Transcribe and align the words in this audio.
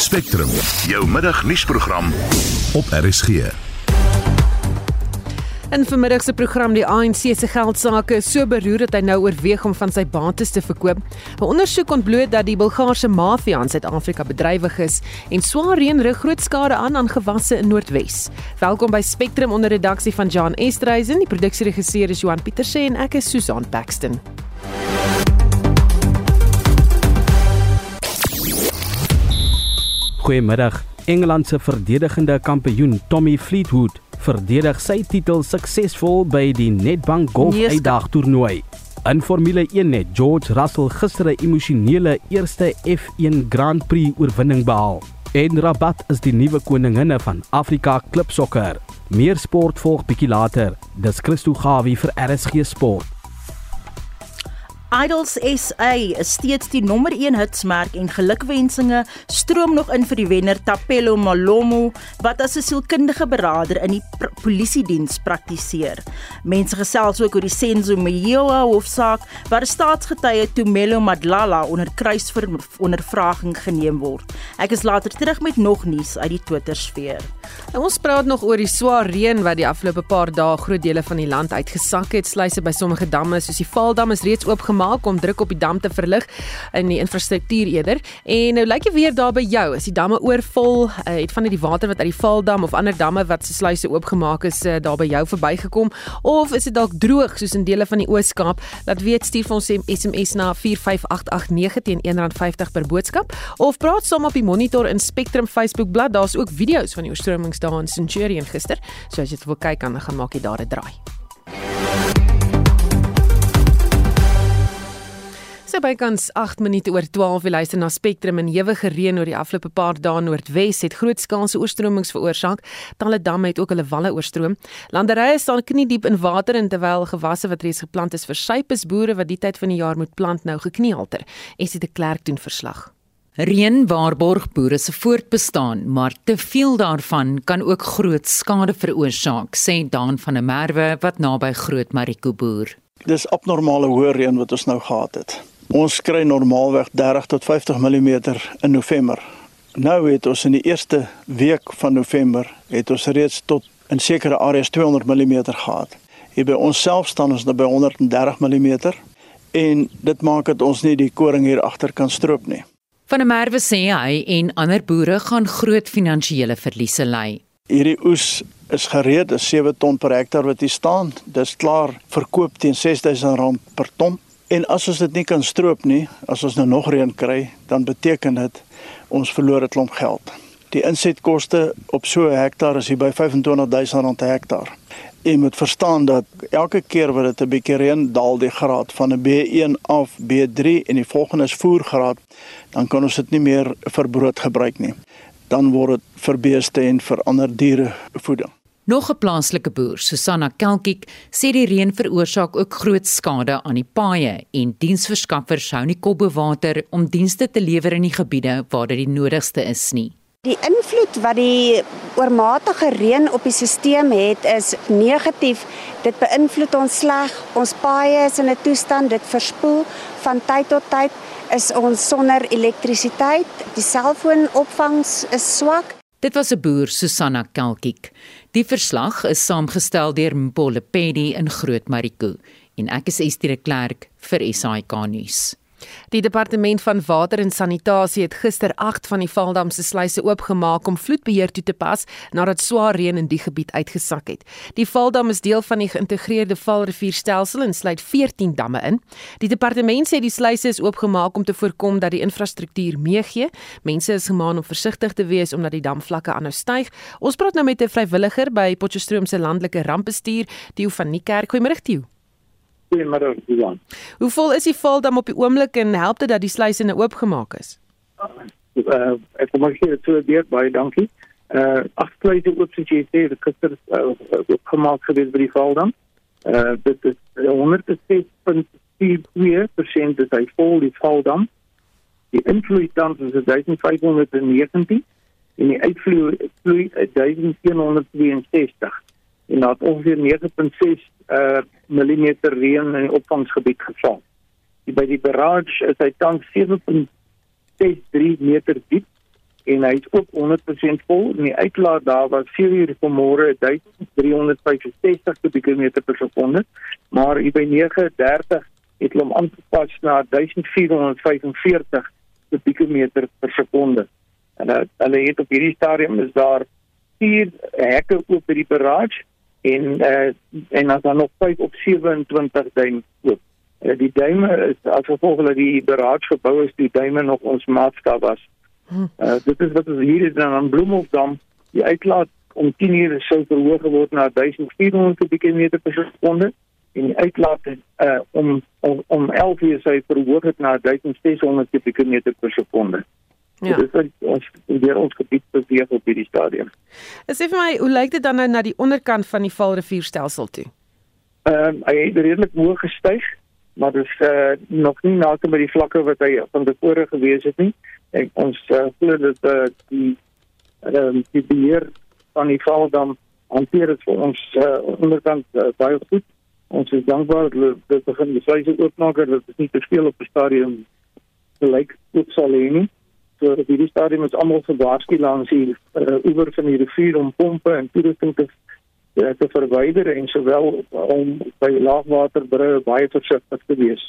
Spectrum, 0.00 0.48
jou 0.88 1.06
middagnuusprogram 1.08 2.06
op 2.72 2.84
RSG. 2.88 3.28
In 5.70 5.84
vermiddag 5.84 6.22
se 6.22 6.32
program 6.32 6.72
die 6.72 6.86
ANC 6.86 7.20
se 7.36 7.46
geldsaake 7.46 8.16
is 8.16 8.30
so 8.32 8.46
beroer 8.48 8.86
dat 8.86 8.96
hy 8.96 9.02
nou 9.04 9.18
oorweeg 9.26 9.66
om 9.68 9.76
van 9.76 9.92
sy 9.92 10.06
bates 10.08 10.54
te 10.56 10.64
verkoop. 10.64 10.96
'n 11.36 11.44
Ondersoek 11.44 11.92
ontbloot 11.92 12.32
dat 12.32 12.48
die 12.48 12.56
Bulgaarse 12.56 13.08
maffia 13.08 13.60
in 13.60 13.68
Suid-Afrika 13.68 14.24
bedrywig 14.24 14.78
is 14.78 15.00
en 15.28 15.42
swaar 15.42 15.76
reën 15.76 16.00
rig 16.00 16.16
groot 16.16 16.40
skade 16.40 16.74
aan 16.74 16.96
aan 16.96 17.08
gewasse 17.08 17.56
in 17.56 17.68
Noordwes. 17.68 18.28
Welkom 18.58 18.90
by 18.90 19.00
Spectrum 19.00 19.52
onder 19.52 19.68
redaksie 19.68 20.14
van 20.14 20.28
Jan 20.28 20.54
Estreisen. 20.54 21.18
Die 21.18 21.28
produksieregisseur 21.28 22.10
is 22.10 22.20
Johan 22.20 22.42
Pieterse 22.42 22.78
en 22.78 22.96
ek 22.96 23.14
is 23.14 23.30
Susan 23.30 23.68
Paxton. 23.68 24.20
Goeiemiddag. 30.20 30.82
Engeland 31.04 31.46
se 31.46 31.58
verdedigende 31.58 32.38
kampioen 32.38 33.00
Tommy 33.08 33.38
Fleetwood 33.38 34.00
verdedig 34.20 34.80
sy 34.80 34.98
titel 35.08 35.40
suksesvol 35.46 36.26
by 36.28 36.50
die 36.56 36.68
Nedbank 36.70 37.32
Golf 37.32 37.56
Uitdag 37.56 38.10
toernooi. 38.12 38.60
In 39.08 39.22
Formule 39.24 39.64
1 39.72 39.94
het 39.96 40.10
George 40.12 40.52
Russell 40.52 40.90
gister 40.92 41.30
'n 41.30 41.40
emosionele 41.40 42.18
eerste 42.28 42.74
F1 42.84 43.46
Grand 43.48 43.86
Prix 43.86 44.12
oorwinning 44.18 44.64
behaal. 44.64 45.02
En 45.32 45.60
Rabat 45.60 46.04
is 46.08 46.20
die 46.20 46.34
nuwe 46.34 46.60
koninginne 46.60 47.18
van 47.18 47.42
Afrika 47.50 48.02
klipsokker. 48.10 48.76
Meer 49.08 49.36
sport 49.36 49.78
volg 49.78 50.04
bietjie 50.04 50.28
later. 50.28 50.76
Dis 50.94 51.18
Christo 51.22 51.54
Gawie 51.54 51.96
vir 51.96 52.12
RSG 52.14 52.64
Sport. 52.64 53.19
Idols 54.90 55.36
SA 55.38 55.92
is 56.18 56.32
steeds 56.34 56.66
die 56.72 56.80
nommer 56.82 57.14
1 57.14 57.36
hitsmerk 57.38 57.92
en 57.94 58.08
gelukwensinge 58.10 59.04
stroom 59.30 59.76
nog 59.78 59.92
in 59.94 60.02
vir 60.02 60.18
die 60.18 60.26
wenner 60.26 60.58
Tapelo 60.66 61.14
Malomo 61.14 61.92
wat 62.26 62.42
as 62.42 62.56
'n 62.58 62.66
sielkundige 62.66 63.26
beraader 63.26 63.78
in 63.84 63.94
die 63.94 64.02
pr 64.18 64.34
polisie 64.42 64.82
diens 64.82 65.18
praktiseer. 65.22 66.02
Mense 66.42 66.74
gesels 66.74 67.20
ook 67.20 67.34
oor 67.34 67.46
die 67.46 67.54
Senzo 67.54 67.96
Mjiwa 67.96 68.62
hofsaak 68.66 69.20
waar 69.48 69.66
staatsgetuie 69.66 70.52
Tumelo 70.52 71.00
Madlala 71.00 71.62
onder 71.62 71.86
kruisondervraging 71.94 73.54
geneem 73.54 73.98
word. 73.98 74.26
Ek 74.58 74.72
is 74.72 74.82
later 74.82 75.10
terug 75.10 75.40
met 75.40 75.56
nog 75.56 75.84
nuus 75.84 76.18
uit 76.18 76.30
die 76.30 76.42
Twittersfeer. 76.44 77.39
Nou 77.72 77.84
ons 77.86 77.98
praat 78.02 78.26
nog 78.26 78.42
oor 78.42 78.58
die 78.58 78.70
swaar 78.70 79.06
reën 79.06 79.44
wat 79.46 79.60
die 79.60 79.68
afgelope 79.68 80.02
paar 80.02 80.32
dae 80.34 80.56
groot 80.58 80.82
dele 80.82 81.02
van 81.06 81.16
die 81.22 81.28
land 81.30 81.52
uitgesak 81.52 82.16
het. 82.18 82.26
Sluise 82.26 82.62
by 82.62 82.72
sommige 82.74 83.06
damme 83.06 83.38
soos 83.40 83.60
die 83.62 83.68
Vaaldam 83.68 84.10
is 84.10 84.26
reeds 84.26 84.48
oopgemaak 84.48 84.80
gemaak 84.80 85.06
om 85.06 85.20
druk 85.20 85.40
op 85.40 85.50
die 85.52 85.58
dam 85.58 85.80
te 85.80 85.90
verlig 85.90 86.26
in 86.72 86.88
die 86.88 86.98
infrastruktuur 87.02 87.66
eerder. 87.66 88.00
En 88.24 88.54
nou 88.58 88.66
lyk 88.66 88.86
jy 88.88 88.92
weer 88.94 89.14
daar 89.14 89.32
by 89.32 89.42
jou, 89.42 89.74
as 89.76 89.86
die 89.88 89.94
damme 89.94 90.20
oorvol, 90.20 90.88
uh, 90.88 91.16
het 91.18 91.32
van 91.32 91.48
die 91.48 91.58
water 91.60 91.90
wat 91.90 92.00
uit 92.00 92.10
die 92.10 92.16
Vaaldam 92.16 92.64
of 92.64 92.74
ander 92.74 92.96
damme 92.96 93.24
wat 93.28 93.44
se 93.46 93.54
sluise 93.54 93.88
oopgemaak 93.90 94.44
is 94.48 94.62
uh, 94.64 94.78
daar 94.80 94.96
by 95.00 95.06
jou 95.10 95.24
verbygekom 95.26 95.90
of 96.22 96.54
is 96.56 96.68
dit 96.68 96.74
dalk 96.74 96.94
droog 97.00 97.36
soos 97.38 97.54
in 97.54 97.64
dele 97.64 97.86
van 97.86 98.02
die 98.02 98.08
Oos-Kaap? 98.08 98.60
Laat 98.86 99.02
weet 99.04 99.26
stuur 99.26 99.46
vir 99.48 99.56
ons 99.58 99.70
SMS 99.70 100.34
na 100.38 100.52
45889 100.54 101.84
teen 101.86 102.02
R1.50 102.04 102.72
per 102.74 102.86
boodskap 102.88 103.34
of 103.58 103.78
praat 103.80 104.06
saam 104.06 104.28
op 104.28 104.36
die 104.36 104.44
Monitor 104.44 104.88
en 104.88 105.00
Spectrum 105.00 105.46
Facebook 105.46 105.90
bladsy. 105.92 105.98
Daar's 106.10 106.34
ook 106.36 106.48
video's 106.50 106.94
van 106.96 107.04
die 107.06 107.12
oorstromings 107.40 107.58
daar 107.58 107.80
in 107.80 107.88
Centurion 107.88 108.44
gister. 108.44 108.78
So 109.08 109.22
as 109.22 109.30
jy 109.30 109.38
wil 109.46 109.56
kyk, 109.56 109.80
dan 109.80 110.00
gaan 110.00 110.16
maak 110.16 110.34
jy 110.34 110.40
daar 110.40 110.60
'n 110.60 110.68
draai. 110.68 110.94
So 115.66 115.78
bykans 115.78 116.32
8 116.34 116.58
minute 116.58 116.90
oor 116.90 117.02
12 117.02 117.42
wie 117.42 117.50
luister 117.50 117.78
na 117.78 117.88
Spectrum 117.88 118.38
en 118.38 118.48
ewige 118.48 118.88
reën 118.88 119.16
oor 119.18 119.24
die 119.24 119.36
afgelope 119.36 119.68
paar 119.68 119.94
dae 119.94 120.20
noordwes 120.20 120.82
het 120.82 120.94
grootskaalse 120.94 121.58
oorstromings 121.58 122.10
veroorsaak. 122.10 122.58
Talle 122.98 123.22
damme 123.22 123.46
het 123.46 123.58
ook 123.60 123.70
hulle 123.70 123.84
walle 123.84 124.12
oorstroom. 124.12 124.56
Landerye 124.90 125.38
staan 125.38 125.62
knie 125.62 125.86
diep 125.86 126.06
in 126.06 126.18
water 126.18 126.56
en 126.56 126.68
terwyl 126.68 127.06
gewasse 127.06 127.48
wat 127.48 127.62
reeds 127.62 127.80
geplant 127.80 128.14
is 128.14 128.24
versuip 128.24 128.72
is 128.72 128.84
boere 128.84 129.14
wat 129.14 129.28
die 129.28 129.38
tyd 129.38 129.58
van 129.58 129.68
die 129.68 129.78
jaar 129.78 129.96
moet 129.96 130.14
plant 130.14 130.44
nou 130.44 130.58
gekniehalter. 130.58 131.22
Esie 131.56 131.80
de 131.80 131.86
Klerk 131.86 132.24
doen 132.24 132.38
verslag. 132.38 132.90
Reën 133.38 133.86
waarborg 133.86 134.48
boere 134.52 134.78
se 134.78 134.92
voortbestaan, 134.92 135.92
maar 135.92 136.14
te 136.24 136.36
veel 136.36 136.76
daarvan 136.76 137.40
kan 137.44 137.62
ook 137.62 137.82
groot 137.82 138.26
skade 138.28 138.74
veroorsaak, 138.74 139.54
sê 139.54 139.88
Daan 139.88 140.18
van 140.18 140.34
der 140.34 140.42
Merwe 140.42 140.96
wat 141.00 141.18
naby 141.18 141.52
Groot 141.52 141.92
Mariko 141.92 142.32
boer. 142.32 142.74
Dis 143.06 143.28
abnormale 143.30 143.86
hoë 143.86 144.16
reën 144.16 144.36
wat 144.36 144.50
ons 144.52 144.64
nou 144.66 144.80
gehad 144.80 145.14
het. 145.14 145.36
Ons 145.70 146.00
kry 146.02 146.24
normaalweg 146.26 146.90
30 146.90 147.26
tot 147.26 147.44
50 147.44 147.78
mm 147.78 148.08
in 148.60 148.70
November. 148.70 149.22
Nou 149.74 150.10
het 150.10 150.26
ons 150.26 150.44
in 150.44 150.58
die 150.58 150.66
eerste 150.66 151.06
week 151.24 151.72
van 151.78 151.94
November 151.94 152.50
het 152.66 152.90
ons 152.90 153.06
reeds 153.06 153.42
tot 153.46 153.68
in 153.88 153.98
sekere 153.98 154.38
areas 154.38 154.70
200 154.70 155.06
mm 155.06 155.44
gehad. 155.44 155.94
Hier 156.34 156.44
by 156.44 156.58
ons 156.58 156.82
self 156.82 157.06
staan 157.06 157.30
ons 157.30 157.46
nou 157.46 157.54
by 157.54 157.70
130 157.70 158.42
mm 158.42 158.92
en 159.50 159.86
dit 160.00 160.22
maak 160.22 160.50
dat 160.50 160.62
ons 160.62 160.82
nie 160.82 160.96
die 160.96 161.10
koring 161.14 161.46
hier 161.46 161.62
agter 161.62 161.92
kan 161.92 162.10
stroop 162.10 162.50
nie. 162.50 162.64
Van 163.10 163.20
'n 163.20 163.26
merwe 163.26 163.58
sê 163.58 163.78
hy 163.90 164.22
en 164.38 164.52
ander 164.54 164.82
boere 164.84 165.18
gaan 165.20 165.46
groot 165.46 165.88
finansiële 165.88 166.56
verliese 166.56 167.04
ly. 167.04 167.40
Hierdie 167.66 167.98
oes 168.06 168.42
is 168.68 168.86
gereed, 168.86 169.28
dis 169.28 169.48
7 169.48 169.74
ton 169.78 169.98
per 169.98 170.12
hektaar 170.14 170.46
wat 170.46 170.60
hier 170.60 170.70
staan. 170.70 171.10
Dis 171.24 171.56
klaar 171.56 171.90
verkoop 172.06 172.58
teen 172.58 172.74
R6000 172.74 173.58
per 173.74 173.88
ton. 173.96 174.18
En 174.46 174.66
as 174.66 174.88
ons 174.88 174.98
dit 174.98 175.12
nie 175.12 175.24
kan 175.24 175.42
stroop 175.42 175.84
nie, 175.84 176.08
as 176.28 176.44
ons 176.44 176.54
nou 176.54 176.66
nog 176.66 176.90
reën 176.90 177.14
kry, 177.14 177.50
dan 177.66 177.84
beteken 177.84 178.34
dit 178.34 178.62
ons 179.08 179.32
verloor 179.32 179.62
'n 179.62 179.68
klomp 179.68 179.90
geld. 179.90 180.32
Die 180.70 180.82
insetkoste 180.86 181.74
op 181.86 182.06
so 182.06 182.28
'n 182.28 182.36
hektaar 182.36 182.76
is 182.76 182.88
hier 182.88 182.96
by 182.96 183.10
R25000 183.10 184.16
per 184.16 184.28
hektaar. 184.28 184.68
Jy 185.22 185.36
moet 185.36 185.56
verstaan 185.56 186.04
dat 186.04 186.24
elke 186.50 186.80
keer 186.80 187.12
wat 187.12 187.24
dit 187.24 187.40
'n 187.40 187.48
bietjie 187.48 187.76
reën, 187.76 188.12
daal 188.12 188.38
die 188.38 188.50
graad 188.50 188.92
van 188.92 189.12
'n 189.12 189.22
B1 189.22 189.74
af 189.82 190.10
B3 190.16 190.82
en 190.86 190.94
die 190.94 191.06
volgende 191.06 191.44
is 191.44 191.54
voergraad, 191.54 192.18
dan 192.72 192.86
kan 192.86 193.02
ons 193.02 193.16
dit 193.16 193.30
nie 193.30 193.40
meer 193.40 193.74
vir 193.94 194.08
brood 194.08 194.40
gebruik 194.40 194.78
nie. 194.78 194.94
Dan 195.48 195.72
word 195.74 195.98
dit 195.98 196.24
vir 196.24 196.38
beeste 196.38 196.80
en 196.86 197.00
vir 197.00 197.22
ander 197.26 197.48
diere 197.48 197.92
voeding. 198.14 198.50
Nog 198.90 199.10
'n 199.10 199.18
plaaslike 199.18 199.70
boer, 199.70 199.98
Susanna 199.98 200.50
Kelkiek, 200.56 201.06
sê 201.30 201.52
die 201.52 201.66
reën 201.66 201.92
veroorsaak 201.94 202.56
ook 202.56 202.74
groot 202.74 203.06
skade 203.06 203.62
aan 203.62 203.74
die 203.74 203.86
paaie 203.92 204.46
en 204.50 204.74
diensverskaffers 204.78 205.70
hou 205.70 205.84
nie 205.84 206.00
kop 206.00 206.18
bo 206.18 206.30
water 206.30 206.82
om 206.90 207.06
dienste 207.06 207.50
te 207.50 207.60
lewer 207.60 207.92
in 207.92 208.02
die 208.02 208.14
gebiede 208.14 208.64
waar 208.68 208.86
dit 208.86 208.96
die 208.96 209.08
nodigste 209.08 209.62
is 209.62 209.92
nie. 209.92 210.12
Die 210.42 210.56
invloed 210.64 211.16
wat 211.20 211.36
die 211.36 211.82
oormatige 212.16 212.88
reën 212.88 213.32
op 213.32 213.42
die 213.44 213.52
stelsel 213.52 214.10
het 214.10 214.44
is 214.44 214.74
negatief. 214.88 215.66
Dit 216.02 216.14
beïnvloed 216.18 216.74
ons 216.74 216.98
sleg. 216.98 217.34
Ons 217.52 217.74
paaie 217.82 218.24
is 218.24 218.38
in 218.38 218.48
'n 218.48 218.56
toestand 218.62 219.10
dit 219.10 219.22
verspoel 219.22 219.84
van 220.22 220.40
tyd 220.46 220.68
tot 220.68 220.82
tyd 220.88 221.10
is 221.54 221.70
ons 221.74 222.08
sonder 222.08 222.44
elektrisiteit. 222.54 223.64
Die 223.74 223.84
selfoonopvangs 223.84 225.24
is 225.34 225.46
swak. 225.58 225.96
Dit 226.20 226.34
was 226.34 226.52
'n 226.52 226.60
boer, 226.60 226.86
Susanna 226.86 227.44
Kelkiek. 227.52 228.12
Die 228.52 228.64
verslag 228.64 229.24
is 229.24 229.46
saamgestel 229.46 230.12
deur 230.12 230.34
Mpole 230.34 230.80
Pedi 230.80 231.34
in 231.34 231.48
Groot 231.48 231.88
Mariku 231.88 232.36
en 232.76 232.88
ek 232.88 233.08
is 233.08 233.20
Estie 233.20 233.48
de 233.48 233.56
Klerk 233.56 234.08
vir 234.16 234.40
SAK 234.52 234.92
nuus. 235.08 235.54
Die 236.08 236.20
departement 236.20 236.82
van 236.82 237.02
water 237.06 237.38
en 237.38 237.50
sanitasie 237.50 238.22
het 238.22 238.34
gister 238.34 238.72
8 238.74 239.06
van 239.06 239.18
die 239.18 239.28
Valdam 239.30 239.70
se 239.70 239.82
sluise 239.82 240.22
oopgemaak 240.24 240.86
om 240.86 240.96
vloedbeheer 240.96 241.50
toe 241.50 241.62
te 241.62 241.72
pas 241.72 242.04
nadat 242.30 242.60
swaar 242.60 242.96
reën 242.96 243.16
in 243.16 243.28
die 243.30 243.38
gebied 243.38 243.70
uitgesak 243.72 244.28
het. 244.28 244.44
Die 244.74 244.86
Valdam 244.88 245.28
is 245.28 245.40
deel 245.40 245.62
van 245.62 245.78
die 245.78 245.88
geïntegreerde 245.88 246.56
valrivierstelsel 246.56 247.62
en 247.62 247.74
sluit 247.74 248.00
14 248.00 248.54
damme 248.54 248.80
in. 248.80 249.00
Die 249.38 249.48
departement 249.48 250.08
sê 250.08 250.20
die 250.20 250.30
sluise 250.30 250.68
is 250.68 250.80
oopgemaak 250.80 251.36
om 251.36 251.44
te 251.44 251.54
voorkom 251.54 251.98
dat 251.98 252.10
die 252.10 252.20
infrastruktuur 252.24 252.98
meegee. 252.98 253.50
Mense 253.82 254.12
is 254.12 254.26
gemaan 254.26 254.56
om 254.56 254.64
versigtig 254.64 255.12
te 255.12 255.26
wees 255.26 255.52
omdat 255.52 255.76
die 255.76 255.84
damvlakke 255.84 256.32
aanhou 256.32 256.54
styg. 256.54 256.92
Ons 257.20 257.36
praat 257.36 257.54
nou 257.54 257.64
met 257.64 257.82
'n 257.82 257.88
vrywilliger 257.88 258.52
by 258.52 258.76
Potchefstroom 258.76 259.26
se 259.26 259.38
landelike 259.38 259.82
rampbestuur, 259.82 260.46
Theo 260.74 260.88
van 260.88 261.10
Niekerk. 261.10 261.50
Goeiemôre 261.50 261.82
Theo. 261.82 262.19
Goeiemôre 262.90 263.34
Susan. 263.46 263.78
Hoe 264.18 264.30
vol 264.30 264.52
is 264.52 264.64
die 264.66 264.74
valdam 264.74 265.16
op 265.16 265.26
die 265.30 265.36
oomblik 265.38 265.76
en 265.78 265.94
help 265.94 266.18
dit 266.18 266.28
dat 266.28 266.40
die 266.42 266.50
sluise 266.50 266.84
nou 266.84 266.98
oopgemaak 266.98 267.54
is? 267.54 267.78
Uh, 268.74 269.14
ek 269.38 269.50
kom 269.52 269.60
maar 269.62 269.76
hier 269.78 270.00
toe 270.02 270.22
weer 270.26 270.44
baie 270.50 270.70
dankie. 270.74 271.08
Uh 271.54 271.86
agt 272.02 272.14
sluise 272.18 272.50
oop 272.56 272.72
soos 272.74 272.90
jy 272.90 273.06
sê, 273.10 273.28
die 273.30 273.38
kuster 273.46 273.70
is 273.76 273.82
uh, 273.94 274.10
oopgemaak 274.40 275.00
gewees 275.06 275.30
by 275.30 275.38
die 275.44 275.54
valdam. 275.54 275.90
Uh 276.50 276.74
dit 276.82 276.98
is 277.12 277.18
106.42% 277.38 280.18
is 280.26 280.32
hy 280.34 280.44
vol 280.56 280.74
die 280.82 280.94
valdam. 280.98 281.42
Die 282.34 282.42
invloed 282.50 282.92
dan 282.98 283.14
is 283.18 283.30
1519 283.46 285.04
en 285.60 285.66
die 285.74 285.82
uitvloei 285.86 286.34
vloei 286.64 286.86
1162 287.14 288.94
en 289.50 289.60
daar 289.60 289.76
het 289.78 289.82
ongeveer 289.82 290.16
9.6 290.16 291.06
uh 291.28 291.60
millimeter 291.86 292.52
reën 292.58 292.94
in 292.94 293.06
die 293.06 293.12
opvangsgebied 293.12 293.82
gevang. 293.82 294.20
Die 294.86 294.94
by 294.94 295.06
die 295.10 295.18
barrage 295.18 295.86
is 295.86 295.98
hy 295.98 296.12
tans 296.22 296.46
7.63 296.54 298.38
meter 298.38 298.78
diep 298.88 299.06
en 299.64 299.84
hy 299.84 299.92
is 299.98 300.06
ook 300.16 300.28
100% 300.36 301.02
vol 301.10 301.26
en 301.34 301.44
die 301.48 301.56
uitlaat 301.56 302.04
daar 302.06 302.28
was 302.32 302.46
7 302.56 302.74
uur 302.82 302.94
vanmôre 303.04 303.46
1365 303.58 305.40
kubieke 305.40 305.74
meter 305.76 306.02
per 306.02 306.16
sekonde 306.16 306.64
maar 307.08 307.36
hier 307.42 307.52
by 307.52 307.66
9:30 307.68 308.64
het 309.00 309.12
hom 309.18 309.32
aangepas 309.32 309.92
na 310.00 310.22
1445 310.28 312.10
kubieke 312.50 312.86
meter 312.86 313.28
per 313.38 313.50
sekonde 313.58 314.06
en 314.56 314.70
uh, 314.70 314.82
hulle 315.02 315.20
het 315.26 315.40
op 315.40 315.48
hierdie 315.48 315.74
stadium 315.74 316.20
is 316.20 316.32
daar 316.32 316.64
vier 317.18 317.52
hekke 317.76 318.22
oop 318.26 318.46
by 318.46 318.54
die 318.62 318.68
barrage 318.68 319.24
en 319.60 319.82
uh, 320.00 320.32
en 320.68 320.90
as 320.90 321.02
dan 321.02 321.16
nog 321.16 321.28
5 321.38 321.58
op 321.58 321.74
27 321.74 322.72
duim 322.72 323.02
oop. 323.22 323.40
Uh, 323.80 323.98
die 323.98 324.10
duime 324.12 324.66
is 324.66 324.90
as 324.90 325.06
gevolg 325.06 325.42
dat 325.46 325.56
die 325.56 325.84
barrage 325.84 326.26
gebou 326.26 326.64
is 326.64 326.72
die 326.74 326.88
duime 326.92 327.22
nog 327.22 327.40
ons 327.40 327.64
maatstaf 327.64 328.20
was. 328.20 328.48
Uh, 328.90 329.36
dit 329.44 329.60
is 329.60 329.72
wat 329.72 329.88
ons 329.88 330.00
hier 330.00 330.26
is 330.26 330.34
dan 330.34 330.52
aan 330.52 330.68
Bloemhofdam. 330.68 331.38
Die 331.70 331.84
uitlaat 331.84 332.28
om 332.52 332.72
10 332.76 332.94
uur 332.94 333.20
sou 333.20 333.44
verhoog 333.48 333.82
word 333.82 334.10
na 334.10 334.28
1400 334.34 335.16
kubieke 335.18 335.52
meter 335.52 335.78
per 335.78 335.92
sekonde 335.92 336.52
en 336.92 337.06
die 337.06 337.16
uitlaat 337.16 337.66
uh, 337.66 338.20
om 338.30 338.62
om 338.80 339.02
om 339.06 339.30
11 339.30 339.60
uur 339.60 339.80
sou 339.80 340.02
verhoog 340.06 340.42
het 340.42 340.58
na 340.58 340.78
1600 340.78 341.70
kubieke 341.70 342.04
meter 342.04 342.34
per 342.40 342.50
sekonde. 342.50 343.04
Ja. 343.60 343.76
Dit 343.76 343.94
is 343.94 344.10
ons 344.18 344.50
weer 344.66 344.96
ons 344.96 345.14
gebied 345.14 345.42
beweeg 345.52 345.88
op 345.88 346.04
hierdie 346.08 346.24
stadium. 346.24 346.70
Sê 347.28 347.48
vir 347.50 347.58
my, 347.58 347.76
hoe 347.82 347.90
lyk 347.92 348.14
dit 348.16 348.24
dan 348.24 348.40
nou 348.40 348.48
na 348.48 348.62
die 348.64 348.76
onderkant 348.80 349.26
van 349.28 349.44
die 349.44 349.52
Vaalrivierstelsel 349.52 350.48
toe? 350.48 350.64
Ehm 351.48 351.82
uh, 351.82 351.86
hy 351.88 351.96
het 352.06 352.16
redelik 352.16 352.56
hoog 352.56 352.80
gestyg, 352.80 353.24
maar 353.80 353.92
dit 353.92 354.04
is 354.04 354.26
uh, 354.28 354.56
nog 354.68 355.02
nie 355.02 355.16
naby 355.20 355.48
by 355.48 355.60
die 355.64 355.72
vlakke 355.72 356.02
wat 356.08 356.24
hy 356.24 356.40
van 356.52 356.64
tevore 356.64 357.06
gewees 357.12 357.44
het 357.44 357.56
nie 357.60 357.72
en 358.10 358.30
ons 358.32 358.58
uh, 358.68 358.86
glo 358.98 359.16
dat 359.16 359.46
uh, 359.46 359.66
die 359.88 360.16
uh, 360.82 361.22
die 361.30 361.44
beheer 361.46 361.88
van 362.32 362.50
die 362.50 362.60
Valdam 362.62 363.16
hanteer 363.54 363.92
dit 363.92 364.06
vir 364.06 364.22
ons 364.28 364.40
uh, 364.58 364.78
onderkant 364.98 365.46
uh, 365.58 365.70
baie 365.76 365.98
goed. 366.08 366.24
Ons 366.70 366.90
is 366.94 367.04
dankbaar 367.06 367.50
dat 367.54 367.78
dit 367.90 368.04
begin 368.06 368.34
die 368.34 368.42
sluise 368.46 368.76
oopmaak 368.78 369.18
dat 369.18 369.46
dit 369.46 369.64
nie 369.64 369.68
te 369.72 369.82
veel 369.88 370.10
op 370.10 370.18
die 370.22 370.30
stadium 370.30 370.74
gelyk 371.62 371.96
ook 372.14 372.30
sal 372.34 372.54
hê 372.54 372.68
nie. 372.78 372.86
So 373.40 373.54
dat 373.54 373.66
hierdie 373.66 373.88
stadium 373.88 374.24
is 374.24 374.34
almal 374.36 374.60
verwaarsku 374.66 375.16
langs 375.18 375.50
hier 375.50 375.72
uh, 375.96 376.18
oor 376.36 376.50
van 376.52 376.66
die 376.68 376.76
rivier 376.76 377.16
om 377.16 377.32
pompe 377.36 377.72
en 377.72 377.88
toerusting 377.92 378.34
te 378.36 378.46
te 379.14 379.48
verwyder 379.52 380.06
en 380.16 380.28
sowel 380.28 380.84
om 380.90 381.30
by 381.58 381.70
laagwaterbrûe 381.70 382.82
baie 382.84 383.08
versigtig 383.10 383.62
te 383.66 383.76
wees. 383.76 384.04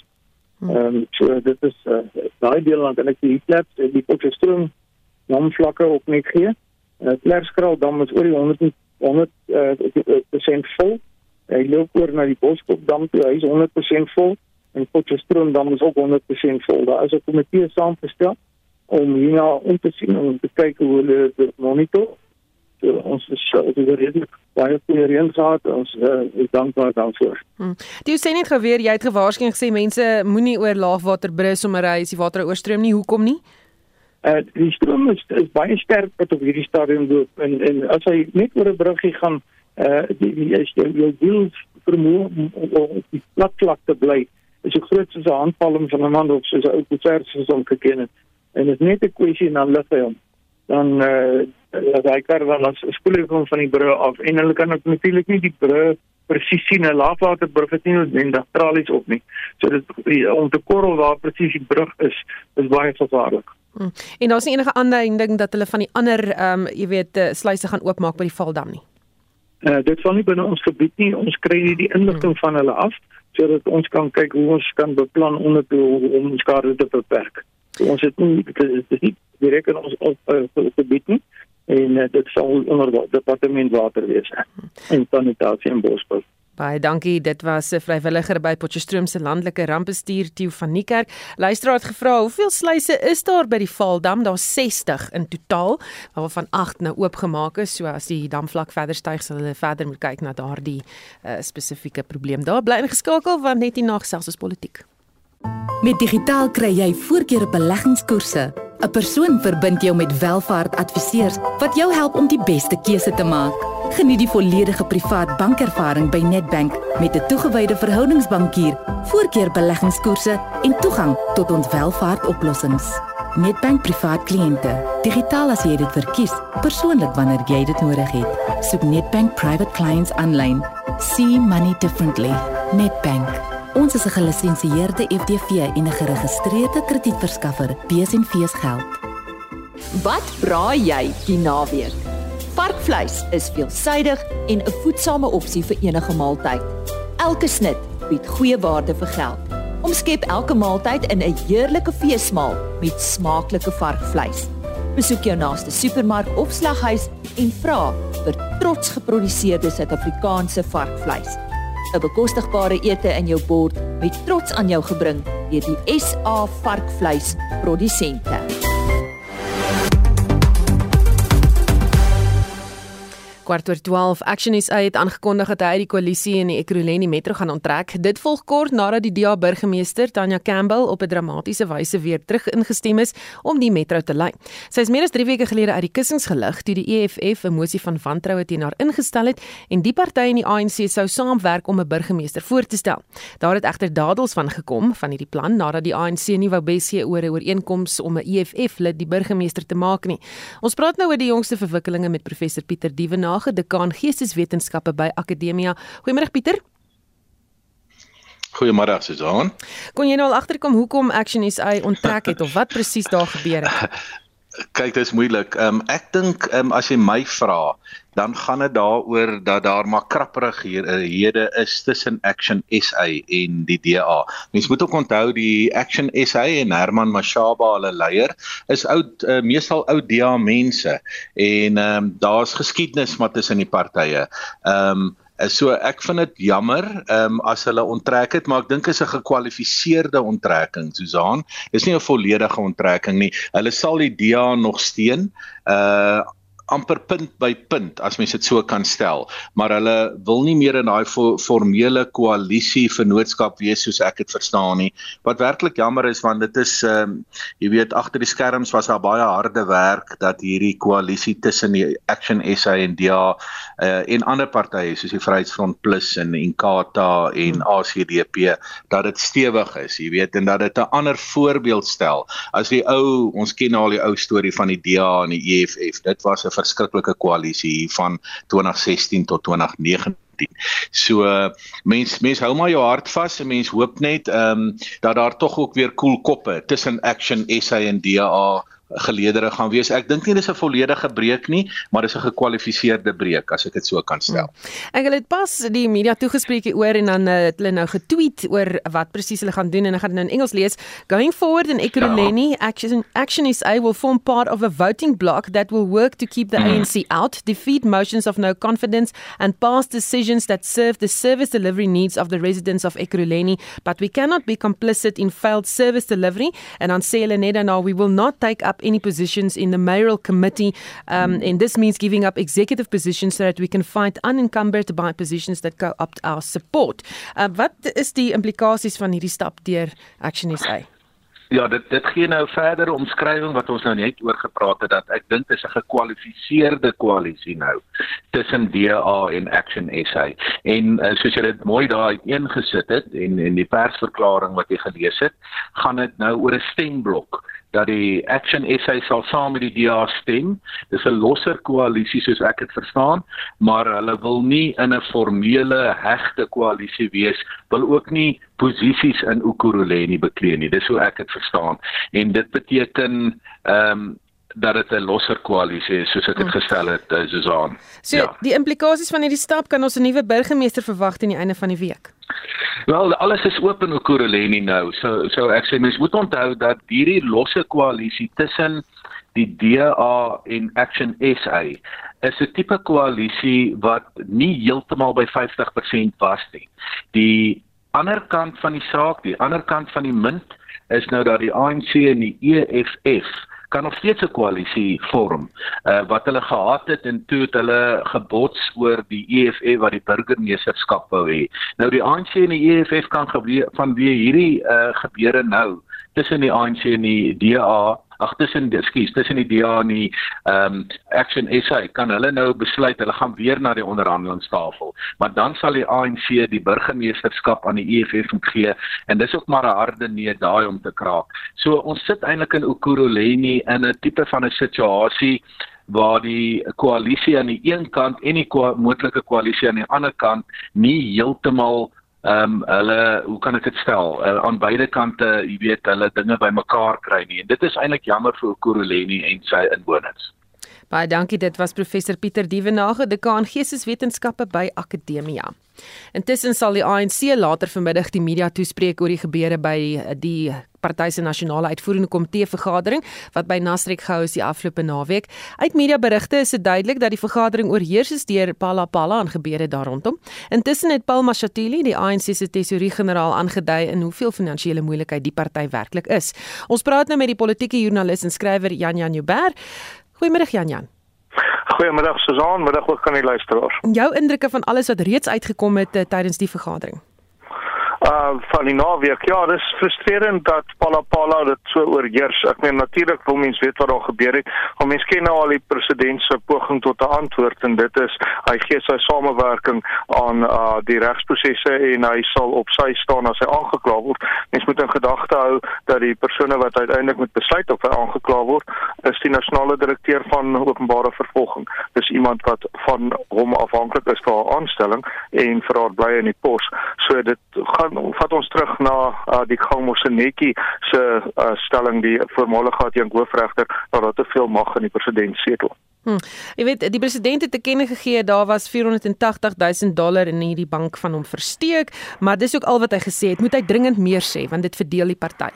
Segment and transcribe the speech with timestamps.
[0.61, 2.03] Ehm um, so dit is uh,
[2.43, 4.67] daai deel dan ek die klep en die Potchefstroom
[5.31, 6.51] damvlakke op net gee.
[6.99, 10.93] Uh, Klerskraal dam is oor die 100 100 uh, vol.
[11.55, 14.35] Hy loop oor na die Boskop dam toe, hy is 100% vol
[14.77, 16.85] en Potchefstroom dam is ook 100% vol.
[16.85, 18.37] Daar is 'n komitee saamgestel
[18.91, 22.09] om hierna om te sien om te kyk hoe hulle dit monitor
[22.81, 27.39] so, ons is ons het redelik baie goeie reën gehad ons uh, is dankbaar daarvoor.
[27.61, 27.77] Hmm.
[28.07, 31.87] Jy sê net geweer jy het gewaarsku en gesê mense moenie oor laagwater brus sommer
[31.87, 33.37] hy is die water oorstroom nie hoekom nie?
[34.27, 38.03] Uh die stroom is, is baie sterk wat op hierdie stadium loop en en as
[38.09, 39.39] hy net oor 'n bruggie gaan
[39.79, 41.47] uh die die is jou jou wiel
[41.87, 44.19] vermoë om op die plat vlak te bly
[44.67, 47.47] is so groot soos 'n handpalm van 'n man of soos 'n ou koevert soos
[47.55, 48.11] om geken het
[48.53, 50.15] en dit is net 'n kwessie dan lig hy hom
[50.67, 54.53] dan uh dat hy kar dan as spoeling kom van die brug af en hulle
[54.53, 55.97] kan natuurlik nie die brug
[56.31, 59.21] presies sien 'n laagwaterbrug het nie noodwendig tralies op nie.
[59.59, 59.83] So dit
[60.31, 62.25] om te korrel waar presies die brug is
[62.55, 63.47] is baie gevaarlik.
[63.73, 63.91] Hmm.
[64.19, 67.29] En daar's nie enige aanduiding dat hulle van die ander ehm um, jy weet uh,
[67.31, 68.83] sluise gaan oopmaak by die Valdam nie.
[69.61, 71.15] Uh dit val nie binne ons gebied nie.
[71.15, 72.43] Ons kry nie die inligting hmm.
[72.43, 72.93] van hulle af
[73.31, 77.45] sodat ons kan kyk hoe ons kan beplan onder toe om skade te beperk.
[77.89, 80.43] Ons het nie dit is nie direk in ons op, uh,
[80.75, 81.21] gebied nie
[81.71, 84.29] en uh, dit sal onder departement water wees
[84.89, 86.21] en sanitasie en bosbou.
[86.59, 87.21] Baie dankie.
[87.21, 91.09] Dit was 'n vrywilliger by Potchefstroom se landelike rampbestuur Tieu van Niekerk.
[91.35, 95.79] Luisteraar het gevra, "Hoeveel sluise is daar by die Valdam?" Daar's 60 in totaal,
[96.13, 97.75] waarvan 8 nou oopgemaak is.
[97.75, 100.81] So as die damvlak verder styg, sal hulle verder moet kyk na daardie
[101.25, 102.43] uh, spesifieke probleem.
[102.43, 104.90] Daar bly ingeskakel want net hierna gesels ons politiek.
[105.81, 112.15] Met digitaal kry jy voorkeure beleggingskoerse 'n Persoon verbind jou met welvaartadviseurs wat jou help
[112.15, 113.53] om die beste keuse te maak.
[113.89, 121.51] Geniet die volledige privaat bankervaring by Nedbank met 'n toegewyde verhoudingsbankier, voorkeurbeleggingskoerse en toegang tot
[121.51, 122.99] ons welvaartoplossings.
[123.35, 128.27] Nedbank privaat kliënte, digitaal as jy dit verkies, persoonlik wanneer jy dit nodig het.
[128.59, 130.65] Soek Nedbank private clients aanlyn.
[130.97, 132.33] See money differently.
[132.71, 133.50] Nedbank.
[133.81, 137.75] Ons is 'n gelisensieerde FTV en 'n geregistreerde kredietverskaffer.
[137.87, 138.83] BSNV's geld.
[140.03, 141.93] Wat braai jy die naweek?
[142.53, 146.61] Varkvleis is veelsuidig en 'n voedsame opsie vir enige maaltyd.
[147.15, 147.77] Elke snit
[148.09, 149.39] bied goeie waarde vir geld.
[149.81, 154.47] Omskep elke maaltyd in 'n heerlike feesmaal met smaaklike varkvleis.
[154.95, 161.50] Besoek jou naaste supermark of slaghuis en vra vir trots geproduseerde Suid-Afrikaanse varkvleis.
[161.93, 167.35] 'n bekostigbare ete in jou bord met trots aan jou gebring deur die SA varkvleis
[167.61, 168.60] produsente.
[173.51, 177.35] Kwart oor 12 Action SA het aangekondig dat hy die koalisie in die Ekurhuleni Metro
[177.35, 177.97] gaan onttrek.
[177.99, 182.47] Dit volg kort nadat die DA burgemeester Tanya Campbell op 'n dramatiese wyse weer terug
[182.47, 183.11] ingestem is
[183.43, 184.31] om die metro te lei.
[184.69, 187.53] Sy is meer as 3 weke gelede uit die kussings gelig toe die EFF 'n
[187.53, 191.67] mosie van wantroue teen haar ingestel het en die party in die ANC sou saamwerk
[191.67, 193.03] om 'n burgemeester voor te stel.
[193.39, 197.03] Daar het egter dadels van gekom van hierdie plan nadat die ANC nie wou besig
[197.03, 200.19] oor 'n ooreenkoms om 'n EFF lid die burgemeester te maak nie.
[200.61, 205.09] Ons praat nou oor die jongste verwikkelinge met professor Pieter Dievenage Lage, dekaan Geesteswetenskappe by
[205.15, 205.75] Akademia.
[206.05, 206.59] Goeiemôre Pieter.
[208.53, 209.49] Goeiemôre Susan.
[209.95, 213.65] Kon jy nou al agterkom hoekom Action SA onttrek het of wat presies daar gebeur
[213.65, 213.89] het?
[214.51, 215.55] Kyk, dit is moeilik.
[215.55, 217.71] Ehm um, ek dink ehm um, as jy my vra,
[218.19, 224.17] dan gaan dit daaroor dat daar maar krapperighede is tussen Action SA en die DA.
[224.51, 228.35] Mens moet ook onthou die Action SA en Herman Mashaba, hulle leier,
[228.67, 230.99] is oud uh, meestal oud DA mense
[231.33, 234.27] en ehm um, daar's geskiedenis maar tussen die partye.
[234.67, 235.17] Ehm um,
[235.49, 239.01] So ek vind dit jammer ehm um, as hulle onttrek het, maar ek dink is
[239.01, 241.43] 'n gekwalifiseerde onttrekking, Susan.
[241.71, 243.31] Dis nie 'n volledige onttrekking nie.
[243.53, 245.31] Hulle sal die DA nog steun.
[245.65, 246.21] Uh
[246.71, 249.27] amper punt by punt as mens dit so kan stel.
[249.59, 249.97] Maar hulle
[250.27, 254.91] wil nie meer in daai formele koalisie vennootskap wees soos ek dit verstaan nie.
[255.27, 257.17] Wat werklik jammer is want dit is ehm um,
[257.61, 261.85] jy weet agter die skerms was daar baie harde werk dat hierdie koalisie tussen die
[262.11, 263.35] Action SA en DA
[263.83, 267.67] uh, en ander partye soos die Vryheidsfront Plus en Inkatha en hmm.
[267.67, 268.55] ACDP
[268.93, 272.27] dat dit stewig is jy weet en dat dit 'n ander voorbeeld stel.
[272.53, 276.01] As die ou ons ken al die ou storie van die DA en die EFF
[276.01, 280.19] dit was 'n verskriklike koalisie van 2016 tot 2019
[280.91, 281.25] So
[281.83, 285.37] mens mens hou maar jou hart vas en mens hoop net ehm um, dat daar
[285.37, 288.63] tog ook weer koel cool koppe tussen Action SA en DA
[288.93, 289.89] geleedere gaan wees.
[289.91, 293.73] Ek dink nie dis 'n volledige breek nie, maar dis 'n gekwalifiseerde breek as ek
[293.73, 294.49] dit so kan stel.
[294.51, 295.05] Hmm.
[295.05, 299.11] Ek het pas die media toegespreek hieroor en dan het hulle nou getweet oor wat
[299.11, 300.75] presies hulle gaan doen en ek gaan dit nou in Engels lees.
[301.07, 302.55] Going forward in Ekurhuleni, ja.
[302.59, 306.25] action action is I will form part of a voting bloc that will work to
[306.25, 306.81] keep the mm.
[306.81, 311.87] ANC out, defeat motions of no confidence and pass decisions that serve the service delivery
[311.87, 316.51] needs of the residents of Ekurhuleni, but we cannot be complicit in failed service delivery
[316.79, 319.77] and sê hulle net dan nou we will not take up any positions in the
[319.77, 320.73] mayoral committee,
[321.07, 325.11] um, and this means giving up executive positions so that we can find unencumbered by
[325.11, 327.01] positions that go up our support.
[327.35, 330.81] Uh, wat is die implikasies van hierdie stap deur Action SA?
[331.51, 335.09] Ja, dit dit gee nou verdere omskrywing wat ons nou net oor gepraat het dat
[335.11, 337.81] ek dink is 'n gekwalifiseerde koalisie nou
[338.31, 340.31] tussen DA en Action SA.
[340.63, 344.77] En uh, soos jy dit mooi daar uiteengesit het en en die persverklaring wat jy
[344.77, 345.35] gelees het,
[345.83, 350.05] gaan dit nou oor 'n stemblok dat die Action SA sal saam met die DA
[350.19, 350.59] stem.
[350.89, 353.23] Dis 'n losser koalisie soos ek dit verstaan,
[353.59, 359.41] maar hulle wil nie in 'n formele hegte koalisie wees, wil ook nie posisies in
[359.41, 360.69] Ukuruleni beklee nie.
[360.69, 361.79] Dis hoe ek dit verstaan.
[362.11, 364.19] En dit beteken ehm um,
[364.55, 366.59] dat dit 'n losser koalisie is soos ek dit hmm.
[366.59, 367.77] gestel het, uh, Susan.
[368.01, 368.35] So, ja.
[368.41, 371.69] die implikasies van hierdie stap kan ons 'n nuwe burgemeester verwag teen die einde van
[371.69, 372.13] die week.
[372.85, 374.91] Wel, alles is oop in Okuruleni nou.
[374.91, 378.83] So so ek sê mens moet onthou dat hierdie losse koalisie tussen
[379.37, 381.61] die DA en Action SA
[382.21, 386.67] is 'n tipe koalisie wat nie heeltemal by 50% was nie.
[387.11, 390.57] Die ander kant van die saak, die ander kant van die munt
[390.89, 393.27] is nou dat die ANC en die EFF
[393.71, 395.49] kan nog steeds 'n koalisie vorm.
[395.83, 400.03] Uh wat hulle gehad het en toe het hulle gebots oor die EFF wat die
[400.03, 401.47] burgemeesterskap wou hê.
[401.77, 405.79] Nou die ANC en die EFF kan gebeur van wie hierdie uh gebeure nou
[406.13, 410.09] tussen die ANC en die DA ag tussen ekskuus tussen die DA en die
[410.43, 410.85] ehm um,
[411.21, 414.93] Action SA kan hulle nou besluit hulle gaan weer na die onderhandelingstafel.
[415.19, 418.73] Maar dan sal die ANC die burgemeesterskap aan die EFF moet gee
[419.07, 421.25] en dis ook maar 'n harde nee daai om te kraak.
[421.55, 425.43] So ons sit eintlik in Ukuruleni in 'n tipe van 'n situasie
[425.85, 428.47] waar die koalisie aan die een kant en die
[428.77, 433.77] moontlike koalisie aan die ander kant nie heeltemal ehm um, hulle hoe kan ek dit
[433.81, 437.77] stel uh, aan beide kante jy weet hulle dinge bymekaar kry nie en dit is
[437.81, 440.29] eintlik jammer vir Kuruleni en sy inwoners.
[440.91, 445.53] Baie dankie dit was professor Pieter Dievenage dekaan geesteswetenskappe by Akademia.
[446.11, 449.77] Intussen sal die ANC later vanmiddag die media toespreek oor die gebeure by
[450.19, 453.03] die party se nasionale uitvoerende komitee vergadering
[453.35, 455.29] wat by Nasrek gehou is die afgelope naweek.
[455.61, 459.87] Uit mediaberigte is dit duidelik dat die vergadering oorheers is deur Palapala en gebeure daar
[459.87, 460.17] rondom.
[460.49, 465.67] Intussen het Paul Mashatile, die ANC se tesourier-generaal, aangedui in hoeveel finansiële moeilikheid die party
[465.71, 466.33] werklik is.
[466.67, 469.57] Ons praat nou met die politieke joernalis en skrywer Jan Jan Joubert.
[470.21, 470.87] Goeiemôre Jan Jan.
[471.77, 473.79] Goeiemiddag Susan, middag ook aan die luisteraars.
[473.91, 477.01] Jou indrukke van alles wat reeds uitgekom het uh, tydens die vergadering?
[478.09, 479.25] Uh van die naweek.
[479.29, 482.43] Ja, dis frustrerend dat Palapala dit so oorheers.
[482.49, 484.49] Ek meen natuurlik wil mens weet wat daar gebeur het.
[484.77, 488.17] Maar mens ken nou al die president se poging tot 'n antwoord en dit is
[488.49, 493.39] hy gee sy samewerking aan uh die regsprosesse en hy sal op sy staan as
[493.39, 494.25] hy aangekla word.
[494.49, 498.39] Mens moet in gedagte hou dat die persone wat uiteindelik moet besluit of hy aangekla
[498.43, 498.69] word,
[499.03, 501.69] is die nasionale direkteur van openbare vervolging.
[501.93, 506.25] Dis iemand wat van hom afhanklik is vir haar aanstelling en vir haar bly in
[506.25, 506.69] die pos.
[507.07, 510.53] So dit gaan vat ons terug na uh, die Gangmosenetjie
[510.91, 515.75] se uh, stelling die voormalige hoofregter dat daar te veel mag in die president setel.
[516.03, 516.17] Hm.
[516.57, 520.67] Jy weet die president het te kenne gegee daar was 480 000 dollar in hierdie
[520.67, 523.97] bank van hom versteek, maar dis ook al wat hy gesê het, moet hy dringend
[523.97, 525.51] meer sê want dit verdeel die party.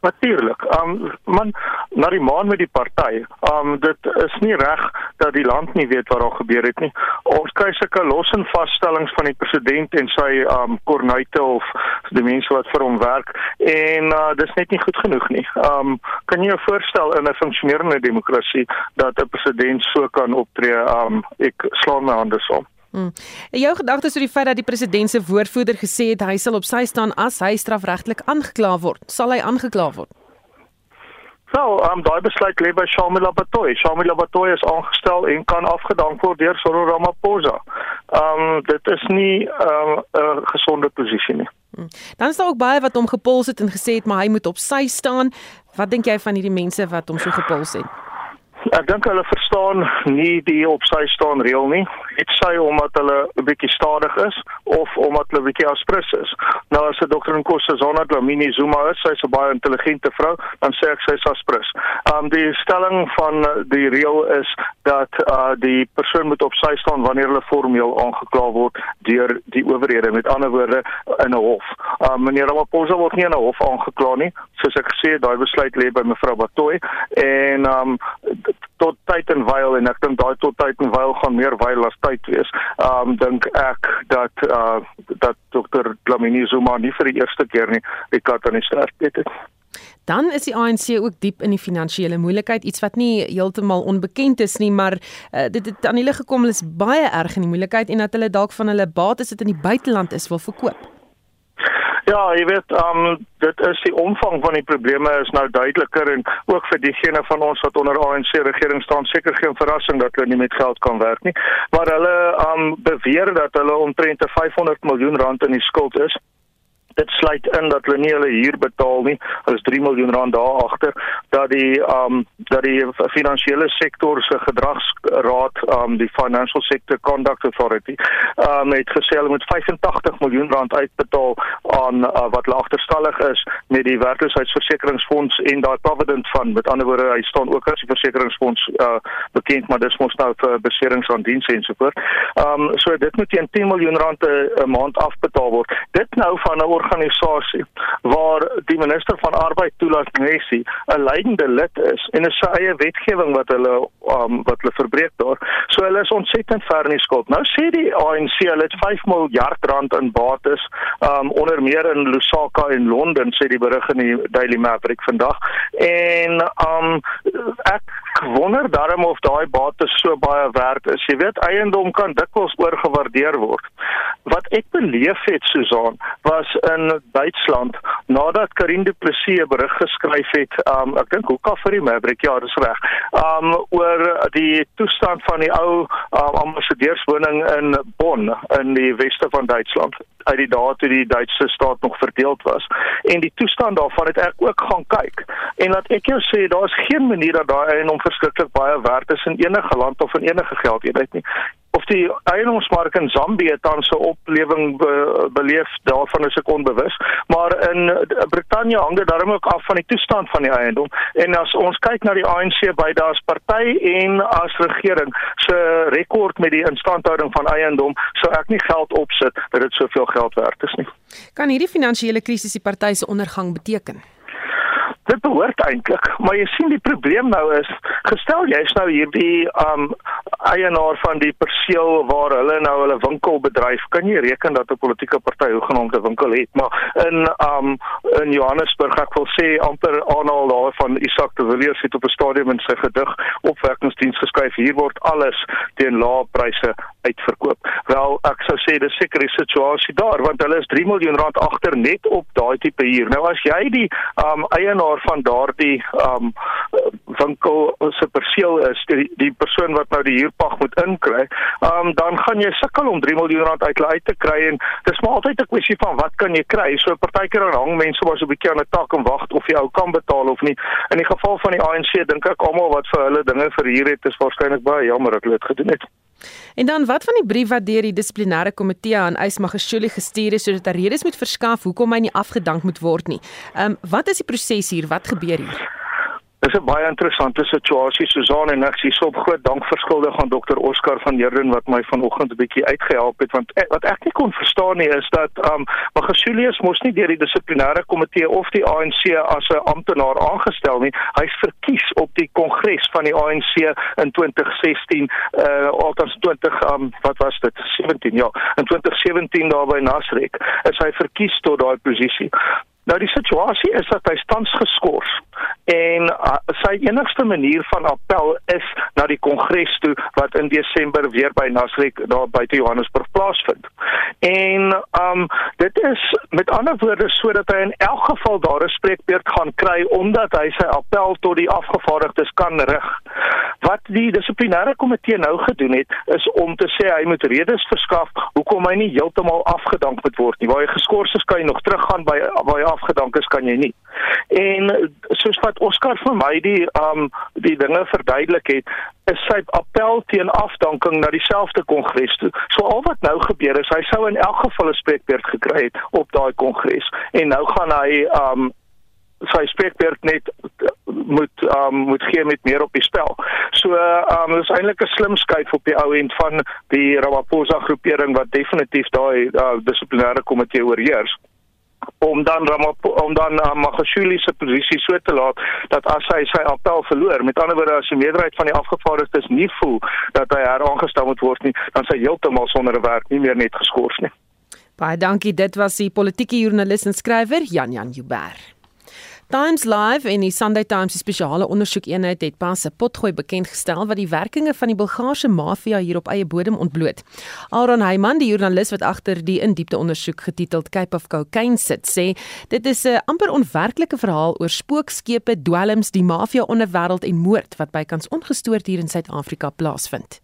[0.00, 0.62] Natuurlik.
[0.80, 1.52] Um man
[1.90, 3.24] na die maan met die party.
[3.52, 4.84] Um dit is nie reg
[5.16, 6.92] dat die land nie weet wat daar gebeur het nie.
[7.22, 11.66] Ons kry sulke los en vasstellings van die president en sy um kornuite of
[12.14, 15.46] die mense wat vir hom werk en uh dis net nie goed genoeg nie.
[15.66, 15.98] Um
[16.30, 20.78] kan jy jou voorstel in 'n funksionerende demokrasie dat 'n president so kan optree?
[21.02, 22.66] Um ek slaan my hande saam.
[22.90, 23.10] Hmm.
[23.52, 26.64] Jou gedagtes oor die feit dat die president se woordvoerder gesê het hy sal op
[26.64, 29.02] sy staan as hy strafregtelik aangekla word.
[29.12, 30.12] Sal hy aangekla word?
[31.52, 33.72] So, um daai besluit lê by Shamila Batoy.
[33.80, 37.54] Shamila Batoy is aangestel en kan afgedank word deur Cyril Ramaphosa.
[38.20, 41.48] Um dit is nie 'n um, gesonde posisie nie.
[41.76, 41.88] Hmm.
[42.16, 44.46] Dan is daar ook baie wat hom gepols het en gesê het maar hy moet
[44.46, 45.30] op sy staan.
[45.76, 48.07] Wat dink jy van hierdie mense wat hom so gepols het?
[48.58, 51.84] Ek dink hulle verstaan nie die op sy staan reël nie.
[52.16, 56.34] Dit sê omdat hulle 'n bietjie stadig is of omdat hulle bietjie aspres is.
[56.74, 60.34] Nou as 'n dokter in Kosse Zona Dlamini Zuma is, sy's 'n baie intelligente vrou,
[60.58, 61.70] dan sê ek sy's aspres.
[62.14, 64.48] Um die stelling van die reël is
[64.82, 69.64] dat uh die persoon moet op sy staan wanneer hulle formeel aangekla word deur die
[69.64, 70.82] owerhede, met ander woorde
[71.24, 71.64] in 'n hof.
[71.98, 74.30] Um meneer Ramaphosa word nie in 'n hof aangekla nie,
[74.62, 76.78] soos ek gesê het, daai besluit lê by mevrou Batoy
[77.24, 77.98] en um
[78.78, 81.86] tot tyd en wyl en ek dink daai tot tyd en wyl gaan meer wyl
[81.86, 82.50] as tyd wees.
[82.78, 84.80] Um dink ek dat uh
[85.18, 88.94] dat dokter Dlamini Zuma nie vir die eerste keer nie die kat aan die sterk
[89.00, 89.26] het.
[90.08, 94.40] Dan is die ANC ook diep in die finansiële moeilikheid, iets wat nie heeltemal onbekend
[94.40, 97.50] is nie, maar uh, dit het aan hulle gekom hulle is baie erg in die
[97.52, 100.97] moeilikheid en dat hulle dalk van hulle bates dit in die buiteland is wil verkoop.
[102.08, 106.08] Ja, jy weet, ehm um, dit is die omvang van die probleme is nou duideliker
[106.12, 106.22] en
[106.54, 110.30] ook vir diegene van ons wat onder ANC regering staan, seker geen verrassing dat hulle
[110.30, 111.34] nie met geld kan werk nie.
[111.76, 116.16] Maar hulle ehm um, beweer dat hulle omtrent 500 miljoen rand in die skuld is
[117.00, 119.16] dit sluit in dat hulle nie hulle huur betaal nie.
[119.44, 120.92] Hulle is 3 miljoen rand daar agter
[121.36, 122.80] dat die um dat die
[123.16, 127.94] finansiële sektor se gedragsraad um die Financial Sector Conduct Authority
[128.48, 131.36] um het gesê hulle moet 85 miljoen rand uitbetaal
[131.82, 136.54] aan uh, wat agterstallig is met die werkloosheidsversekeringsfonds en daai provident fund.
[136.54, 138.98] Met ander woorde, hy staan ook as die versekeringsfonds uh
[139.32, 142.00] bekend, maar dis mos nou vir beserings aan dienste en so voort.
[142.46, 145.72] Um so dit moet teen 10 miljoen rand 'n maand afbetaal word.
[145.90, 147.64] Dit nou van 'n organisasie
[148.02, 152.74] waar die minister van arbeid toelaat Messi 'n leidende lid is en 'n sy eie
[152.74, 155.38] wetgewing wat hulle um, wat hulle verbreek daar.
[155.66, 157.28] So hulle is ontsettend ver in die skuld.
[157.28, 160.68] Nou sê die ANC hulle het 5 miljard rand in bates
[161.00, 165.38] um, onder meer in Lusaka en Londen sê die berig in die Daily Maverick vandag.
[165.72, 166.32] En
[166.68, 167.00] um,
[167.62, 167.82] ek
[168.34, 171.04] wonder darm of daai bates so baie werd is.
[171.06, 173.66] Jy weet eiendom kan dikwels oorgewaardeer word.
[174.34, 180.30] Wat ek beleef het Susan was in Duitsland nadat Karin Du Plessis 'n berig geskryf
[180.30, 182.78] het, um ek dink hoe kan vir die Maverick ja, dis reg.
[183.12, 189.46] Um oor die toestand van die ou um, ambassadeurswoning in Bonn in die weste van
[189.46, 189.96] Duitsland
[190.28, 192.66] uit die dae toe die Duitse staat nog verdeeld was
[193.02, 195.24] en die toestand daarvan het ek ook gaan kyk
[195.56, 199.12] en laat ek jou sê daar's geen manier dat daai en om verskriklik baie werd
[199.16, 201.24] is in enige land of in enige geldeenheid nie
[201.78, 204.92] of die eienaarsmark in Zambië tans 'n oplewing be,
[205.32, 206.96] beleef daarvan is ek onbewus.
[207.26, 207.80] Maar in
[208.34, 210.88] Brittanje hang dit darem ook af van die toestand van die eiendom.
[211.12, 215.10] En as ons kyk na die ANC by daas party en as regering
[215.46, 215.56] se
[215.98, 220.34] rekord met die instandhouding van eiendom sou ek nie geld opsit dat dit soveel geld
[220.34, 220.88] werd is nie.
[221.34, 224.17] Kan hierdie finansiële krisis die party se ondergang beteken
[225.08, 227.68] Dit behoort eintlik, maar jy sien die probleem nou is,
[228.10, 229.86] gestel jy's nou hierdie um
[230.50, 234.76] eienaar van die perseel waar hulle nou hulle winkel bedryf, kan jy reken dat 'n
[234.84, 236.72] politieke party hoegenaamd 'n winkel het, maar
[237.06, 237.78] in um
[238.20, 242.16] in Johannesburg, ek wil sê amper aanhaal daar van Isak de Villiers het op 'n
[242.16, 245.44] stadium in sy gedig opwekkingsdiens geskryf, hier word alles
[245.74, 247.58] teen lae pryse uitverkoop.
[247.86, 251.38] Wel, ek sou sê dis seker die situasie daar want hulle is 3 miljoen rand
[251.38, 253.08] agter net op daai tipe huur.
[253.08, 253.88] Nou as jy die
[254.24, 256.32] um eienaar van daardie um
[257.18, 261.26] winkel se perseel is die, die persoon wat nou die huurpag moet inkry,
[261.70, 264.60] um dan gaan jy sukkel om 3 miljoen rand uit hulle uit te kry en
[264.90, 266.76] dis maar altyd 'n kwessie van wat kan jy kry?
[266.76, 269.46] So partykeer dan hang mense maar so 'n bietjie aan 'n tak en wag of
[269.46, 270.56] jy ou kan betaal of nie.
[270.92, 274.04] In die geval van die ANC dink ek almal wat vir hulle dinge verhuur het,
[274.04, 275.84] is waarskynlik baie jammer dat hulle dit gedoen het.
[276.54, 280.46] En dan wat van die brief wat deur die dissiplinêre komitee aan Ysmagashule gestuur is
[280.48, 283.20] sodat hy redes moet verskaf hoekom hy nie afgedank moet word nie.
[283.54, 284.88] Ehm um, wat is die proses hier?
[284.90, 285.68] Wat gebeur hier?
[286.40, 290.56] Dis 'n baie interessante situasie Susan en ek sê so groot dank verskuldig aan dokter
[290.56, 294.32] Oscar van Heerden wat my vanoggend 'n bietjie uitgehelp het want wat ek nie kon
[294.32, 295.64] verstaan nie is dat um
[295.98, 299.02] Magasulius mos nie deur die dissiplinêre komitee of die ANC
[299.36, 300.94] as 'n amptenaar aangestel nie.
[301.20, 303.54] Hy's verkies op die kongres van die ANC
[304.02, 305.10] in 2016
[305.44, 307.54] uh althans 20 um wat was dit?
[307.76, 308.30] 17 ja.
[308.54, 310.34] In 2017 daar by Nasrek
[310.70, 312.30] is hy verkies tot daai posisie
[312.88, 315.10] Nou die situasie is dat hy tans geskort
[315.68, 318.64] en uh, sy enigste manier van appel is
[318.96, 323.68] na die kongres toe wat in Desember weer by Nasrek daar buite Johannesburg plaasvind.
[324.24, 324.72] En
[325.02, 325.26] um
[325.60, 329.84] dit is met ander woorde sodat hy in elk geval daar 'n spreekbeurt gaan kry
[330.00, 332.88] omdat hy sy appel tot die afgevaardigdes kan rig.
[333.68, 338.08] Wat die dissiplinêre komitee nou gedoen het is om te sê hy moet redes verskaf
[338.32, 340.48] hoekom hy nie heeltemal afgedank moet word nie.
[340.48, 343.74] Waar hy geskort is, kan hy nog teruggaan by by afgedank is kan jy nie.
[344.28, 347.08] En soos wat Oscar vir my die um
[347.46, 348.76] die dinge verduidelik het,
[349.12, 352.30] is sy appel teen afdanking na dieselfde kongres toe.
[352.56, 355.76] So al wat nou gebeur is hy sou in elk geval 'n spreekbeurt gekry het
[355.90, 358.52] op daai kongres en nou gaan hy um
[359.32, 360.28] sy spreekbeurt net
[360.86, 363.16] moet um moet gee met meer op die spel.
[363.50, 363.72] So
[364.18, 368.30] um dis eintlik 'n slim skuif op die ou end van die Ramaphosa groepering wat
[368.30, 371.16] definitief daai uh, dissiplinêre komitee oorheers
[371.98, 372.46] om dan
[373.04, 377.24] om dan uh, Magashule se posisie so te laat dat as hy sy appel verloor,
[377.24, 379.78] met ander woorde as die meerderheid van die afgevaardigdes nie voel
[380.18, 383.54] dat hy heraangestel moet word nie, dan sy heeltemal sonder 'n werk nie meer net
[383.54, 384.12] geskort nie.
[384.78, 388.57] Baie dankie, dit was die politieke joernalis en skrywer Jan Jan Jubber.
[389.28, 393.86] Times Live en die Sunday Times se spesiale ondersoekeenheid het pas 'n potgooi bekend gestel
[393.86, 397.02] wat die werkinge van die Bulgaarse maffia hier op eie bodem ontbloot.
[397.48, 402.16] Aaron Heyman, die joernalis wat agter die indiepte ondersoek getiteld Cape of Cocaine sit, sê
[402.48, 407.70] dit is 'n amper onwerklike verhaal oor spookskepe, dwelms, die maffia onderwêreld en moord wat
[407.70, 410.20] bykans ongestoord hier in Suid-Afrika plaasvind.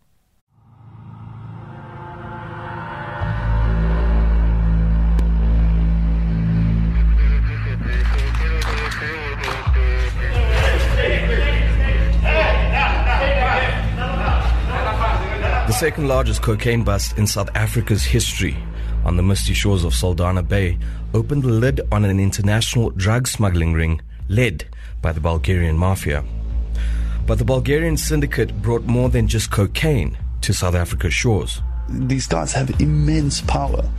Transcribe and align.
The 15.66 15.72
second 15.72 16.08
largest 16.08 16.42
cocaine 16.42 16.84
bust 16.84 17.16
in 17.16 17.26
South 17.26 17.48
Africa's 17.54 18.04
history 18.04 18.54
on 19.02 19.16
the 19.16 19.22
misty 19.22 19.54
shores 19.54 19.82
of 19.82 19.94
Saldanha 19.94 20.46
Bay 20.46 20.78
opened 21.14 21.42
the 21.42 21.48
lid 21.48 21.80
on 21.90 22.04
an 22.04 22.20
international 22.20 22.90
drug 22.90 23.26
smuggling 23.26 23.72
ring 23.72 24.02
led 24.28 24.66
by 25.00 25.12
the 25.12 25.20
Bulgarian 25.20 25.78
mafia. 25.78 26.22
But 27.26 27.38
the 27.38 27.46
Bulgarian 27.46 27.96
syndicate 27.96 28.60
brought 28.60 28.82
more 28.82 29.08
than 29.08 29.26
just 29.26 29.50
cocaine 29.50 30.18
to 30.42 30.52
South 30.52 30.74
Africa's 30.74 31.14
shores. 31.14 31.62
These 31.88 32.26
guys 32.26 32.52
have 32.52 32.78
immense 32.78 33.40
power. 33.40 33.90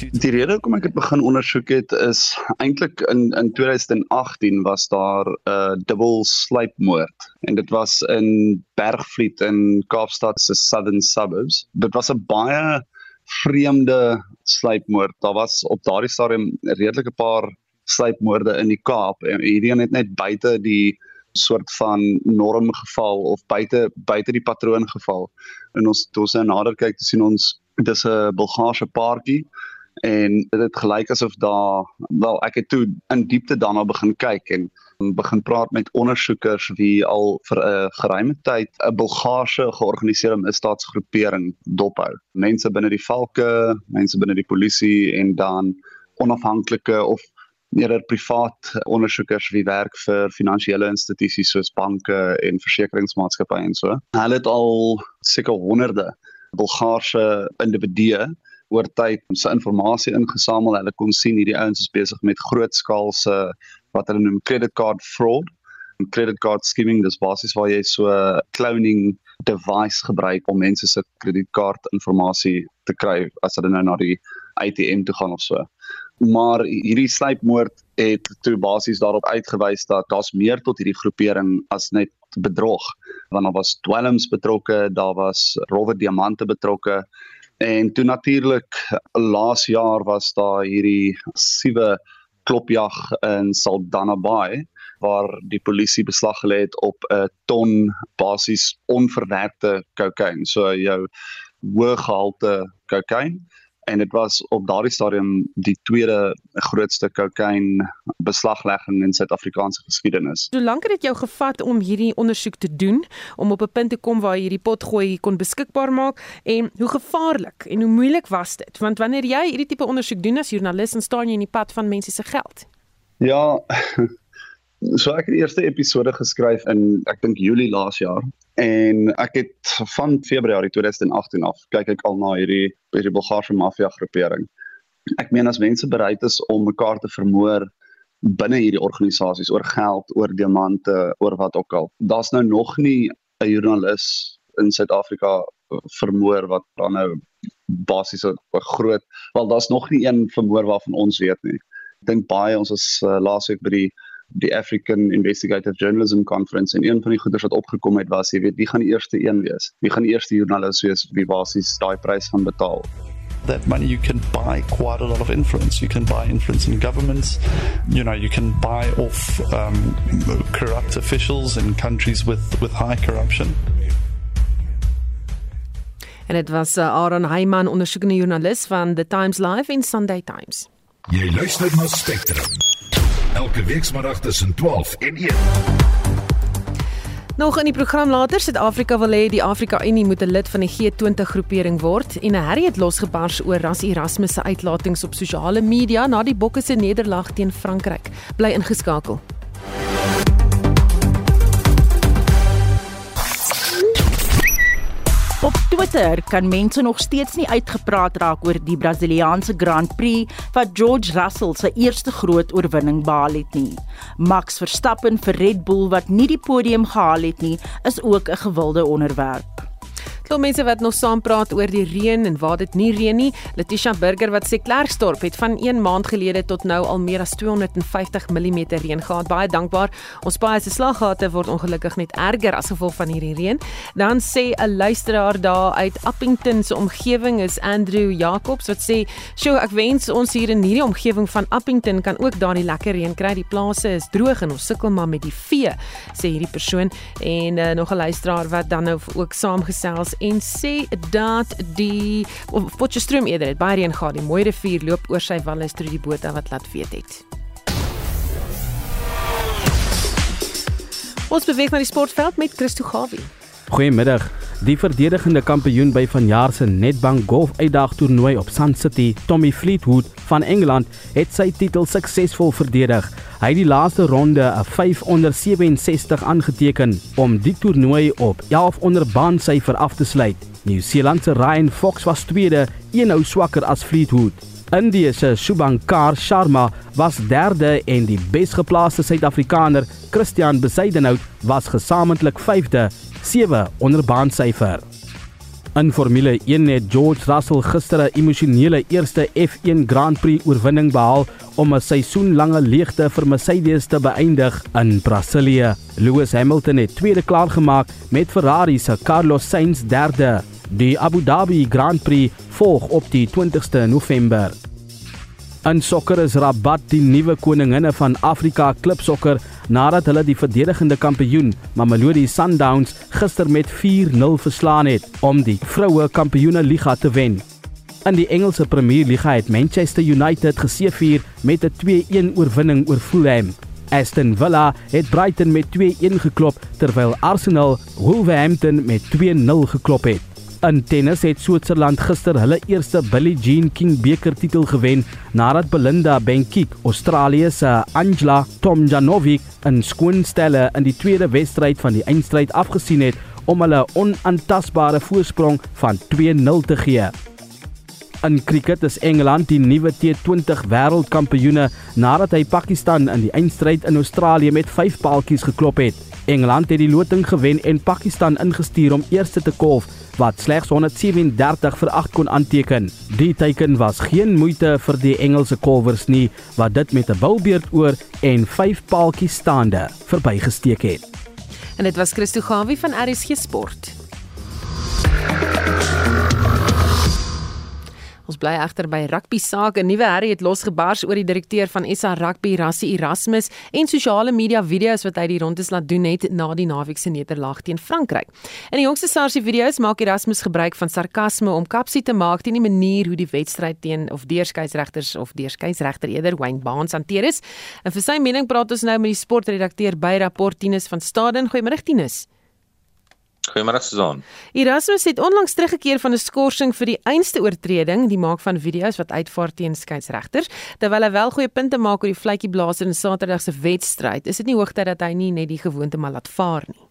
Die 0.00 0.30
rede 0.32 0.54
hoekom 0.56 0.78
ek 0.78 0.86
dit 0.86 0.94
begin 0.96 1.20
ondersoek 1.28 1.68
het 1.74 1.92
is 1.92 2.22
eintlik 2.64 3.02
in 3.12 3.34
in 3.36 3.50
2018 3.56 4.62
was 4.64 4.86
daar 4.88 5.28
'n 5.28 5.50
uh, 5.52 5.74
dubbel 5.90 6.24
sluipmoord 6.24 7.26
en 7.48 7.58
dit 7.58 7.70
was 7.70 8.00
in 8.16 8.64
Bergvliet 8.80 9.40
in 9.44 9.84
Kaapstad 9.92 10.40
se 10.40 10.54
southern 10.54 11.02
suburbs. 11.02 11.66
Dit 11.72 11.92
was 11.94 12.08
'n 12.08 12.24
baie 12.32 12.80
vreemde 13.42 14.24
sluipmoord. 14.42 15.14
Daar 15.20 15.34
was 15.34 15.66
op 15.66 15.82
daardie 15.82 16.10
stadium 16.10 16.56
redelike 16.62 17.12
paar 17.12 17.52
sluipmoorde 17.84 18.56
in 18.56 18.68
die 18.68 18.80
Kaap 18.82 19.22
en 19.22 19.40
hierdie 19.40 19.74
net 19.74 19.90
net 19.90 20.14
buite 20.14 20.58
die 20.60 20.96
soort 21.32 21.70
van 21.76 22.20
norm 22.24 22.72
geval 22.74 23.20
of 23.22 23.40
buite 23.46 23.90
buite 23.94 24.32
die 24.32 24.48
patroon 24.48 24.88
geval. 24.88 25.30
En 25.72 25.86
ons 25.86 26.08
toe 26.10 26.22
ons 26.22 26.32
nou 26.32 26.44
nader 26.44 26.74
kyk, 26.74 26.96
sien 26.96 27.22
ons 27.22 27.60
dis 27.84 28.04
'n 28.04 28.34
Bulgaarse 28.34 28.86
paartjie 28.86 29.44
en 29.94 30.36
dit 30.50 30.60
het 30.60 30.76
gelyk 30.76 31.10
asof 31.10 31.34
daar 31.34 31.84
wel 32.08 32.38
ek 32.46 32.54
het 32.54 32.68
toe 32.68 32.86
in 33.12 33.26
diepte 33.26 33.56
daarna 33.56 33.84
begin 33.84 34.14
kyk 34.16 34.48
en 34.54 34.70
begin 35.16 35.42
praat 35.42 35.70
met 35.70 35.90
ondersoekers 35.92 36.70
wie 36.76 37.04
al 37.04 37.38
vir 37.48 37.58
'n 37.64 37.90
geruime 38.00 38.34
tyd 38.42 38.68
'n 38.84 38.94
Bulgaarse 38.96 39.72
georganiseerde 39.72 40.36
misdaadsgroepering 40.36 41.56
dophou. 41.64 42.12
Mense 42.32 42.70
binne 42.70 42.88
die 42.88 43.04
valke, 43.04 43.76
mense 43.86 44.18
binne 44.18 44.34
die 44.34 44.48
polisie 44.48 45.12
en 45.16 45.34
dan 45.34 45.74
onafhanklike 46.16 47.04
of 47.04 47.20
meer 47.68 48.02
privaat 48.06 48.72
ondersoekers 48.84 49.50
wie 49.50 49.64
werk 49.64 49.96
vir 50.04 50.30
finansiële 50.30 50.86
institusies 50.86 51.50
soos 51.50 51.72
banke 51.72 52.36
en 52.42 52.58
versekeringsmaatskappye 52.58 53.64
en 53.64 53.74
so. 53.74 53.98
Hulle 54.16 54.34
het 54.34 54.46
al 54.46 55.00
seker 55.20 55.54
honderde 55.54 56.10
Bulgaarse 56.58 57.50
individue 57.62 58.26
oor 58.70 58.86
tyd 58.98 59.22
se 59.34 59.50
inligting 59.50 60.16
ingesamel. 60.16 60.78
Hulle 60.78 60.92
kon 60.96 61.12
sien 61.12 61.38
hierdie 61.40 61.58
ouens 61.58 61.82
is 61.82 61.90
besig 61.94 62.20
met 62.26 62.38
grootskaalse 62.50 63.38
wat 63.96 64.10
hulle 64.10 64.22
noem 64.22 64.38
credit 64.48 64.74
card 64.78 65.02
fraud. 65.16 65.48
En 66.00 66.08
credit 66.14 66.38
card 66.40 66.64
skimming 66.64 67.02
dis 67.04 67.18
basies 67.20 67.54
waar 67.58 67.68
jy 67.68 67.82
so 67.84 68.08
'n 68.08 68.40
cloning 68.56 69.18
device 69.44 70.04
gebruik 70.06 70.48
om 70.48 70.58
mense 70.58 70.86
se 70.86 71.02
kredietkaart 71.24 71.90
inligting 71.92 72.66
te 72.86 72.94
kry 72.94 73.28
as 73.42 73.56
hulle 73.56 73.70
nou 73.70 73.82
na 73.82 73.96
die 73.96 74.16
ATM 74.60 75.04
toe 75.04 75.14
gaan 75.14 75.32
of 75.32 75.40
so. 75.40 75.66
Maar 76.20 76.64
hierdie 76.64 77.08
sluipmoord 77.08 77.72
het 77.96 78.28
toe 78.44 78.56
basies 78.56 79.00
daarop 79.00 79.26
uitgewys 79.26 79.86
dat 79.86 80.04
daar's 80.08 80.32
meer 80.32 80.60
tot 80.60 80.78
hierdie 80.78 80.96
groepering 81.02 81.60
as 81.70 81.90
net 81.90 82.10
bedrog. 82.36 82.82
Want 83.30 83.44
daar 83.44 83.56
was 83.56 83.78
dwelms 83.80 84.28
betrokke, 84.28 84.88
daar 84.92 85.14
was 85.14 85.56
rowwe 85.72 85.96
diamante 85.96 86.44
betrokke 86.44 87.04
En 87.60 87.92
toe 87.92 88.04
natuurlik 88.04 88.76
laas 89.12 89.66
jaar 89.68 90.04
was 90.08 90.32
daar 90.32 90.64
hierdie 90.64 91.12
siewe 91.36 91.98
klopjag 92.48 92.94
in 93.20 93.52
Saldanha 93.54 94.16
Bay 94.16 94.62
waar 95.04 95.28
die 95.52 95.60
polisie 95.64 96.04
beslag 96.08 96.40
gelê 96.40 96.62
het 96.64 96.76
op 96.80 97.04
'n 97.12 97.28
ton 97.44 97.92
basies 98.16 98.78
onverwerkte 98.88 99.84
kokain. 100.00 100.44
So 100.44 100.72
jou 100.72 101.06
hoë 101.60 101.96
gehalte 101.96 102.64
kokain 102.88 103.36
en 103.90 103.98
dit 103.98 104.12
was 104.12 104.40
op 104.48 104.66
daardie 104.66 104.92
stadium 104.92 105.30
die 105.54 105.76
tweede 105.82 106.36
grootste 106.70 107.10
kokain 107.10 107.82
beslaglegging 108.22 109.02
in 109.04 109.12
Suid-Afrikaanse 109.12 109.82
geskiedenis. 109.82 110.46
Hoe 110.50 110.62
lank 110.62 110.82
het 110.82 110.92
dit 110.92 111.08
jou 111.08 111.16
gevat 111.16 111.62
om 111.62 111.80
hierdie 111.80 112.14
ondersoek 112.14 112.56
te 112.56 112.70
doen 112.76 113.04
om 113.36 113.50
op 113.50 113.62
'n 113.62 113.72
punt 113.72 113.90
te 113.90 113.96
kom 113.96 114.20
waar 114.20 114.36
jy 114.36 114.40
hierdie 114.48 114.62
potgooi 114.70 115.18
kon 115.20 115.36
beskikbaar 115.36 115.92
maak 115.92 116.40
en 116.42 116.70
hoe 116.76 116.88
gevaarlik 116.88 117.64
en 117.66 117.82
hoe 117.82 117.90
moeilik 117.90 118.26
was 118.26 118.56
dit? 118.56 118.78
Want 118.78 118.98
wanneer 118.98 119.24
jy 119.24 119.44
hierdie 119.48 119.66
tipe 119.66 119.86
ondersoek 119.86 120.22
doen 120.22 120.38
as 120.38 120.50
joernalis 120.50 120.94
staan 120.98 121.26
jy 121.26 121.32
in 121.32 121.46
die 121.46 121.50
pad 121.50 121.72
van 121.72 121.88
mense 121.88 122.10
se 122.10 122.22
geld. 122.22 122.66
Ja. 123.18 123.60
So 124.96 125.12
ek 125.12 125.26
het 125.28 125.34
die 125.34 125.42
eerste 125.42 125.62
episode 125.62 126.12
geskryf 126.16 126.62
in 126.72 127.02
ek 127.04 127.20
dink 127.20 127.36
Julie 127.36 127.68
laas 127.68 127.98
jaar 128.00 128.22
En 128.54 129.12
ek 129.14 129.34
het 129.34 129.74
van 129.96 130.18
Februarie 130.26 130.70
2018 130.70 131.42
af 131.46 131.60
kyk 131.74 131.88
ek 131.94 132.02
al 132.08 132.16
na 132.18 132.34
hierdie 132.38 132.72
hierdie 132.94 133.12
Bulgaarse 133.14 133.54
maffia 133.54 133.88
groepering. 133.98 134.46
Ek 135.18 135.30
meen 135.30 135.46
as 135.46 135.60
mense 135.62 135.86
bereid 135.88 136.22
is 136.22 136.40
om 136.52 136.66
mekaar 136.66 136.98
te 136.98 137.08
vermoor 137.14 137.68
binne 138.20 138.58
hierdie 138.60 138.82
organisasies 138.82 139.50
oor 139.50 139.64
geld, 139.64 140.10
oor 140.16 140.28
diamante, 140.36 141.14
oor 141.24 141.36
wat 141.40 141.56
ook 141.56 141.72
al. 141.72 141.88
Daar's 141.98 142.32
nou 142.32 142.42
nog 142.44 142.76
nie 142.78 143.08
'n 143.40 143.48
joernalis 143.48 144.38
in 144.58 144.70
Suid-Afrika 144.70 145.44
vermoor 146.00 146.46
wat 146.46 146.64
dan 146.76 146.92
nou 146.92 147.20
basies 147.66 148.24
'n 148.24 148.36
groot, 148.52 149.02
wel 149.32 149.48
daar's 149.48 149.68
nog 149.68 149.90
nie 149.90 150.06
een 150.06 150.28
vermoor 150.28 150.64
waarvan 150.64 150.94
ons 150.94 151.18
weet 151.18 151.38
nie. 151.42 151.58
Ek 152.02 152.06
dink 152.06 152.26
baie 152.26 152.58
ons 152.58 152.70
was 152.70 153.00
uh, 153.02 153.20
laasweek 153.20 153.60
by 153.62 153.70
die 153.70 153.90
die 154.30 154.56
African 154.56 155.10
Investigative 155.12 155.74
Journalism 155.74 156.22
Conference 156.22 156.76
en 156.76 156.84
een 156.84 157.02
van 157.02 157.10
die 157.10 157.20
goeders 157.20 157.42
wat 157.42 157.52
opgekom 157.52 157.98
het 157.98 158.08
was, 158.08 158.30
jy 158.30 158.40
weet, 158.40 158.56
wie 158.56 158.68
gaan 158.68 158.80
die 158.80 158.92
eerste 158.92 159.20
een 159.26 159.40
wees? 159.42 159.72
Wie 159.78 159.90
gaan 159.90 160.02
die 160.02 160.12
eerste 160.12 160.34
joernalis 160.34 160.82
wees 160.82 161.08
wie 161.12 161.26
basies 161.26 161.78
daai 161.78 161.96
prys 161.96 162.28
gaan 162.28 162.44
betaal? 162.44 162.84
that 163.46 163.66
money 163.66 163.86
you 163.86 163.98
can 163.98 164.20
buy 164.32 164.62
quite 164.70 165.00
a 165.00 165.06
lot 165.06 165.20
of 165.20 165.30
influence. 165.30 165.80
You 165.80 165.88
can 165.88 166.04
buy 166.04 166.26
influence 166.26 166.68
in 166.68 166.78
governments. 166.78 167.38
You 167.88 168.04
know, 168.04 168.12
you 168.12 168.28
can 168.28 168.52
buy 168.60 168.90
off 168.98 169.40
um, 169.52 169.96
corrupt 170.52 170.96
officials 170.96 171.56
in 171.56 171.74
countries 171.74 172.24
with, 172.24 172.60
with 172.60 172.72
high 172.72 172.96
corruption. 172.96 173.54
En 176.26 176.36
dit 176.36 176.48
was 176.48 176.76
uh, 176.76 176.94
Aaron 176.94 177.24
Heyman, 177.24 177.66
ondersoekende 177.66 178.14
joernalis 178.14 178.64
van 178.64 178.94
The 178.94 179.06
Times 179.06 179.38
Live 179.38 179.72
en 179.72 179.82
Sunday 179.82 180.22
Times. 180.22 180.68
Jy 181.08 181.30
luister 181.34 181.76
na 181.76 181.86
Spectrum. 181.86 182.69
Elke 183.34 183.64
weekmiddag 183.64 184.20
tussen 184.20 184.54
12 184.54 184.94
en 184.94 185.16
1. 185.16 185.34
Nog 187.36 187.58
in 187.58 187.64
die 187.64 187.72
program 187.72 188.10
later, 188.10 188.40
Suid-Afrika 188.40 188.98
wil 188.98 189.12
hê 189.14 189.28
die 189.30 189.42
Afrika 189.42 189.84
Unie 189.86 190.04
moet 190.04 190.22
'n 190.22 190.30
lid 190.30 190.48
van 190.48 190.60
die 190.60 190.68
G20 190.68 191.22
groepering 191.22 191.80
word 191.80 192.18
en 192.18 192.30
'n 192.30 192.44
herrie 192.48 192.64
het 192.64 192.76
losgebars 192.76 193.40
oor 193.44 193.60
Ras 193.60 193.82
Erasmus 193.82 194.32
se 194.32 194.42
uitlatings 194.42 195.04
op 195.04 195.14
sosiale 195.14 195.60
media 195.60 196.06
na 196.06 196.22
die 196.22 196.34
Bokke 196.34 196.60
se 196.60 196.74
nederlaag 196.74 197.30
teen 197.30 197.52
Frankryk. 197.52 198.08
Bly 198.36 198.50
ingeskakel. 198.50 199.20
Op 205.42 205.52
Twitter 205.70 206.22
kan 206.28 206.48
mense 206.48 206.82
nog 206.82 206.98
steeds 207.00 207.34
nie 207.34 207.46
uitgepraat 207.48 208.16
raak 208.20 208.42
oor 208.44 208.58
die 208.64 208.76
Brasiliaanse 208.76 209.54
Grand 209.56 209.94
Prix 209.96 210.34
wat 210.52 210.74
George 210.76 211.14
Russell 211.16 211.54
se 211.56 211.70
eerste 211.80 212.12
groot 212.12 212.52
oorwinning 212.52 213.00
behaal 213.04 213.40
het 213.40 213.56
nie. 213.56 213.72
Max 214.16 214.60
Verstappen 214.60 215.16
vir 215.16 215.40
Red 215.40 215.64
Bull 215.64 215.88
wat 215.88 216.12
nie 216.12 216.28
die 216.28 216.38
podium 216.38 216.84
gehaal 216.84 217.24
het 217.30 217.40
nie, 217.40 217.56
is 217.88 218.02
ook 218.02 218.28
'n 218.28 218.36
gewilde 218.36 218.84
onderwerp. 218.84 219.69
Klop 220.30 220.44
mense 220.44 220.62
wat 220.62 220.78
nog 220.78 220.94
saam 220.94 221.18
praat 221.26 221.50
oor 221.58 221.66
die 221.66 221.82
reën 221.82 222.22
en 222.28 222.36
waar 222.38 222.60
dit 222.60 222.74
nie 222.78 222.92
reën 222.94 223.16
nie. 223.18 223.32
Letitia 223.58 223.90
Burger 223.98 224.30
wat 224.30 224.44
sê 224.46 224.60
Klerksdorp 224.62 225.24
het 225.26 225.34
van 225.34 225.56
1 225.58 225.80
maand 225.82 226.06
gelede 226.06 226.44
tot 226.46 226.62
nou 226.62 226.84
al 226.86 227.00
meer 227.02 227.24
as 227.24 227.32
250 227.34 228.28
mm 228.30 228.60
reën 228.70 229.02
gehad. 229.02 229.26
Baie 229.26 229.48
dankbaar. 229.50 229.90
Ons 230.22 230.38
paai 230.38 230.60
se 230.62 230.70
slaggate 230.70 231.32
word 231.34 231.50
ongelukkig 231.50 231.96
net 231.98 232.14
erger 232.14 232.54
as 232.54 232.70
gevolg 232.70 232.94
van 233.00 233.10
hierdie 233.10 233.32
reën. 233.34 233.58
Dan 233.98 234.22
sê 234.22 234.54
'n 234.54 234.76
luisteraar 234.76 235.40
daar 235.40 235.74
uit 235.74 235.98
Appington 236.04 236.62
se 236.62 236.76
omgewing 236.76 237.40
is 237.40 237.58
Andrew 237.60 238.12
Jacobs 238.12 238.68
wat 238.68 238.78
sê, 238.78 239.08
"Sjoe, 239.34 239.58
ek 239.58 239.70
wens 239.70 240.08
ons 240.08 240.32
hier 240.32 240.50
in 240.50 240.62
hierdie 240.62 240.84
omgewing 240.84 241.30
van 241.30 241.46
Appington 241.48 242.00
kan 242.00 242.18
ook 242.18 242.38
daardie 242.38 242.64
lekker 242.64 242.92
reën 242.92 243.14
kry. 243.14 243.34
Die 243.34 243.48
plase 243.48 243.88
is 243.88 244.08
droog 244.10 244.42
en 244.42 244.50
ons 244.50 244.66
sukkel 244.66 244.90
maar 244.90 245.08
met 245.08 245.22
die 245.22 245.34
vee," 245.34 245.74
sê 246.14 246.28
hierdie 246.28 246.50
persoon. 246.50 246.90
En 247.20 247.56
uh, 247.58 247.72
nog 247.72 247.90
'n 247.90 247.96
luisteraar 247.96 248.48
wat 248.48 248.68
dan 248.68 248.84
nou 248.84 248.98
ook 249.14 249.32
saamgesels 249.32 250.18
en 250.20 250.40
sê 250.44 250.84
dat 251.10 251.54
die 251.76 252.26
Potchefstroom 252.76 253.26
eerder 253.26 253.52
het 253.52 253.60
baie 253.60 253.80
reën 253.80 253.94
gehad. 253.94 254.14
Die 254.18 254.24
mooi 254.26 254.44
rivier 254.48 254.84
loop 254.84 255.08
oor 255.08 255.22
sy 255.24 255.40
walle 255.46 255.68
strooi 255.68 255.96
die 255.96 256.02
bote 256.02 256.32
wat 256.36 256.52
laat 256.52 256.68
weet 256.72 256.96
het. 257.00 257.20
Ons 261.30 261.46
beweeg 261.46 261.70
na 261.70 261.78
die 261.78 261.86
sportveld 261.86 262.40
met 262.42 262.56
Christo 262.58 262.84
Gawie. 262.84 263.22
Goeiemiddag. 263.70 264.24
Die 264.66 264.74
verdedigende 264.74 265.40
kampioen 265.46 265.92
by 265.94 266.02
vanjaar 266.10 266.50
se 266.52 266.66
Nedbank 266.66 267.28
Golf 267.30 267.52
Uitdag 267.62 267.92
toernooi 267.94 268.32
op 268.40 268.48
Sun 268.50 268.74
City, 268.74 269.12
Tommy 269.30 269.52
Fleetwood 269.54 270.08
van 270.26 270.42
Engeland, 270.42 270.88
het 271.14 271.30
sy 271.30 271.52
titel 271.54 271.86
suksesvol 271.86 272.50
verdedig. 272.50 273.06
Hy 273.38 273.52
het 273.52 273.60
die 273.60 273.68
laaste 273.70 274.08
ronde 274.10 274.42
'n 274.42 274.64
5 274.64 275.02
onder 275.02 275.32
67 275.32 276.24
aangeteken 276.24 276.98
om 277.14 277.38
die 277.38 277.54
toernooi 277.58 278.10
op 278.18 278.42
11 278.48 278.78
onder 278.78 279.06
baansyfer 279.06 279.76
af 279.76 279.94
te 279.94 280.04
sluit. 280.04 280.36
Nieu-Seeland 280.62 281.22
se 281.22 281.32
Ryan 281.32 281.70
Fox 281.70 282.04
was 282.04 282.22
tweede, 282.22 282.66
een 282.92 283.06
nou 283.06 283.24
swakker 283.24 283.64
as 283.64 283.82
Fleetwood. 283.82 284.49
Indië 284.70 285.10
se 285.12 285.34
Shubhankar 285.34 286.14
Sharma 286.14 286.68
was 286.94 287.16
derde 287.28 287.80
en 287.90 288.04
die 288.06 288.18
besgeplaaste 288.30 289.02
Suid-Afrikaner 289.02 289.86
Christian 290.14 290.60
Bezuidenhout 290.62 291.24
was 291.42 291.66
gesamentlik 291.72 292.38
vyfde 292.38 292.84
7 293.26 293.66
onder 293.82 294.04
baansyfer. 294.06 294.78
In 295.74 295.90
Formule 295.92 296.36
1 296.46 296.68
het 296.68 296.86
George 296.88 297.26
Russell 297.26 297.62
gister 297.62 297.98
'n 297.98 298.14
emosionele 298.14 298.84
eerste 298.88 299.28
F1 299.34 299.86
Grand 299.86 300.20
Prix 300.20 300.46
oorwinning 300.46 300.92
behaal 300.92 301.26
om 301.56 301.74
'n 301.74 301.80
seisoenlange 301.80 302.60
leegte 302.60 303.10
vir 303.10 303.26
Mercedes 303.26 303.86
te 303.86 304.00
beëindig 304.00 304.64
in 304.74 305.00
Brasilië. 305.02 305.74
Lewis 305.96 306.32
Hamilton 306.32 306.76
het 306.76 306.94
tweede 306.94 307.22
klaar 307.22 307.50
gemaak 307.50 307.88
met 308.10 308.30
Ferrari 308.30 308.78
se 308.78 308.96
Carlos 309.02 309.48
Sainz 309.48 309.82
derde. 309.82 310.42
Die 310.70 310.94
Abu 310.98 311.18
Dhabi 311.22 311.66
Grand 311.68 312.02
Prix 312.02 312.32
volg 312.48 312.84
op 312.94 313.06
die 313.10 313.26
20ste 313.26 313.88
November. 313.90 314.52
In 315.66 315.80
sokker 315.82 316.22
is 316.22 316.36
Rabat 316.38 316.84
die 316.92 317.00
nuwe 317.02 317.34
koninginne 317.36 317.90
van 317.92 318.14
Afrika 318.22 318.70
klipsokker 318.80 319.40
nadat 319.68 320.06
hulle 320.06 320.22
die 320.24 320.36
verdedigende 320.38 320.96
kampioen 320.96 321.50
Mamelodi 321.74 322.22
Sundowns 322.30 322.94
gister 323.18 323.50
met 323.50 323.66
4-0 323.82 324.38
verslaan 324.46 324.86
het 324.86 325.10
om 325.26 325.42
die 325.42 325.58
vroue 325.74 326.06
kampioene 326.08 326.62
liga 326.62 326.94
te 326.94 327.10
wen. 327.10 327.40
In 328.06 328.14
die 328.16 328.28
Engelse 328.30 328.64
Premier 328.64 329.04
Liga 329.10 329.34
het 329.34 329.50
Manchester 329.50 330.06
United 330.06 330.58
geseëvier 330.58 331.26
met 331.42 331.64
'n 331.64 331.74
2-1 331.82 332.32
oorwinning 332.38 332.88
oor 332.88 333.02
Fulham. 333.02 333.50
Aston 333.90 334.36
Villa 334.36 334.74
het 334.90 335.10
Brighton 335.10 335.52
met 335.52 335.66
2-1 335.70 336.20
geklop 336.20 336.54
terwyl 336.78 337.16
Arsenal 337.20 337.78
Wolverhampton 337.98 338.84
met 338.84 339.02
2-0 339.10 339.66
geklop 339.66 340.04
het. 340.04 340.29
In 340.60 340.82
tennis 340.84 341.22
het 341.24 341.38
Switserland 341.40 342.02
gister 342.04 342.36
hulle 342.36 342.58
eerste 342.68 343.00
Billie 343.08 343.32
Jean 343.40 343.70
King 343.72 343.94
beker 344.04 344.34
titel 344.36 344.66
gewen 344.68 345.06
nadat 345.32 345.70
Belinda 345.72 346.18
Bencic 346.20 346.74
Australië 346.84 347.48
se 347.50 347.70
Angela 347.96 348.42
Tomjanovic 348.60 349.40
in 349.64 349.78
skoonstelle 349.82 350.66
in 350.76 350.84
die 350.84 350.92
tweede 350.92 351.30
wedstryd 351.32 351.80
van 351.80 351.96
die 351.96 352.04
eindstryd 352.04 352.52
afgesien 352.52 353.00
het 353.06 353.16
om 353.48 353.64
hulle 353.64 353.86
onaantastbare 353.94 355.00
voorsprong 355.00 355.56
van 355.80 355.96
2-0 356.12 356.60
te 356.68 356.76
gee. 356.76 357.08
In 358.28 358.36
kriket 358.44 358.84
is 358.84 359.00
Engeland 359.00 359.48
die 359.48 359.62
nuwe 359.64 359.94
T20 359.96 360.68
wêreldkampioene 360.68 361.70
nadat 361.96 362.36
hy 362.36 362.44
Pakistan 362.44 363.08
in 363.08 363.24
die 363.24 363.32
eindstryd 363.32 363.88
in 363.88 363.96
Australië 363.96 364.52
met 364.52 364.68
5 364.68 365.00
paaltjies 365.00 365.48
geklop 365.48 365.80
het. 365.80 365.96
Engeland 366.28 366.68
het 366.68 366.84
die 366.84 366.92
loting 366.92 367.24
gewen 367.24 367.64
en 367.64 367.80
Pakistan 367.80 368.36
ingestuur 368.44 368.92
om 368.92 369.08
eerste 369.08 369.40
te 369.40 369.56
kolf 369.56 369.88
wat 370.16 370.40
slegs 370.40 370.68
137 370.68 371.78
vir 371.78 371.90
8 371.90 372.10
kon 372.12 372.30
aanteken. 372.30 372.90
Die 373.16 373.34
teiken 373.34 373.76
was 373.76 374.00
geen 374.00 374.34
moeite 374.38 374.78
vir 374.78 374.98
die 374.98 375.16
Engelse 375.18 375.56
kolwers 375.56 376.06
nie 376.06 376.30
wat 376.56 376.74
dit 376.74 376.92
met 376.92 377.10
'n 377.10 377.18
bulbeerd 377.18 377.66
oor 377.70 377.94
en 378.20 378.46
5 378.46 378.82
paaltjies 378.84 379.34
staande 379.34 379.88
verbygesteek 380.06 380.82
het. 380.82 381.06
En 381.76 381.84
dit 381.84 381.96
was 381.96 382.12
Christo 382.12 382.40
Gawie 382.40 382.78
van 382.78 382.92
RSG 382.92 383.36
Sport. 383.36 383.92
Ons 388.30 388.38
bly 388.38 388.52
egter 388.62 388.86
by 388.86 389.08
rugby 389.10 389.40
sake. 389.42 389.82
'n 389.82 389.88
Nuwe 389.90 390.06
herrie 390.06 390.30
het 390.30 390.40
losgebars 390.40 391.02
oor 391.02 391.18
die 391.18 391.26
direkteur 391.26 391.66
van 391.66 391.82
SA 391.96 392.14
Rugby, 392.14 392.54
Rassie 392.54 392.92
Erasmus, 392.94 393.50
en 393.72 393.88
sosiale 393.90 394.30
media 394.30 394.62
video's 394.62 395.02
wat 395.02 395.16
hy 395.18 395.26
die 395.26 395.38
rondes 395.42 395.70
laat 395.70 395.88
doen 395.88 396.04
het 396.04 396.30
na 396.30 396.54
die 396.54 396.66
naweek 396.66 396.98
se 396.98 397.10
nederlaag 397.10 397.62
teen 397.62 397.78
Frankryk. 397.78 398.30
In 398.70 398.78
die 398.78 398.86
jongste 398.86 399.08
sarsie 399.08 399.42
video's 399.42 399.80
maak 399.80 400.00
Erasmus 400.00 400.42
gebruik 400.46 400.76
van 400.76 400.88
sarkasme 400.88 401.50
om 401.50 401.66
kapsie 401.66 402.02
te 402.02 402.12
maak 402.12 402.42
teen 402.42 402.54
die 402.54 402.62
manier 402.62 403.06
hoe 403.06 403.16
die 403.16 403.26
wedstryd 403.26 403.80
teen 403.82 404.06
of 404.12 404.26
deurskeieregters 404.26 405.16
of 405.16 405.32
deurskeieregter 405.34 406.08
eerder 406.08 406.36
Wayne 406.38 406.62
Barnes 406.62 406.92
hanteer 406.92 407.24
is. 407.24 407.42
En 407.82 407.90
vir 407.90 408.02
sy 408.02 408.20
mening 408.20 408.46
praat 408.46 408.70
ons 408.70 408.82
nou 408.82 408.98
met 408.98 409.10
die 409.10 409.18
sportredakteur 409.26 409.98
by 409.98 410.18
Rapport 410.22 410.54
Tinus 410.54 410.86
van 410.86 411.00
Staden. 411.00 411.50
Goeiemôre 411.50 411.82
Tinus. 411.82 412.29
Goeiemôre 413.48 413.80
Susan. 413.80 414.20
Erasmus 414.52 415.06
het 415.08 415.18
onlangs 415.18 415.54
teruggekeer 415.56 415.98
van 415.98 416.12
'n 416.12 416.18
skorsing 416.18 416.76
vir 416.76 416.86
die 416.86 417.00
einste 417.04 417.40
oortreding, 417.40 418.08
die 418.08 418.18
maak 418.18 418.40
van 418.40 418.60
video's 418.60 418.96
wat 418.96 419.10
uitvaar 419.10 419.54
teen 419.54 419.74
skeieregters, 419.74 420.48
terwyl 420.78 421.02
hy 421.02 421.10
wel 421.10 421.30
goeie 421.30 421.48
punte 421.48 421.78
maak 421.78 422.04
oor 422.04 422.12
die 422.12 422.20
vletjieblaser 422.20 422.86
in 422.86 422.94
Saterdag 422.94 423.40
se 423.40 423.52
wedstryd. 423.52 424.26
Is 424.26 424.36
dit 424.36 424.46
nie 424.46 424.54
hoogtyd 424.54 424.86
dat 424.86 425.00
hy 425.00 425.12
nie 425.14 425.32
net 425.32 425.48
die 425.48 425.58
gewoonte 425.58 425.96
maar 425.96 426.12
laat 426.12 426.28
vaar 426.28 426.64
nie? 426.66 426.90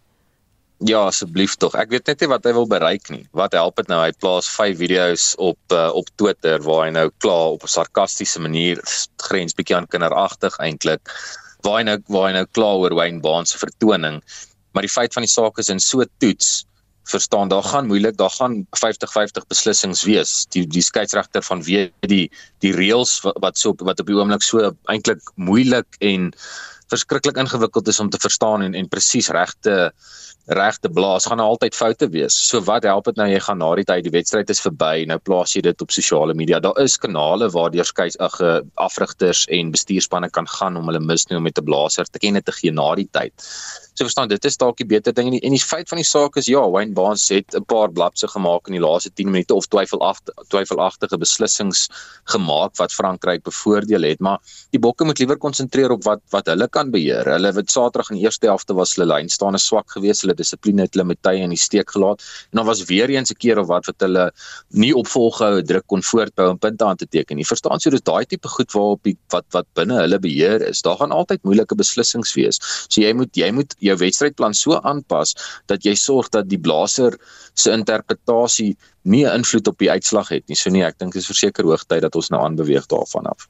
Ja, 0.79 1.01
asseblief 1.09 1.57
tog. 1.59 1.73
Ek 1.75 1.89
weet 1.91 2.07
net 2.07 2.21
nie 2.23 2.29
wat 2.31 2.45
hy 2.47 2.53
wil 2.55 2.67
bereik 2.67 3.09
nie. 3.11 3.25
Wat 3.35 3.51
help 3.51 3.75
dit 3.75 3.89
nou? 3.91 3.99
Hy 3.99 4.13
plaas 4.15 4.47
5 4.47 4.77
video's 4.79 5.35
op 5.37 5.59
uh, 5.75 5.89
op 5.91 6.07
Twitter 6.15 6.61
waar 6.63 6.85
hy 6.85 6.91
nou 6.95 7.09
klaar 7.19 7.57
op 7.57 7.63
'n 7.67 7.67
sarkastiese 7.67 8.39
manier 8.39 8.79
grens 9.17 9.53
bietjie 9.53 9.75
aan 9.75 9.87
kinderagtig 9.87 10.55
eintlik. 10.63 11.01
Waar 11.67 11.77
hy 11.77 11.83
nou 11.83 11.97
waar 12.07 12.29
hy 12.29 12.33
nou 12.37 12.45
klaar 12.51 12.79
oor 12.79 12.95
Wayne 12.95 13.19
Barnes 13.19 13.51
se 13.51 13.59
vertoning. 13.59 14.23
Maar 14.71 14.85
die 14.85 14.91
feit 14.91 15.13
van 15.13 15.25
die 15.25 15.31
saak 15.31 15.57
is 15.57 15.69
in 15.69 15.79
so 15.79 16.05
toets 16.17 16.65
verstaan 17.09 17.49
daar 17.49 17.63
gaan 17.63 17.87
moeilik 17.87 18.17
daar 18.17 18.29
gaan 18.29 18.67
50-50 18.77 19.47
beslissings 19.47 20.03
wees 20.03 20.45
die 20.53 20.67
die 20.67 20.83
skeieregter 20.85 21.41
van 21.43 21.63
wie 21.65 21.87
die 21.99 22.29
die 22.61 22.73
reëls 22.75 23.19
wat 23.23 23.57
so 23.57 23.73
wat 23.77 23.99
op 23.99 24.11
die 24.11 24.17
oomblik 24.17 24.45
so 24.45 24.71
eintlik 24.93 25.31
moeilik 25.35 25.97
en 25.99 26.29
verskriklik 26.89 27.37
ingewikkeld 27.37 27.87
is 27.87 27.99
om 27.99 28.09
te 28.09 28.21
verstaan 28.21 28.61
en 28.61 28.73
en 28.73 28.89
presies 28.89 29.29
regte 29.29 29.91
regte 30.49 30.89
blaas 30.89 31.27
gaan 31.29 31.39
altyd 31.39 31.75
foute 31.77 32.07
wees. 32.09 32.33
So 32.33 32.61
wat 32.65 32.87
help 32.89 33.05
dit 33.05 33.19
nou 33.21 33.27
jy 33.29 33.39
gaan 33.45 33.59
na 33.61 33.69
die 33.77 33.85
tyd 33.85 34.07
die 34.07 34.13
wedstryd 34.15 34.49
is 34.49 34.61
verby, 34.65 35.05
nou 35.09 35.19
plaas 35.21 35.53
jy 35.53 35.61
dit 35.67 35.83
op 35.85 35.93
sosiale 35.93 36.33
media. 36.33 36.59
Daar 36.59 36.79
is 36.81 36.97
kanale 36.97 37.51
waar 37.53 37.69
deur 37.69 37.85
skei 37.85 38.09
ag 38.17 38.39
afrigters 38.81 39.45
en 39.53 39.73
bestuurspanne 39.75 40.31
kan 40.33 40.49
gaan 40.49 40.79
om 40.79 40.89
hulle 40.89 41.03
misnoem 41.05 41.45
met 41.45 41.59
'n 41.61 41.65
blaser 41.69 42.09
te 42.09 42.19
ken 42.19 42.41
te 42.41 42.51
gee 42.51 42.71
na 42.71 42.95
die 42.95 43.09
tyd. 43.11 43.33
So 43.99 44.07
verstaan 44.07 44.29
dit 44.31 44.45
is 44.47 44.55
dalk 44.55 44.77
die 44.79 44.85
beter 44.87 45.11
ding 45.11 45.27
en 45.27 45.33
die, 45.35 45.41
en 45.43 45.51
die 45.51 45.59
feit 45.59 45.89
van 45.91 45.99
die 45.99 46.07
saak 46.07 46.37
is 46.39 46.47
ja, 46.47 46.61
Wayne 46.71 46.93
Barnes 46.95 47.25
het 47.33 47.51
'n 47.51 47.65
paar 47.67 47.91
blapse 47.91 48.29
gemaak 48.31 48.69
in 48.71 48.77
die 48.77 48.79
laaste 48.79 49.09
10 49.11 49.27
minute 49.27 49.53
of 49.53 49.65
twyfelagtige 49.67 50.45
twyfelagtige 50.47 51.17
beslissings 51.19 51.89
gemaak 52.31 52.77
wat 52.79 52.93
Frankryk 52.95 53.43
bevoordeel 53.43 54.07
het, 54.07 54.21
maar 54.23 54.39
die 54.71 54.79
bokke 54.79 55.03
moet 55.03 55.19
liewer 55.19 55.37
konsentreer 55.37 55.91
op 55.91 56.05
wat 56.07 56.21
wat 56.31 56.47
hulle 56.47 56.67
kan 56.69 56.91
beheer. 56.91 57.27
Hulle 57.27 57.51
het 57.51 57.71
Saterdag 57.71 58.11
in 58.11 58.21
die 58.21 58.23
eerste 58.23 58.47
helfte 58.47 58.73
was 58.73 58.95
hulle 58.95 59.09
lyn 59.11 59.27
staan 59.27 59.55
is 59.55 59.65
swak 59.67 59.91
geweest, 59.91 60.21
hulle 60.21 60.33
dissipline 60.33 60.81
het 60.87 60.95
hulle 60.95 61.03
met 61.03 61.19
tye 61.21 61.43
in 61.43 61.49
die 61.49 61.59
steek 61.59 61.91
gelaat 61.91 62.23
en 62.51 62.63
dan 62.63 62.65
was 62.65 62.85
weer 62.85 63.09
eens 63.09 63.31
'n 63.31 63.35
keer 63.35 63.59
of 63.59 63.67
wat 63.67 63.85
wat 63.85 63.99
hulle 63.99 64.31
nie 64.69 64.93
opvolgehou 64.95 65.61
druk 65.61 65.87
kon 65.87 66.01
voortbou 66.01 66.49
om 66.51 66.57
punte 66.57 66.85
aan 66.85 66.95
te 66.95 67.05
teken 67.05 67.35
nie. 67.35 67.45
Verstaan 67.45 67.79
so 67.79 67.89
dis 67.89 68.01
daai 68.01 68.25
tipe 68.25 68.47
goed 68.47 68.71
waarop 68.71 69.03
die 69.03 69.17
wat 69.27 69.45
wat 69.51 69.67
binne 69.73 69.99
hulle 69.99 70.19
beheer 70.19 70.61
is. 70.61 70.81
Daar 70.81 70.97
gaan 70.97 71.11
altyd 71.11 71.43
moeilike 71.43 71.75
beslissings 71.75 72.33
wees. 72.33 72.59
So 72.87 73.01
jy 73.01 73.13
moet 73.13 73.35
jy 73.35 73.51
moet 73.51 73.75
jou 73.89 73.97
wedstrydplan 73.99 74.55
so 74.57 74.79
aanpas 74.79 75.35
dat 75.71 75.85
jy 75.85 75.95
sorg 75.99 76.31
dat 76.33 76.49
die 76.49 76.61
blaser 76.61 77.17
se 77.53 77.71
interpretasie 77.75 78.75
nie 79.03 79.25
'n 79.25 79.41
invloed 79.41 79.67
op 79.67 79.77
die 79.77 79.91
uitslag 79.91 80.29
het 80.29 80.47
nie. 80.47 80.55
So 80.55 80.69
nee, 80.69 80.83
ek 80.83 80.99
dink 80.99 81.13
dit 81.13 81.21
is 81.21 81.27
verseker 81.27 81.65
hoogtyd 81.65 82.01
dat 82.01 82.15
ons 82.15 82.29
nou 82.29 82.41
aanbeweeg 82.41 82.85
daarvan 82.85 83.25
af. 83.25 83.47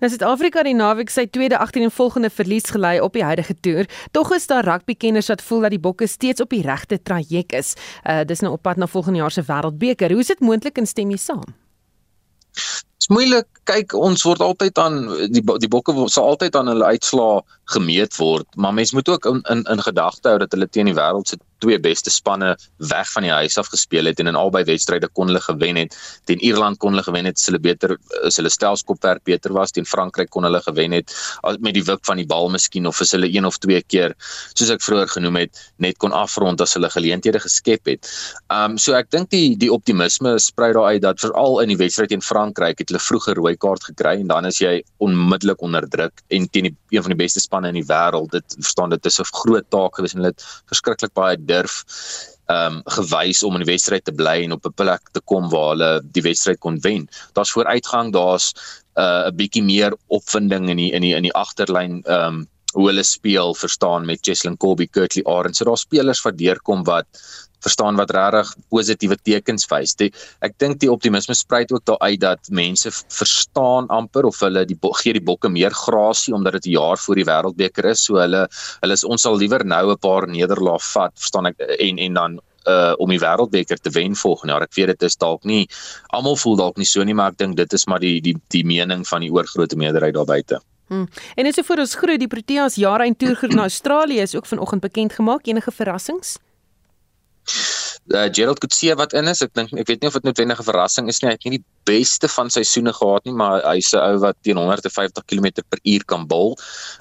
Nou 0.00 0.10
Suid-Afrika 0.10 0.62
die 0.66 0.74
naweek 0.74 1.10
sy 1.10 1.26
tweede 1.30 1.58
18 1.58 1.86
en 1.86 1.94
volgende 1.94 2.30
verlies 2.30 2.70
gelei 2.74 3.00
op 3.00 3.12
die 3.12 3.24
huidige 3.24 3.54
toer. 3.60 3.86
Tog 4.10 4.32
is 4.34 4.46
daar 4.46 4.66
rugbykenners 4.66 5.30
wat 5.30 5.42
voel 5.42 5.66
dat 5.66 5.70
die 5.70 5.82
Bokke 5.82 6.06
steeds 6.06 6.40
op 6.40 6.50
die 6.50 6.62
regte 6.62 7.02
traject 7.02 7.52
is. 7.52 7.74
Uh 8.04 8.22
dis 8.26 8.40
nou 8.40 8.52
op 8.52 8.62
pad 8.62 8.76
na 8.76 8.86
volgende 8.86 9.18
jaar 9.18 9.30
se 9.30 9.42
Wêreldbeker. 9.42 10.10
Hoe 10.10 10.20
is 10.20 10.26
dit 10.26 10.40
moontlik 10.40 10.78
en 10.78 10.86
stem 10.86 11.10
jy 11.10 11.16
saam? 11.16 11.54
Dit's 13.02 13.10
moeilik. 13.10 13.48
Kyk, 13.66 13.94
ons 13.98 14.22
word 14.26 14.42
altyd 14.42 14.78
aan 14.78 14.96
die 15.34 15.42
die 15.42 15.70
bokke 15.70 15.94
sal 16.10 16.28
altyd 16.32 16.54
aan 16.58 16.70
hulle 16.70 16.86
uitslaa 16.94 17.40
gemeet 17.74 18.16
word, 18.18 18.46
maar 18.56 18.74
mens 18.74 18.92
moet 18.92 19.08
ook 19.08 19.26
in 19.30 19.40
in, 19.50 19.62
in 19.70 19.82
gedagte 19.82 20.28
hou 20.28 20.38
dat 20.42 20.54
hulle 20.54 20.68
teen 20.68 20.90
die 20.90 20.98
wêreld 20.98 21.30
se 21.30 21.38
twee 21.62 21.78
beste 21.78 22.10
spanne 22.10 22.56
weg 22.90 23.10
van 23.14 23.22
die 23.22 23.30
huis 23.30 23.56
af 23.60 23.68
gespeel 23.70 24.10
het 24.10 24.20
en 24.20 24.30
in 24.32 24.38
albei 24.38 24.64
wedstryde 24.66 25.08
kon 25.14 25.30
hulle 25.30 25.40
gewen 25.44 25.78
het. 25.78 25.94
Teen 26.26 26.42
Ierland 26.42 26.80
kon 26.82 26.90
hulle 26.90 27.04
gewen 27.06 27.28
het, 27.30 27.38
hulle 27.46 27.60
beter 27.62 27.94
is 28.26 28.38
hulle 28.40 28.50
stelskopwerk 28.50 29.22
beter 29.28 29.54
was. 29.54 29.70
Teen 29.70 29.86
Frankryk 29.86 30.32
kon 30.34 30.46
hulle 30.48 30.60
gewen 30.64 30.96
het 30.98 31.14
met 31.62 31.76
die 31.78 31.84
wip 31.86 32.02
van 32.08 32.18
die 32.18 32.26
bal 32.26 32.50
miskien 32.50 32.86
of 32.90 33.00
is 33.04 33.14
hulle 33.14 33.30
een 33.30 33.46
of 33.46 33.60
twee 33.62 33.82
keer 33.86 34.16
soos 34.54 34.72
ek 34.74 34.82
vroeër 34.82 35.14
genoem 35.14 35.38
het 35.44 35.62
net 35.82 35.98
kon 36.02 36.14
afrond 36.16 36.60
as 36.60 36.74
hulle 36.74 36.90
geleenthede 36.90 37.40
geskep 37.42 37.86
het. 37.94 38.10
Um 38.50 38.74
so 38.78 38.98
ek 38.98 39.12
dink 39.14 39.30
die 39.30 39.54
die 39.58 39.70
optimisme 39.72 40.34
sprei 40.42 40.72
daar 40.74 40.90
uit 40.96 41.06
dat 41.06 41.22
veral 41.22 41.60
in 41.62 41.70
die 41.70 41.78
wedstryd 41.78 42.10
teen 42.10 42.26
Frankryk 42.26 42.82
het 42.82 42.90
hulle 42.92 43.02
vroeër 43.02 43.40
rooi 43.40 43.54
kaart 43.56 43.88
gekry 43.88 44.18
en 44.20 44.28
dan 44.30 44.46
is 44.48 44.60
jy 44.60 44.74
onmiddellik 45.02 45.62
onder 45.64 45.88
druk 45.88 46.22
en 46.28 46.48
teen 46.52 46.68
die, 46.68 46.76
een 46.92 47.02
van 47.02 47.14
die 47.14 47.22
beste 47.24 47.40
spanne 47.40 47.72
in 47.72 47.80
die 47.80 47.88
wêreld. 47.88 48.30
Dit 48.36 48.56
verstaan 48.60 48.92
dit 48.92 49.06
is 49.06 49.18
'n 49.20 49.32
groot 49.32 49.66
taak 49.70 49.96
gewees 49.96 50.14
en 50.14 50.20
hulle 50.20 50.34
het 50.34 50.44
verskriklik 50.68 51.14
baie 51.14 51.36
durf 51.36 51.82
ehm 52.52 52.76
um, 52.76 52.82
gewys 52.84 53.42
om 53.42 53.54
in 53.56 53.64
die 53.64 53.72
wedstryd 53.72 54.04
te 54.04 54.12
bly 54.12 54.44
en 54.44 54.52
op 54.52 54.66
'n 54.66 54.74
plek 54.76 55.02
te 55.12 55.20
kom 55.24 55.48
waar 55.48 55.70
hulle 55.72 55.90
die 56.12 56.22
wedstryd 56.22 56.58
kon 56.58 56.78
wen. 56.80 57.08
Daar's 57.32 57.52
vooruitgang, 57.52 58.12
daar's 58.12 58.52
uh, 58.96 59.02
'n 59.02 59.28
uh, 59.28 59.36
bietjie 59.36 59.62
meer 59.62 59.96
opwinding 60.08 60.68
in 60.68 60.76
die 60.76 60.92
in 60.92 61.02
die 61.02 61.14
in 61.14 61.22
die 61.22 61.34
agterlyn 61.34 62.02
ehm 62.04 62.34
um, 62.34 62.48
hoe 62.72 62.88
hulle 62.88 63.04
speel, 63.04 63.54
verstaan 63.54 64.06
met 64.08 64.22
Cheslin 64.22 64.56
Colby, 64.56 64.86
Kurtley 64.86 65.24
Arends. 65.24 65.58
So 65.58 65.68
daar's 65.68 65.86
spelers 65.86 66.22
wat 66.24 66.38
deurkom 66.38 66.84
wat 66.88 67.06
verstaan 67.62 67.98
wat 68.00 68.10
regtig 68.14 68.52
positiewe 68.72 69.16
tekens 69.22 69.66
wys. 69.70 69.94
Ek 70.42 70.56
dink 70.62 70.80
die 70.82 70.90
optimisme 70.90 71.34
spruit 71.38 71.72
ook 71.72 71.84
daar 71.88 72.00
uit 72.02 72.20
dat 72.22 72.50
mense 72.50 72.90
verstaan 72.92 73.88
amper 73.94 74.26
of 74.28 74.40
hulle 74.42 74.64
die 74.66 74.78
gee 75.02 75.16
die 75.18 75.24
bokke 75.24 75.50
meer 75.52 75.74
grasie 75.74 76.34
omdat 76.34 76.58
dit 76.58 76.66
'n 76.66 76.76
jaar 76.78 76.98
voor 76.98 77.16
die 77.16 77.28
wêreldbeker 77.28 77.90
is. 77.90 78.04
So 78.04 78.18
hulle 78.18 78.48
hulle 78.80 78.92
is 78.92 79.04
ons 79.04 79.22
sal 79.22 79.36
liewer 79.36 79.64
nou 79.64 79.92
'n 79.92 79.98
paar 79.98 80.26
nederlae 80.26 80.78
vat, 80.94 81.12
verstaan 81.14 81.46
ek 81.46 81.60
en 81.78 81.98
en 81.98 82.14
dan 82.14 82.40
uh 82.66 82.94
om 82.98 83.10
die 83.10 83.18
wêreldbeker 83.18 83.78
te 83.80 83.90
wen 83.90 84.14
volgende 84.14 84.52
jaar. 84.52 84.62
Ek 84.62 84.74
weet 84.74 84.86
dit 84.86 85.02
is 85.02 85.16
dalk 85.16 85.44
nie 85.44 85.68
almal 86.10 86.36
voel 86.36 86.56
dalk 86.56 86.76
nie 86.76 86.86
so 86.86 87.02
nie, 87.04 87.14
maar 87.14 87.32
ek 87.32 87.38
dink 87.38 87.56
dit 87.56 87.72
is 87.72 87.86
maar 87.86 88.00
die 88.00 88.20
die 88.20 88.36
die 88.48 88.64
mening 88.64 89.06
van 89.06 89.20
die 89.20 89.30
oorgrootste 89.30 89.76
meerderheid 89.76 90.14
daar 90.14 90.26
buite. 90.26 90.60
Hmm. 90.92 91.06
En 91.40 91.46
net 91.48 91.56
so 91.56 91.64
vir 91.64 91.80
ons 91.80 91.94
groet 91.96 92.20
die 92.20 92.28
Proteas 92.28 92.76
jaareind 92.76 93.16
toer 93.18 93.40
na 93.56 93.64
Australië 93.64 94.26
is 94.26 94.34
ook 94.36 94.46
vanoggend 94.50 94.84
bekend 94.84 95.14
gemaak. 95.16 95.46
Enige 95.48 95.72
verrassings? 95.72 96.36
uh, 98.06 98.28
Gerald 98.30 98.58
Coetzee 98.58 98.94
wat 98.94 99.12
in 99.12 99.30
is. 99.30 99.42
Ek 99.44 99.54
dink 99.56 99.72
ek 99.78 99.88
weet 99.88 100.02
nie 100.02 100.10
of 100.10 100.18
dit 100.18 100.26
noodwendige 100.26 100.64
verrassing 100.66 101.08
is 101.12 101.22
nie. 101.22 101.30
Hy 101.30 101.36
het 101.36 101.46
nie 101.46 101.58
die 101.58 101.64
beste 101.88 102.28
van 102.28 102.50
seisoene 102.50 102.92
gehad 102.92 103.24
nie, 103.24 103.34
maar 103.34 103.62
hy's 103.66 103.92
'n 103.94 104.02
ou 104.02 104.18
wat 104.22 104.36
teen 104.42 104.56
150 104.56 105.24
km/h 105.26 106.04
kan 106.06 106.26
bol. 106.26 106.56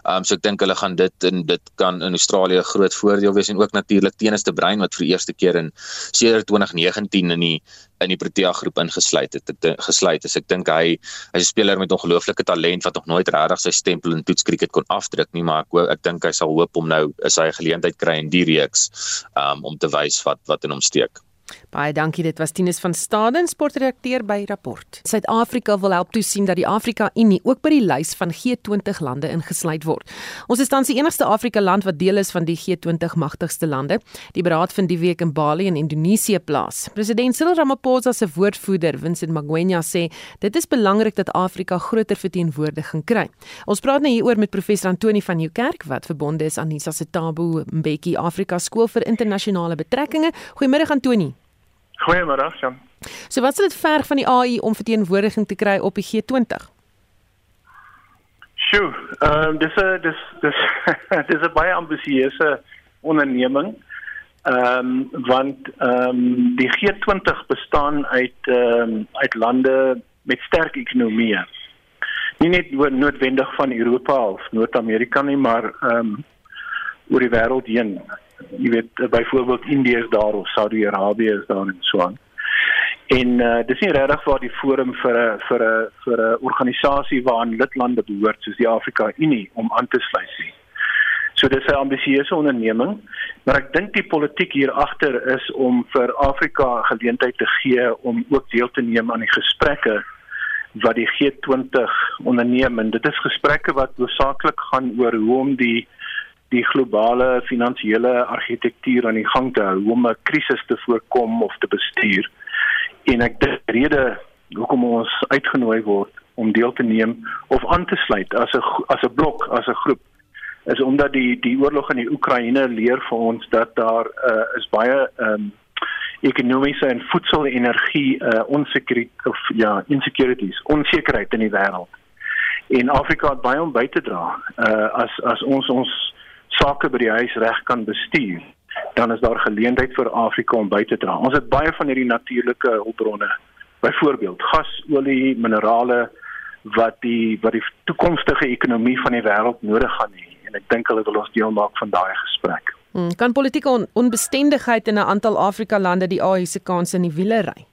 Ehm 0.06 0.18
um, 0.18 0.24
so 0.24 0.36
ek 0.36 0.42
dink 0.42 0.60
hulle 0.62 0.76
gaan 0.76 0.96
dit 0.96 1.24
en 1.30 1.46
dit 1.46 1.72
kan 1.76 2.02
in 2.02 2.18
Australië 2.18 2.58
'n 2.60 2.72
groot 2.74 2.94
voordeel 2.94 3.34
wees 3.34 3.50
en 3.50 3.62
ook 3.62 3.72
natuurlik 3.72 4.16
Tennis 4.18 4.44
de 4.44 4.54
Bruin 4.54 4.80
wat 4.80 4.96
vir 4.96 5.06
die 5.06 5.14
eerste 5.14 5.34
keer 5.34 5.56
in 5.56 5.72
sedert 6.12 6.48
2019 6.48 7.32
in 7.32 7.40
die 7.40 7.62
in 8.02 8.10
die 8.10 8.18
Protea 8.18 8.52
groep 8.52 8.78
ingesluit 8.78 9.34
het. 9.34 9.50
Ek 9.50 9.82
gesluit 9.82 10.26
is 10.26 10.36
ek 10.36 10.48
dink 10.48 10.68
hy 10.68 10.98
hy's 11.34 11.44
'n 11.44 11.52
speler 11.54 11.78
met 11.78 11.92
ongelooflike 11.92 12.44
talent 12.44 12.84
wat 12.84 12.96
nog 12.96 13.06
nooit 13.06 13.30
regtig 13.30 13.60
sy 13.60 13.72
stempel 13.72 14.14
in 14.14 14.24
toetskriket 14.24 14.72
kon 14.72 14.86
afdruk 14.90 15.30
nie, 15.34 15.44
maar 15.44 15.66
ek 15.66 15.90
ek 15.92 16.04
dink 16.04 16.24
hy 16.26 16.32
sal 16.32 16.50
hoop 16.50 16.76
om 16.78 16.88
nou 16.88 17.14
is 17.24 17.38
hy 17.38 17.48
'n 17.48 17.60
geleentheid 17.60 17.98
kry 17.98 18.18
in 18.18 18.30
die 18.30 18.46
reeks 18.46 18.90
um, 19.36 19.64
om 19.66 19.78
te 19.78 19.88
wys 19.88 20.24
wat 20.24 20.40
wat 20.48 20.64
in 20.64 20.72
hom 20.72 20.82
steek. 20.82 21.22
Baie 21.70 21.94
dankie. 21.94 22.24
Dit 22.24 22.40
was 22.40 22.52
Tinus 22.52 22.80
van 22.80 22.94
Staden, 22.94 23.48
sportredakteur 23.48 24.26
by 24.26 24.44
Rapport. 24.48 25.00
Suid-Afrika 25.04 25.78
wil 25.80 25.92
help 25.92 26.12
toesien 26.12 26.46
dat 26.46 26.56
die 26.56 26.68
Afrika 26.68 27.10
Unie 27.16 27.40
ook 27.44 27.62
by 27.62 27.70
die 27.70 27.82
lys 27.84 28.14
van 28.20 28.34
G20 28.36 29.00
lande 29.00 29.30
ingesluit 29.32 29.86
word. 29.88 30.10
Ons 30.48 30.60
is 30.64 30.72
tans 30.72 30.88
die 30.92 30.98
enigste 31.00 31.26
Afrika 31.26 31.62
land 31.62 31.86
wat 31.88 32.00
deel 32.00 32.18
is 32.22 32.32
van 32.32 32.46
die 32.46 32.58
G20 32.58 33.16
magtigste 33.16 33.68
lande. 33.68 34.00
Die 34.36 34.44
beraad 34.44 34.74
vind 34.74 34.90
die 34.92 35.00
week 35.02 35.22
in 35.22 35.34
Bali 35.34 35.68
in 35.68 35.80
Indonesië 35.80 36.40
plaas. 36.40 36.88
President 36.94 37.36
Cyril 37.36 37.56
Ramaphosa 37.56 38.14
se 38.14 38.28
woordvoerder, 38.36 39.00
Vincent 39.00 39.32
Magwenya, 39.32 39.82
sê 39.82 40.08
dit 40.40 40.56
is 40.56 40.68
belangrik 40.68 41.16
dat 41.16 41.34
Afrika 41.38 41.78
groter 41.78 42.20
verteenwoordiging 42.20 43.06
kry. 43.06 43.28
Ons 43.66 43.84
praat 43.84 44.04
nou 44.06 44.12
hieroor 44.14 44.40
met 44.42 44.54
professor 44.54 44.92
Antoni 44.92 45.22
van 45.22 45.42
Nieuwkerk 45.42 45.88
wat 45.90 46.10
verbonde 46.10 46.46
is 46.46 46.58
aan 46.58 46.72
Nisa 46.72 46.92
se 46.92 47.06
Tabo 47.10 47.64
Mbeki 47.72 48.16
Afrika 48.16 48.60
Skool 48.60 48.88
vir 48.88 49.08
Internasionale 49.08 49.76
Betrekkinge. 49.76 50.32
Goeiemôre 50.56 50.90
Antoni. 50.92 51.32
Goeiemôre, 52.02 52.50
Jan. 52.62 52.80
So 53.30 53.42
wat 53.42 53.56
sal 53.56 53.68
dit 53.70 53.78
verg 53.78 54.08
van 54.08 54.18
die 54.18 54.28
AI 54.28 54.60
om 54.60 54.76
verteenwoordiging 54.78 55.48
te 55.48 55.56
kry 55.56 55.78
op 55.78 55.98
die 55.98 56.06
G20? 56.06 56.70
Sjoe, 58.70 58.90
ehm 59.20 59.48
um, 59.48 59.58
dis 59.62 59.76
'n 59.76 60.02
dis 60.02 60.20
dis 60.42 60.60
dis 61.30 61.42
'n 61.42 61.54
baie 61.54 61.74
ambisieuse 61.74 62.62
onderneming. 63.02 63.76
Ehm 64.44 64.90
um, 65.14 65.26
want 65.28 65.70
ehm 65.78 66.10
um, 66.10 66.56
die 66.56 66.70
G20 66.78 67.46
bestaan 67.48 68.06
uit 68.06 68.42
ehm 68.42 68.82
um, 68.82 69.08
uit 69.12 69.34
lande 69.34 70.02
met 70.22 70.40
sterk 70.40 70.76
ekonomieë. 70.76 71.46
Nie 72.38 72.50
net 72.50 72.72
noodwendig 72.72 73.56
van 73.56 73.72
Europa 73.72 74.18
of 74.28 74.42
Noord-Amerika 74.52 75.22
nie, 75.22 75.38
maar 75.38 75.64
ehm 75.64 75.98
um, 75.98 76.24
oor 77.10 77.20
die 77.20 77.30
wêreld 77.30 77.68
heen 77.68 78.02
jy 78.58 78.70
weet 78.70 79.00
uh, 79.00 79.08
byvoorbeeld 79.08 79.66
Indië 79.66 79.98
is 79.98 80.10
daar 80.10 80.34
of 80.34 80.48
Saudi-Arabië 80.48 81.32
is 81.40 81.48
daar 81.48 81.68
en 81.68 81.78
so 81.80 82.02
aan. 82.02 82.18
En 83.08 83.28
uh, 83.40 83.60
dis 83.68 83.80
nie 83.80 83.92
regtig 83.92 84.24
waar 84.24 84.40
die 84.40 84.54
forum 84.62 84.94
vir 85.04 85.16
'n 85.20 85.40
vir 85.48 85.62
'n 85.68 85.88
vir 86.04 86.18
'n 86.18 86.38
organisasie 86.42 87.24
waaraan 87.24 87.58
lidlande 87.62 88.04
behoort 88.08 88.42
soos 88.42 88.58
die 88.58 88.68
Afrika 88.68 89.12
Unie 89.18 89.50
om 89.54 89.72
aan 89.74 89.88
te 89.88 90.00
sluit 90.00 90.34
nie. 90.40 90.54
So 91.34 91.48
dis 91.48 91.66
'n 91.66 91.82
ambisieuse 91.84 92.36
onderneming, 92.36 93.00
maar 93.44 93.58
ek 93.58 93.74
dink 93.74 93.94
die 93.94 94.08
politiek 94.08 94.54
hier 94.54 94.72
agter 94.72 95.28
is 95.36 95.52
om 95.52 95.86
vir 95.94 96.14
Afrika 96.14 96.82
geleentheid 96.82 97.38
te 97.38 97.46
gee 97.46 98.04
om 98.04 98.26
ook 98.30 98.50
deel 98.50 98.72
te 98.72 98.82
neem 98.82 99.12
aan 99.12 99.20
die 99.26 99.34
gesprekke 99.34 100.04
wat 100.74 100.96
die 100.96 101.08
G20 101.08 101.92
onderneem 102.24 102.80
en 102.80 102.90
dit 102.90 103.08
is 103.08 103.20
gesprekke 103.20 103.74
wat 103.74 103.92
hoofsaaklik 103.98 104.60
gaan 104.72 104.94
oor 105.00 105.16
hoe 105.16 105.40
om 105.40 105.56
die 105.56 105.88
die 106.52 106.64
globale 106.68 107.42
finansiële 107.48 108.12
argitektuur 108.36 109.08
aan 109.08 109.20
die 109.20 109.28
gang 109.34 109.54
te 109.56 109.64
hou 109.64 109.80
om 109.96 110.08
'n 110.08 110.16
krisis 110.24 110.64
te 110.68 110.78
voorkom 110.86 111.44
of 111.44 111.56
te 111.58 111.68
bestuur. 111.68 112.30
En 113.04 113.22
ek 113.22 113.40
dink 113.40 113.60
rede 113.66 114.18
hoekom 114.56 114.84
ons 114.84 115.12
uitgenooi 115.28 115.82
word 115.82 116.14
om 116.36 116.52
deel 116.52 116.74
te 116.74 116.84
neem 116.84 117.28
of 117.48 117.66
aan 117.66 117.86
te 117.86 117.96
sluit 117.96 118.36
as 118.36 118.52
'n 118.54 118.64
as 118.88 119.02
'n 119.02 119.14
blok, 119.14 119.48
as 119.48 119.68
'n 119.68 119.82
groep 119.84 120.02
is 120.64 120.82
omdat 120.82 121.14
die 121.14 121.40
die 121.40 121.58
oorlog 121.58 121.90
in 121.90 121.98
die 121.98 122.12
Oekraïne 122.12 122.68
leer 122.68 123.02
vir 123.10 123.18
ons 123.18 123.48
dat 123.50 123.76
daar 123.76 124.06
uh, 124.06 124.46
is 124.58 124.70
baie 124.70 125.10
ehm 125.18 125.34
um, 125.34 125.52
ekonomiese 126.22 126.86
en 126.86 127.02
voedsel 127.02 127.46
en 127.46 127.52
energie 127.52 128.24
uh, 128.24 128.44
onsekuriteit 128.46 129.26
of 129.26 129.38
ja, 129.56 129.84
insecurities, 129.88 130.62
onsekerheid 130.62 131.34
in 131.34 131.40
die 131.40 131.50
wêreld. 131.50 131.90
En 132.68 132.90
Afrika 132.90 133.30
het 133.30 133.42
baie 133.42 133.62
om 133.62 133.72
by 133.72 133.88
te 133.88 134.02
dra. 134.02 134.38
Uh 134.58 134.90
as 135.04 135.18
as 135.34 135.42
ons 135.44 135.70
ons 135.70 135.96
sake 136.60 136.90
by 136.90 136.98
die 136.98 137.12
huis 137.12 137.36
reg 137.44 137.64
kan 137.64 137.86
bestuur, 137.86 138.42
dan 138.96 139.12
is 139.12 139.22
daar 139.24 139.40
geleentheid 139.40 139.94
vir 139.96 140.10
Afrika 140.10 140.58
om 140.58 140.70
by 140.70 140.84
te 140.84 140.98
dra. 140.98 141.18
Ons 141.18 141.38
het 141.38 141.50
baie 141.50 141.72
van 141.78 141.88
hierdie 141.88 142.08
natuurlike 142.10 142.70
hulpbronne. 142.70 143.30
Byvoorbeeld 143.82 144.42
gas, 144.52 144.72
olie, 144.90 145.36
minerale 145.38 146.10
wat 146.78 147.00
die 147.02 147.40
wat 147.42 147.56
die 147.58 147.64
toekomstige 147.90 148.46
ekonomie 148.48 149.00
van 149.02 149.16
die 149.18 149.24
wêreld 149.26 149.64
nodig 149.66 149.96
gaan 149.98 150.14
hê 150.14 150.28
en 150.46 150.60
ek 150.60 150.68
dink 150.70 150.92
hulle 150.92 151.04
wil 151.08 151.18
ons 151.24 151.34
deel 151.34 151.52
maak 151.56 151.74
van 151.80 151.90
daai 151.90 152.14
gesprek. 152.20 152.76
Hmm, 152.92 153.10
kan 153.16 153.34
politieke 153.34 153.70
on 153.72 153.88
onbestendigheid 153.94 154.88
in 154.88 155.00
'n 155.00 155.10
aantal 155.14 155.38
Afrika 155.40 155.80
lande 155.80 156.08
die 156.08 156.22
AU 156.22 156.46
se 156.46 156.60
kanse 156.60 156.96
in 156.96 157.08
die 157.08 157.16
wiele 157.16 157.42
ry? 157.42 157.66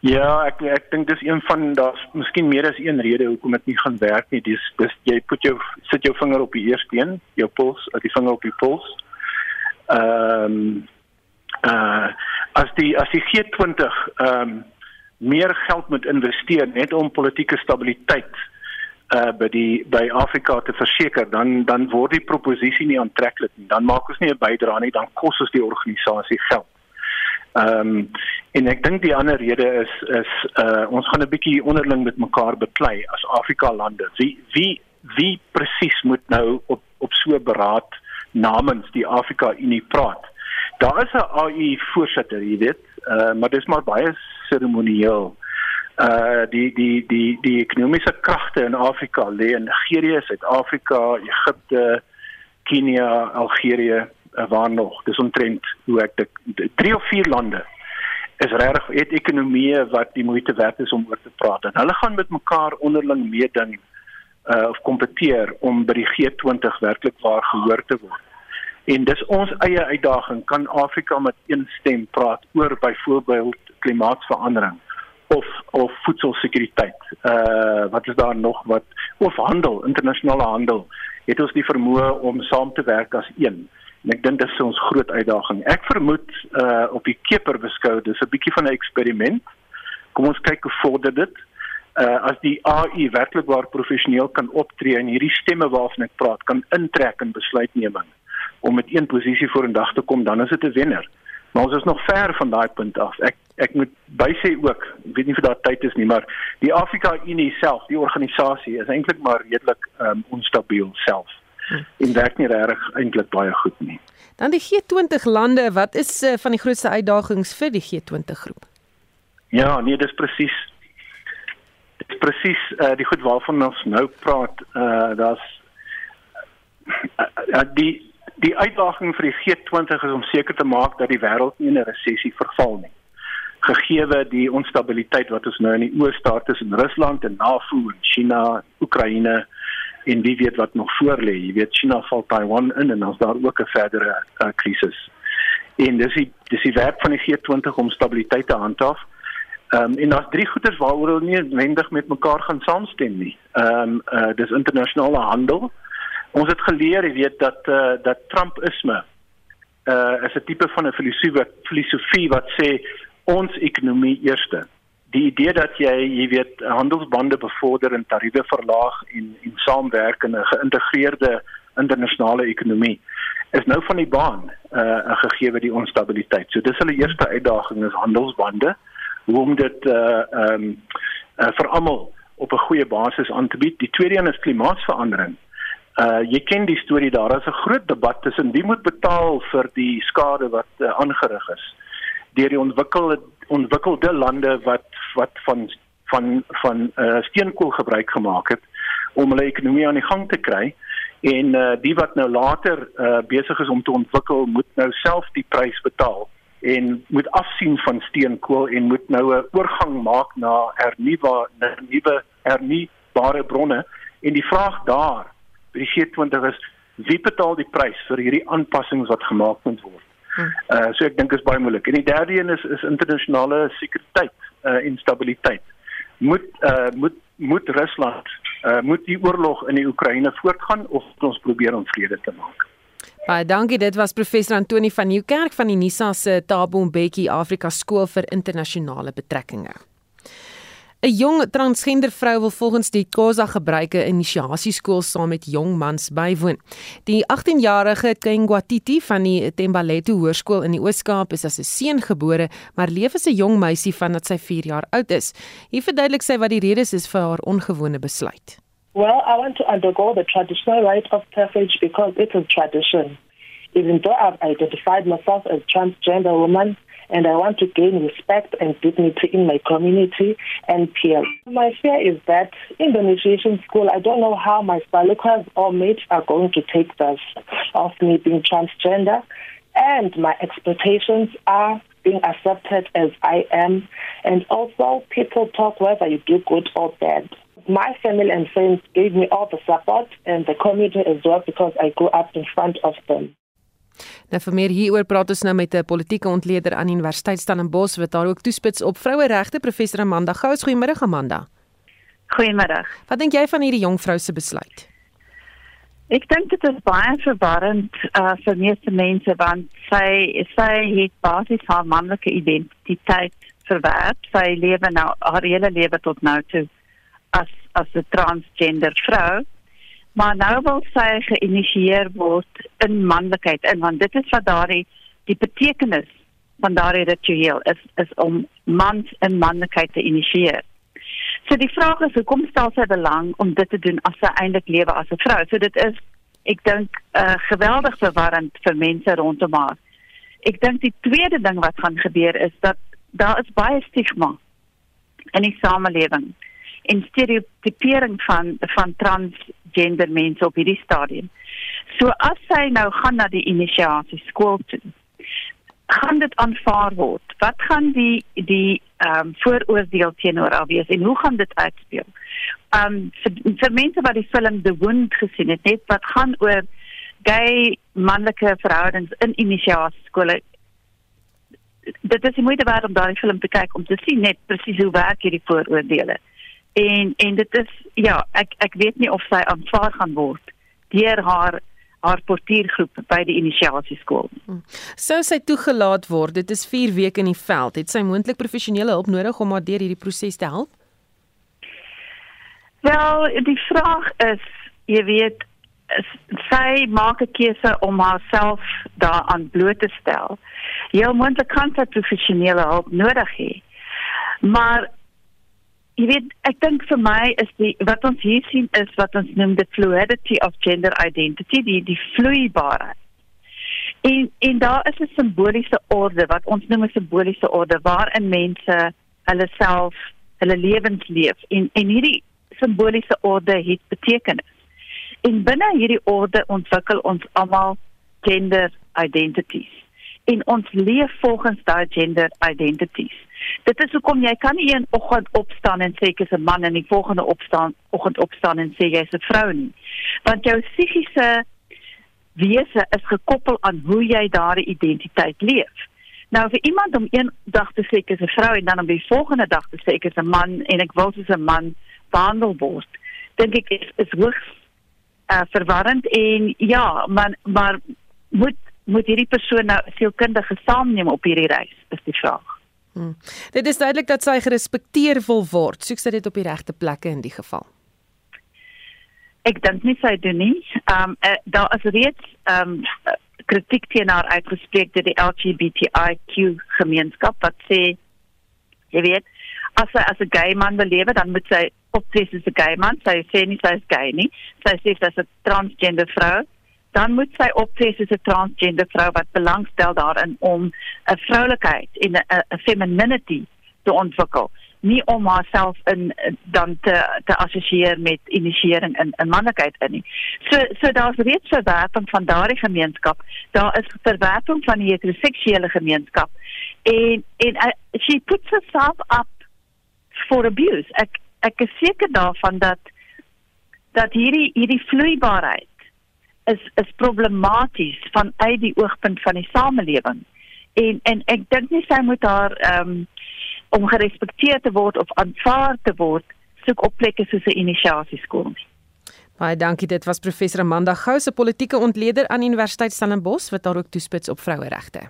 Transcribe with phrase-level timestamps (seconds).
[0.00, 3.66] Ja, ek ek dink dis een van daar's miskien meer as een rede hoekom dit
[3.68, 4.40] nie gaan werk nie.
[4.40, 5.58] Dis dis jy put jou
[5.90, 8.86] sit jou vinger op die eerste een, jou puls, uit die vinger op die puls.
[9.92, 10.88] Ehm um,
[11.68, 12.08] uh
[12.56, 14.54] as die as die G20 ehm um,
[15.20, 18.40] meer geld moet investeer net om politieke stabiliteit
[19.14, 23.68] uh by die by Afrika te verseker dan dan word die proposisie nie aantreklik nie
[23.68, 26.79] dan maak ons nie 'n bydrae nie dan kos ons die organisasie geld.
[27.52, 28.10] Ehm um,
[28.52, 30.30] en ek dink die ander rede is is
[30.62, 34.06] uh ons gaan 'n bietjie onderling met mekaar beklei as Afrika lande.
[34.18, 34.80] Wie wie
[35.16, 37.88] wie presies moet nou op op so beraad
[38.30, 40.24] namens die Afrika Unie praat.
[40.78, 44.14] Daar is 'n AU voorsitter, jy weet, uh maar dis maar baie
[44.48, 45.36] seremonieel
[45.98, 52.02] uh die die die die ekonomiese kragte in Afrika lê in Nigerië, Suid-Afrika, Egipte,
[52.62, 55.02] Kenia, Algerië, uh, waar nog.
[55.02, 57.64] Dis omtrent hoe ek dit drie of vier lande
[58.40, 61.64] is regtig het ekonomieë wat die moeite werd is om oor te praat.
[61.64, 63.78] En hulle gaan met mekaar onderling meeding
[64.46, 68.22] uh of kompeteer om by die G20 werklik waar gehoor te word.
[68.84, 74.78] En dis ons eie uitdaging kan Afrika met een stem praat oor byvoorbeeld klimaatsverandering
[75.26, 77.12] of of voedselsekuriteit.
[77.22, 78.84] Uh wat is daar nog wat
[79.18, 80.86] of handel, internasionale handel.
[81.24, 83.68] Het ons die vermoë om saam te werk as een.
[84.04, 85.60] En ek dink dit is ons groot uitdaging.
[85.68, 89.42] Ek vermoed uh op die keper beskou dis 'n bietjie van 'n eksperiment.
[90.12, 91.34] Kom ons kyk hoe vorder dit.
[92.00, 96.42] Uh as die AI werklik waar professioneel kan optree en hierdie stemme waarvan ek praat
[96.44, 98.08] kan intrek in besluitneming
[98.60, 101.08] om met een posisie voor in dag te kom, dan is dit 'n wenner.
[101.52, 103.18] Maar ons is nog ver van daai punt af.
[103.18, 106.24] Ek ek moet bysê ook, ek weet nie of daar tyd is nie, maar
[106.58, 111.39] die Afrika Unie self, die organisasie is eintlik maar redelik um, onstabiel self.
[111.96, 114.00] En werk nie regtig eintlik baie goed nie.
[114.40, 118.66] Dan die G20 lande, wat is uh, van die grootste uitdagings vir die G20 groep?
[119.50, 120.54] Ja, nee, dis presies.
[122.06, 125.44] Dis presies uh, die goed waarvan ons nou praat, uh daar's
[127.18, 127.92] uh, uh, die
[128.40, 131.78] die uitdaging vir die G20 is om seker te maak dat die wêreld nie in
[131.78, 132.92] 'n resessie verval nie.
[133.60, 138.00] Gegeewe die onstabiliteit wat ons nou in die oos staat tussen Rusland en NAVO en
[138.00, 139.46] China, Oekraïne
[140.04, 141.36] en wie weet wat nog voor lê.
[141.36, 145.10] Jy weet China val Taiwan in en ons daar ook 'n verdere uh, krisis.
[145.76, 149.00] En dis die dis die werk van die G20 om stabiliteit te handhaaf.
[149.68, 153.36] Ehm um, en daar's drie goeders waaroor hulle nie noodwendig met mekaar gaan saamstem nie.
[153.52, 155.70] Ehm um, uh, dis internasionale handel,
[156.38, 159.00] Ons het geleer, jy weet dat uh, dat Trumpisme
[159.90, 162.78] uh, is 'n tipe van 'n filosofie filosofie wat sê
[163.24, 164.66] ons ekonomie eerste.
[165.10, 170.36] Die idee dat jy, jy weet, handelsbande bevorder en tariewe verlaag en en saamwerk in
[170.36, 171.42] 'n geïntegreerde
[171.76, 173.00] internasionale ekonomie
[173.50, 176.50] is nou van die baan uh, gegee die onstabiliteit.
[176.50, 178.76] So dis hulle eerste uitdaging is handelsbande.
[179.24, 180.82] Hoe om dit uh, ehm um,
[181.36, 183.78] uh, vir almal op 'n goeie basis aan te bied.
[183.78, 185.36] Die tweede een is klimaatsverandering.
[185.96, 187.28] Uh jy ken die storie daar.
[187.28, 191.74] Daar's 'n groot debat tussen wie moet betaal vir die skade wat uh, aangerig is
[192.38, 195.70] deur die ontwikkelde ontwikkelde lande wat wat van
[196.12, 198.62] van van uh steenkool gebruik gemaak het
[199.14, 200.74] om hulle ekonomie aan die gang te kry
[201.20, 205.26] en uh die wat nou later uh besig is om te ontwikkel moet nou self
[205.32, 206.28] die prys betaal
[206.60, 211.48] en moet afsien van steenkool en moet nou 'n oorgang maak na hernuubare
[211.88, 213.86] nuwe hernubare bronne
[214.20, 215.26] en die vraag daar
[215.72, 216.60] by die G20 is
[216.94, 220.09] wie betaal die prys vir hierdie aanpassings wat gemaak moet word.
[220.40, 220.52] Hmm.
[220.76, 221.86] Uh so ek dink is baie moeilik.
[221.90, 224.32] En die derde een is is internasionale sekuriteit
[224.64, 225.62] uh en stabiliteit.
[226.18, 228.32] Moet uh moet moet Rusland
[228.64, 232.66] uh moet die oorlog in die Oekraïne voortgaan of ons probeer om vrede te maak?
[233.26, 233.78] Baie dankie.
[233.78, 238.32] Dit was professor Antoni van Nieuwkerk van die Nisa se Thabo Mbeki Afrika Skool vir
[238.32, 239.89] Internasionale Betrekkinge.
[241.02, 246.58] 'n Jong transgender vrou wil volgens die Khoza gebruike inisiasieskool saam met jong mans bywoon.
[247.08, 252.48] Die 18-jarige Kengwatiti van die Tembalethu Hoërskool in die Oos-Kaap is as 'n seun gebore,
[252.76, 255.32] maar leef as 'n jong meisie vandat sy 4 jaar oud is.
[255.70, 258.58] Hier verduidelik sy wat die redes is vir haar ongewone besluit.
[258.92, 263.16] Well, I want to undergo the traditional rite of passage because it is tradition.
[263.72, 266.76] Even though I've identified myself as transgender woman,
[267.12, 270.36] and I want to gain respect and dignity in my community
[270.68, 271.26] and peers.
[271.46, 275.72] My fear is that in the initiation school, I don't know how my spallicas or
[275.72, 277.18] mates are going to take this
[277.74, 279.22] of me being transgender,
[279.74, 283.88] and my expectations are being accepted as I am,
[284.24, 287.28] and also people talk whether you do good or bad
[287.68, 291.72] my family and friends gave me all the support and the community as well because
[291.80, 293.36] I grew up in front of them.
[294.30, 298.10] Nou vir meer hieroor praat ons nou met 'n politieke ontleder aan Universiteit Stellenbosch wat
[298.10, 300.62] daar ook toespits op vroueregte professor Amanda Gous.
[300.62, 301.48] Goeiemôre Amanda.
[302.36, 302.86] Goeiemôre.
[303.08, 304.86] Wat dink jy van hierdie jong vrou se besluit?
[306.10, 311.62] Ek dink dit is baie verwarrend uh, vir meeste mense want sy sy het basies
[311.70, 313.34] haar manlike identiteit
[313.70, 314.18] verwerp.
[314.34, 316.66] Sy lewe nou haar hele lewe tot nou toe
[317.38, 319.44] as as 'n transgender vrou.
[320.12, 324.86] Maar nou wil sy geïnisieer word in manlikheid in want dit is wat daardie
[325.30, 326.08] die betekenis
[326.60, 330.62] van daardie ritueel is is om mans in manlikheid te inisieer.
[331.48, 334.68] So die vraag is hoekom stel sy belang om dit te doen as sy eintlik
[334.68, 335.40] lewe as 'n vrou?
[335.50, 335.96] So dit is
[336.44, 339.78] ek dink uh, geweldig verwarrend vir mense rondom haar.
[340.48, 342.78] Ek dink die tweede ding wat gaan gebeur is dat
[343.10, 344.36] daar is baie stigma
[345.32, 346.32] in die samelewing
[346.82, 349.58] en stereotipering van van transgender
[350.08, 351.30] mense op hierdie stadium.
[351.98, 354.80] So as sy nou gaan na die inisiasie skool toe,
[355.86, 357.34] gaan dit aanvaar word.
[357.38, 362.06] Wat gaan die die ehm um, vooroordeel teenoor haar wees en hoe gaan dit uitspeel?
[362.70, 366.34] Ehm um, vir, vir mense wat die film The Wound gesien het, net wat gaan
[366.38, 366.62] oor
[367.22, 370.40] gay manlike verhoudings in inisiasie skole
[372.00, 374.92] dit is moeite werd om daai film te kyk om te sien net presies hoe
[374.94, 376.16] werk hierdie vooroordeele
[376.72, 380.54] en en dit is ja ek ek weet nie of sy aanvaar gaan word
[380.94, 381.60] deur haar
[382.00, 384.30] haar portiergroep by die inisiasieskool.
[384.46, 384.62] Hmm.
[384.96, 386.38] Sou sy toegelaat word?
[386.40, 387.76] Dit is 4 weke in die veld.
[387.76, 390.70] Het sy moontlik professionele hulp nodig om haar deur hierdie proses te help?
[392.88, 394.46] Wel, die vraag is,
[394.88, 395.44] jy weet,
[396.48, 398.60] sy maak 'n keuse om haarself
[399.04, 400.38] daaraan bloot te stel.
[400.92, 403.62] Jy moontlik kan sy professionele hulp nodig hê.
[404.40, 404.88] Maar
[406.00, 409.28] jy weet ek dink vir my is die wat ons hier sien is wat ons
[409.36, 412.96] noem the fluidity of gender identity die die vloeibaarheid.
[414.08, 418.76] En en daar is 'n simboliese orde wat ons noem 'n simboliese orde waarin mense
[419.28, 419.94] hulle self
[420.40, 421.38] hulle lewens leef.
[421.48, 422.22] En en hierdie
[422.62, 424.50] simboliese orde het betekenis.
[425.20, 427.76] En binne hierdie orde ontwikkel ons almal
[428.20, 428.72] gender
[429.04, 429.72] identities.
[430.24, 433.18] En ons leef volgens daai gender identities
[433.64, 436.62] Dit is hoekom jy kan nie een oggend opstaan en sê ek is 'n man
[436.62, 439.72] en die volgende opstaan oggend opstaan en sê jy's 'n vrou nie.
[440.22, 441.44] Want jou psigiese
[442.32, 445.88] wese is gekoppel aan hoe jy daardie identiteit leef.
[446.30, 448.86] Nou vir iemand om een dag te sê ek is 'n vrou en dan om
[448.86, 451.74] die volgende dag te sê ek is 'n man en ek wil soos 'n man
[452.10, 452.88] behandel word,
[453.34, 454.46] dink ek is, is hoogs
[455.32, 457.78] uh, verwarrend en ja, maar maar
[458.28, 462.59] moet moet hierdie persoon nou sielkundige saamneem op hierdie reis is die vraag.
[463.00, 463.16] Hmm.
[463.52, 465.80] Dit is duidelik dat sy gerespekteer wil word.
[465.86, 467.64] Soek sy dit op die regte plekke in die geval.
[469.48, 470.56] Ek dink nie sy doen nie.
[470.82, 473.16] Ehm um, uh, daar is reeds ehm um,
[473.50, 477.80] kritiek teen haar uitgespreek deur die LGBTIQ gemeenskap wat sê
[478.94, 479.24] jy weet
[479.80, 481.62] as sy as 'n gay man wil lewe dan moet sy
[481.96, 483.00] optree as 'n gay man.
[483.08, 484.28] Sy sê nie sy is gay nie.
[484.66, 486.44] Sy sê sy is 'n transgender vrou
[486.90, 490.72] dan moet sy optree as 'n transgender vrou wat belangstel daarin om
[491.12, 493.44] 'n vroulikheid en 'n femininity
[493.82, 496.12] te ontwikkel nie om haarself in
[496.44, 500.04] dan te te assosieer met inisiering in 'n manlikheid in nie.
[500.48, 503.22] So so daar's reeds verwerping van daardie gemeenskap.
[503.50, 506.30] Daar is verwerping van die heteroseksuele gemeenskap.
[506.82, 509.48] En en uh, she puts herself up
[510.10, 510.86] for abuse.
[510.90, 512.78] Ek ek is seker daarvan dat
[513.92, 515.69] dat hierdie hierdie vloeibaarheid
[516.52, 520.24] is is problematies vanuit die oogpunt van die samelewing.
[520.72, 523.06] En en ek dink nie sy moet haar ehm um,
[523.70, 526.26] om gerespekteer te word of aanvaar te word
[526.66, 528.66] soek op plekke soos 'n inisiasieskool nie.
[529.40, 529.88] Baie dankie.
[529.88, 534.28] Dit was professor Amanda Gou, se politieke ontleder aan Universiteit Stellenbosch wat daar ook toespits
[534.28, 535.00] op vroueregte.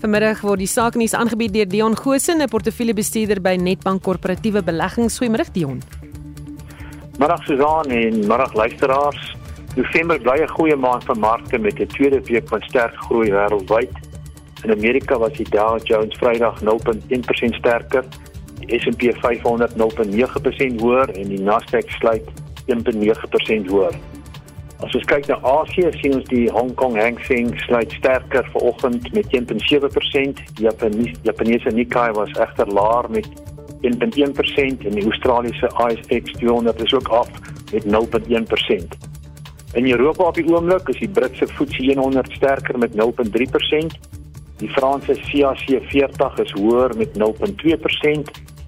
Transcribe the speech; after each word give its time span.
Vanmiddag 0.00 0.40
word 0.40 0.58
die 0.58 0.68
saak 0.68 0.94
nuus 0.94 1.14
aangebied 1.14 1.52
deur 1.52 1.68
Dion 1.68 1.96
Gosen, 1.96 2.42
'n 2.42 2.48
portefeuljebestuurder 2.48 3.40
by 3.40 3.56
Netbank 3.56 4.02
Korporatiewe 4.02 4.62
Beleggings. 4.62 5.18
Goeiemôre 5.18 5.50
Dion. 5.52 6.05
Middag 7.18 7.42
Susan 7.44 7.84
en 7.84 8.18
middag 8.18 8.54
luisteraars. 8.54 9.36
November 9.74 10.18
bly 10.20 10.42
'n 10.42 10.48
goeie 10.48 10.76
maand 10.76 11.04
vir 11.04 11.18
markte 11.18 11.58
met 11.58 11.80
'n 11.80 11.86
tweede 11.86 12.20
week 12.20 12.48
van 12.48 12.60
sterk 12.60 12.94
groei 12.94 13.30
wêreldwyd. 13.30 13.92
In 14.64 14.70
Amerika 14.70 15.18
was 15.18 15.32
die 15.32 15.50
Dow 15.50 15.78
Jones 15.82 16.16
Vrydag 16.18 16.60
0.1% 16.60 17.54
sterker, 17.54 18.04
die 18.58 18.80
S&P 18.80 19.02
500 19.20 19.76
0.9% 19.76 20.80
hoër 20.80 21.08
en 21.08 21.28
die 21.28 21.40
Nasdaq 21.40 21.88
sluit 21.88 22.28
1.9% 22.66 23.66
hoër. 23.68 23.94
As 24.84 24.94
ons 24.94 25.04
kyk 25.04 25.26
na 25.26 25.38
Asië, 25.40 25.88
sien 25.92 26.14
ons 26.14 26.24
die 26.24 26.50
Hong 26.50 26.74
Kong 26.74 26.96
Hang 26.96 27.18
Seng 27.24 27.58
sluit 27.58 27.92
sterker 27.92 28.48
vanoggend 28.52 29.12
met 29.12 29.26
1.7%. 29.32 30.42
Die 30.54 30.64
Japanese 30.64 31.14
Japanese 31.22 31.70
Nikkei 31.70 32.12
was 32.12 32.30
egter 32.30 32.66
laer 32.66 33.10
met 33.10 33.28
1.1% 33.88 34.86
en 34.88 34.98
die 34.98 35.04
Australiese 35.04 35.68
ASX 35.68 36.32
200 36.32 36.82
is 36.82 36.94
ook 36.94 37.08
af 37.08 37.28
met 37.72 37.84
0.1%. 37.84 38.86
In 39.72 39.90
Europa 39.90 40.24
op 40.24 40.34
die 40.34 40.54
oomblik 40.54 40.88
is 40.88 40.98
die 40.98 41.08
Britse 41.08 41.46
FTSE 41.46 41.98
100 41.98 42.32
sterker 42.32 42.78
met 42.78 42.92
0.3%. 42.92 43.86
Die 44.56 44.68
Franse 44.68 45.20
CAC 45.30 45.82
40 45.88 46.38
is 46.38 46.52
hoër 46.52 46.96
met 46.96 47.18
0.2% 47.18 47.24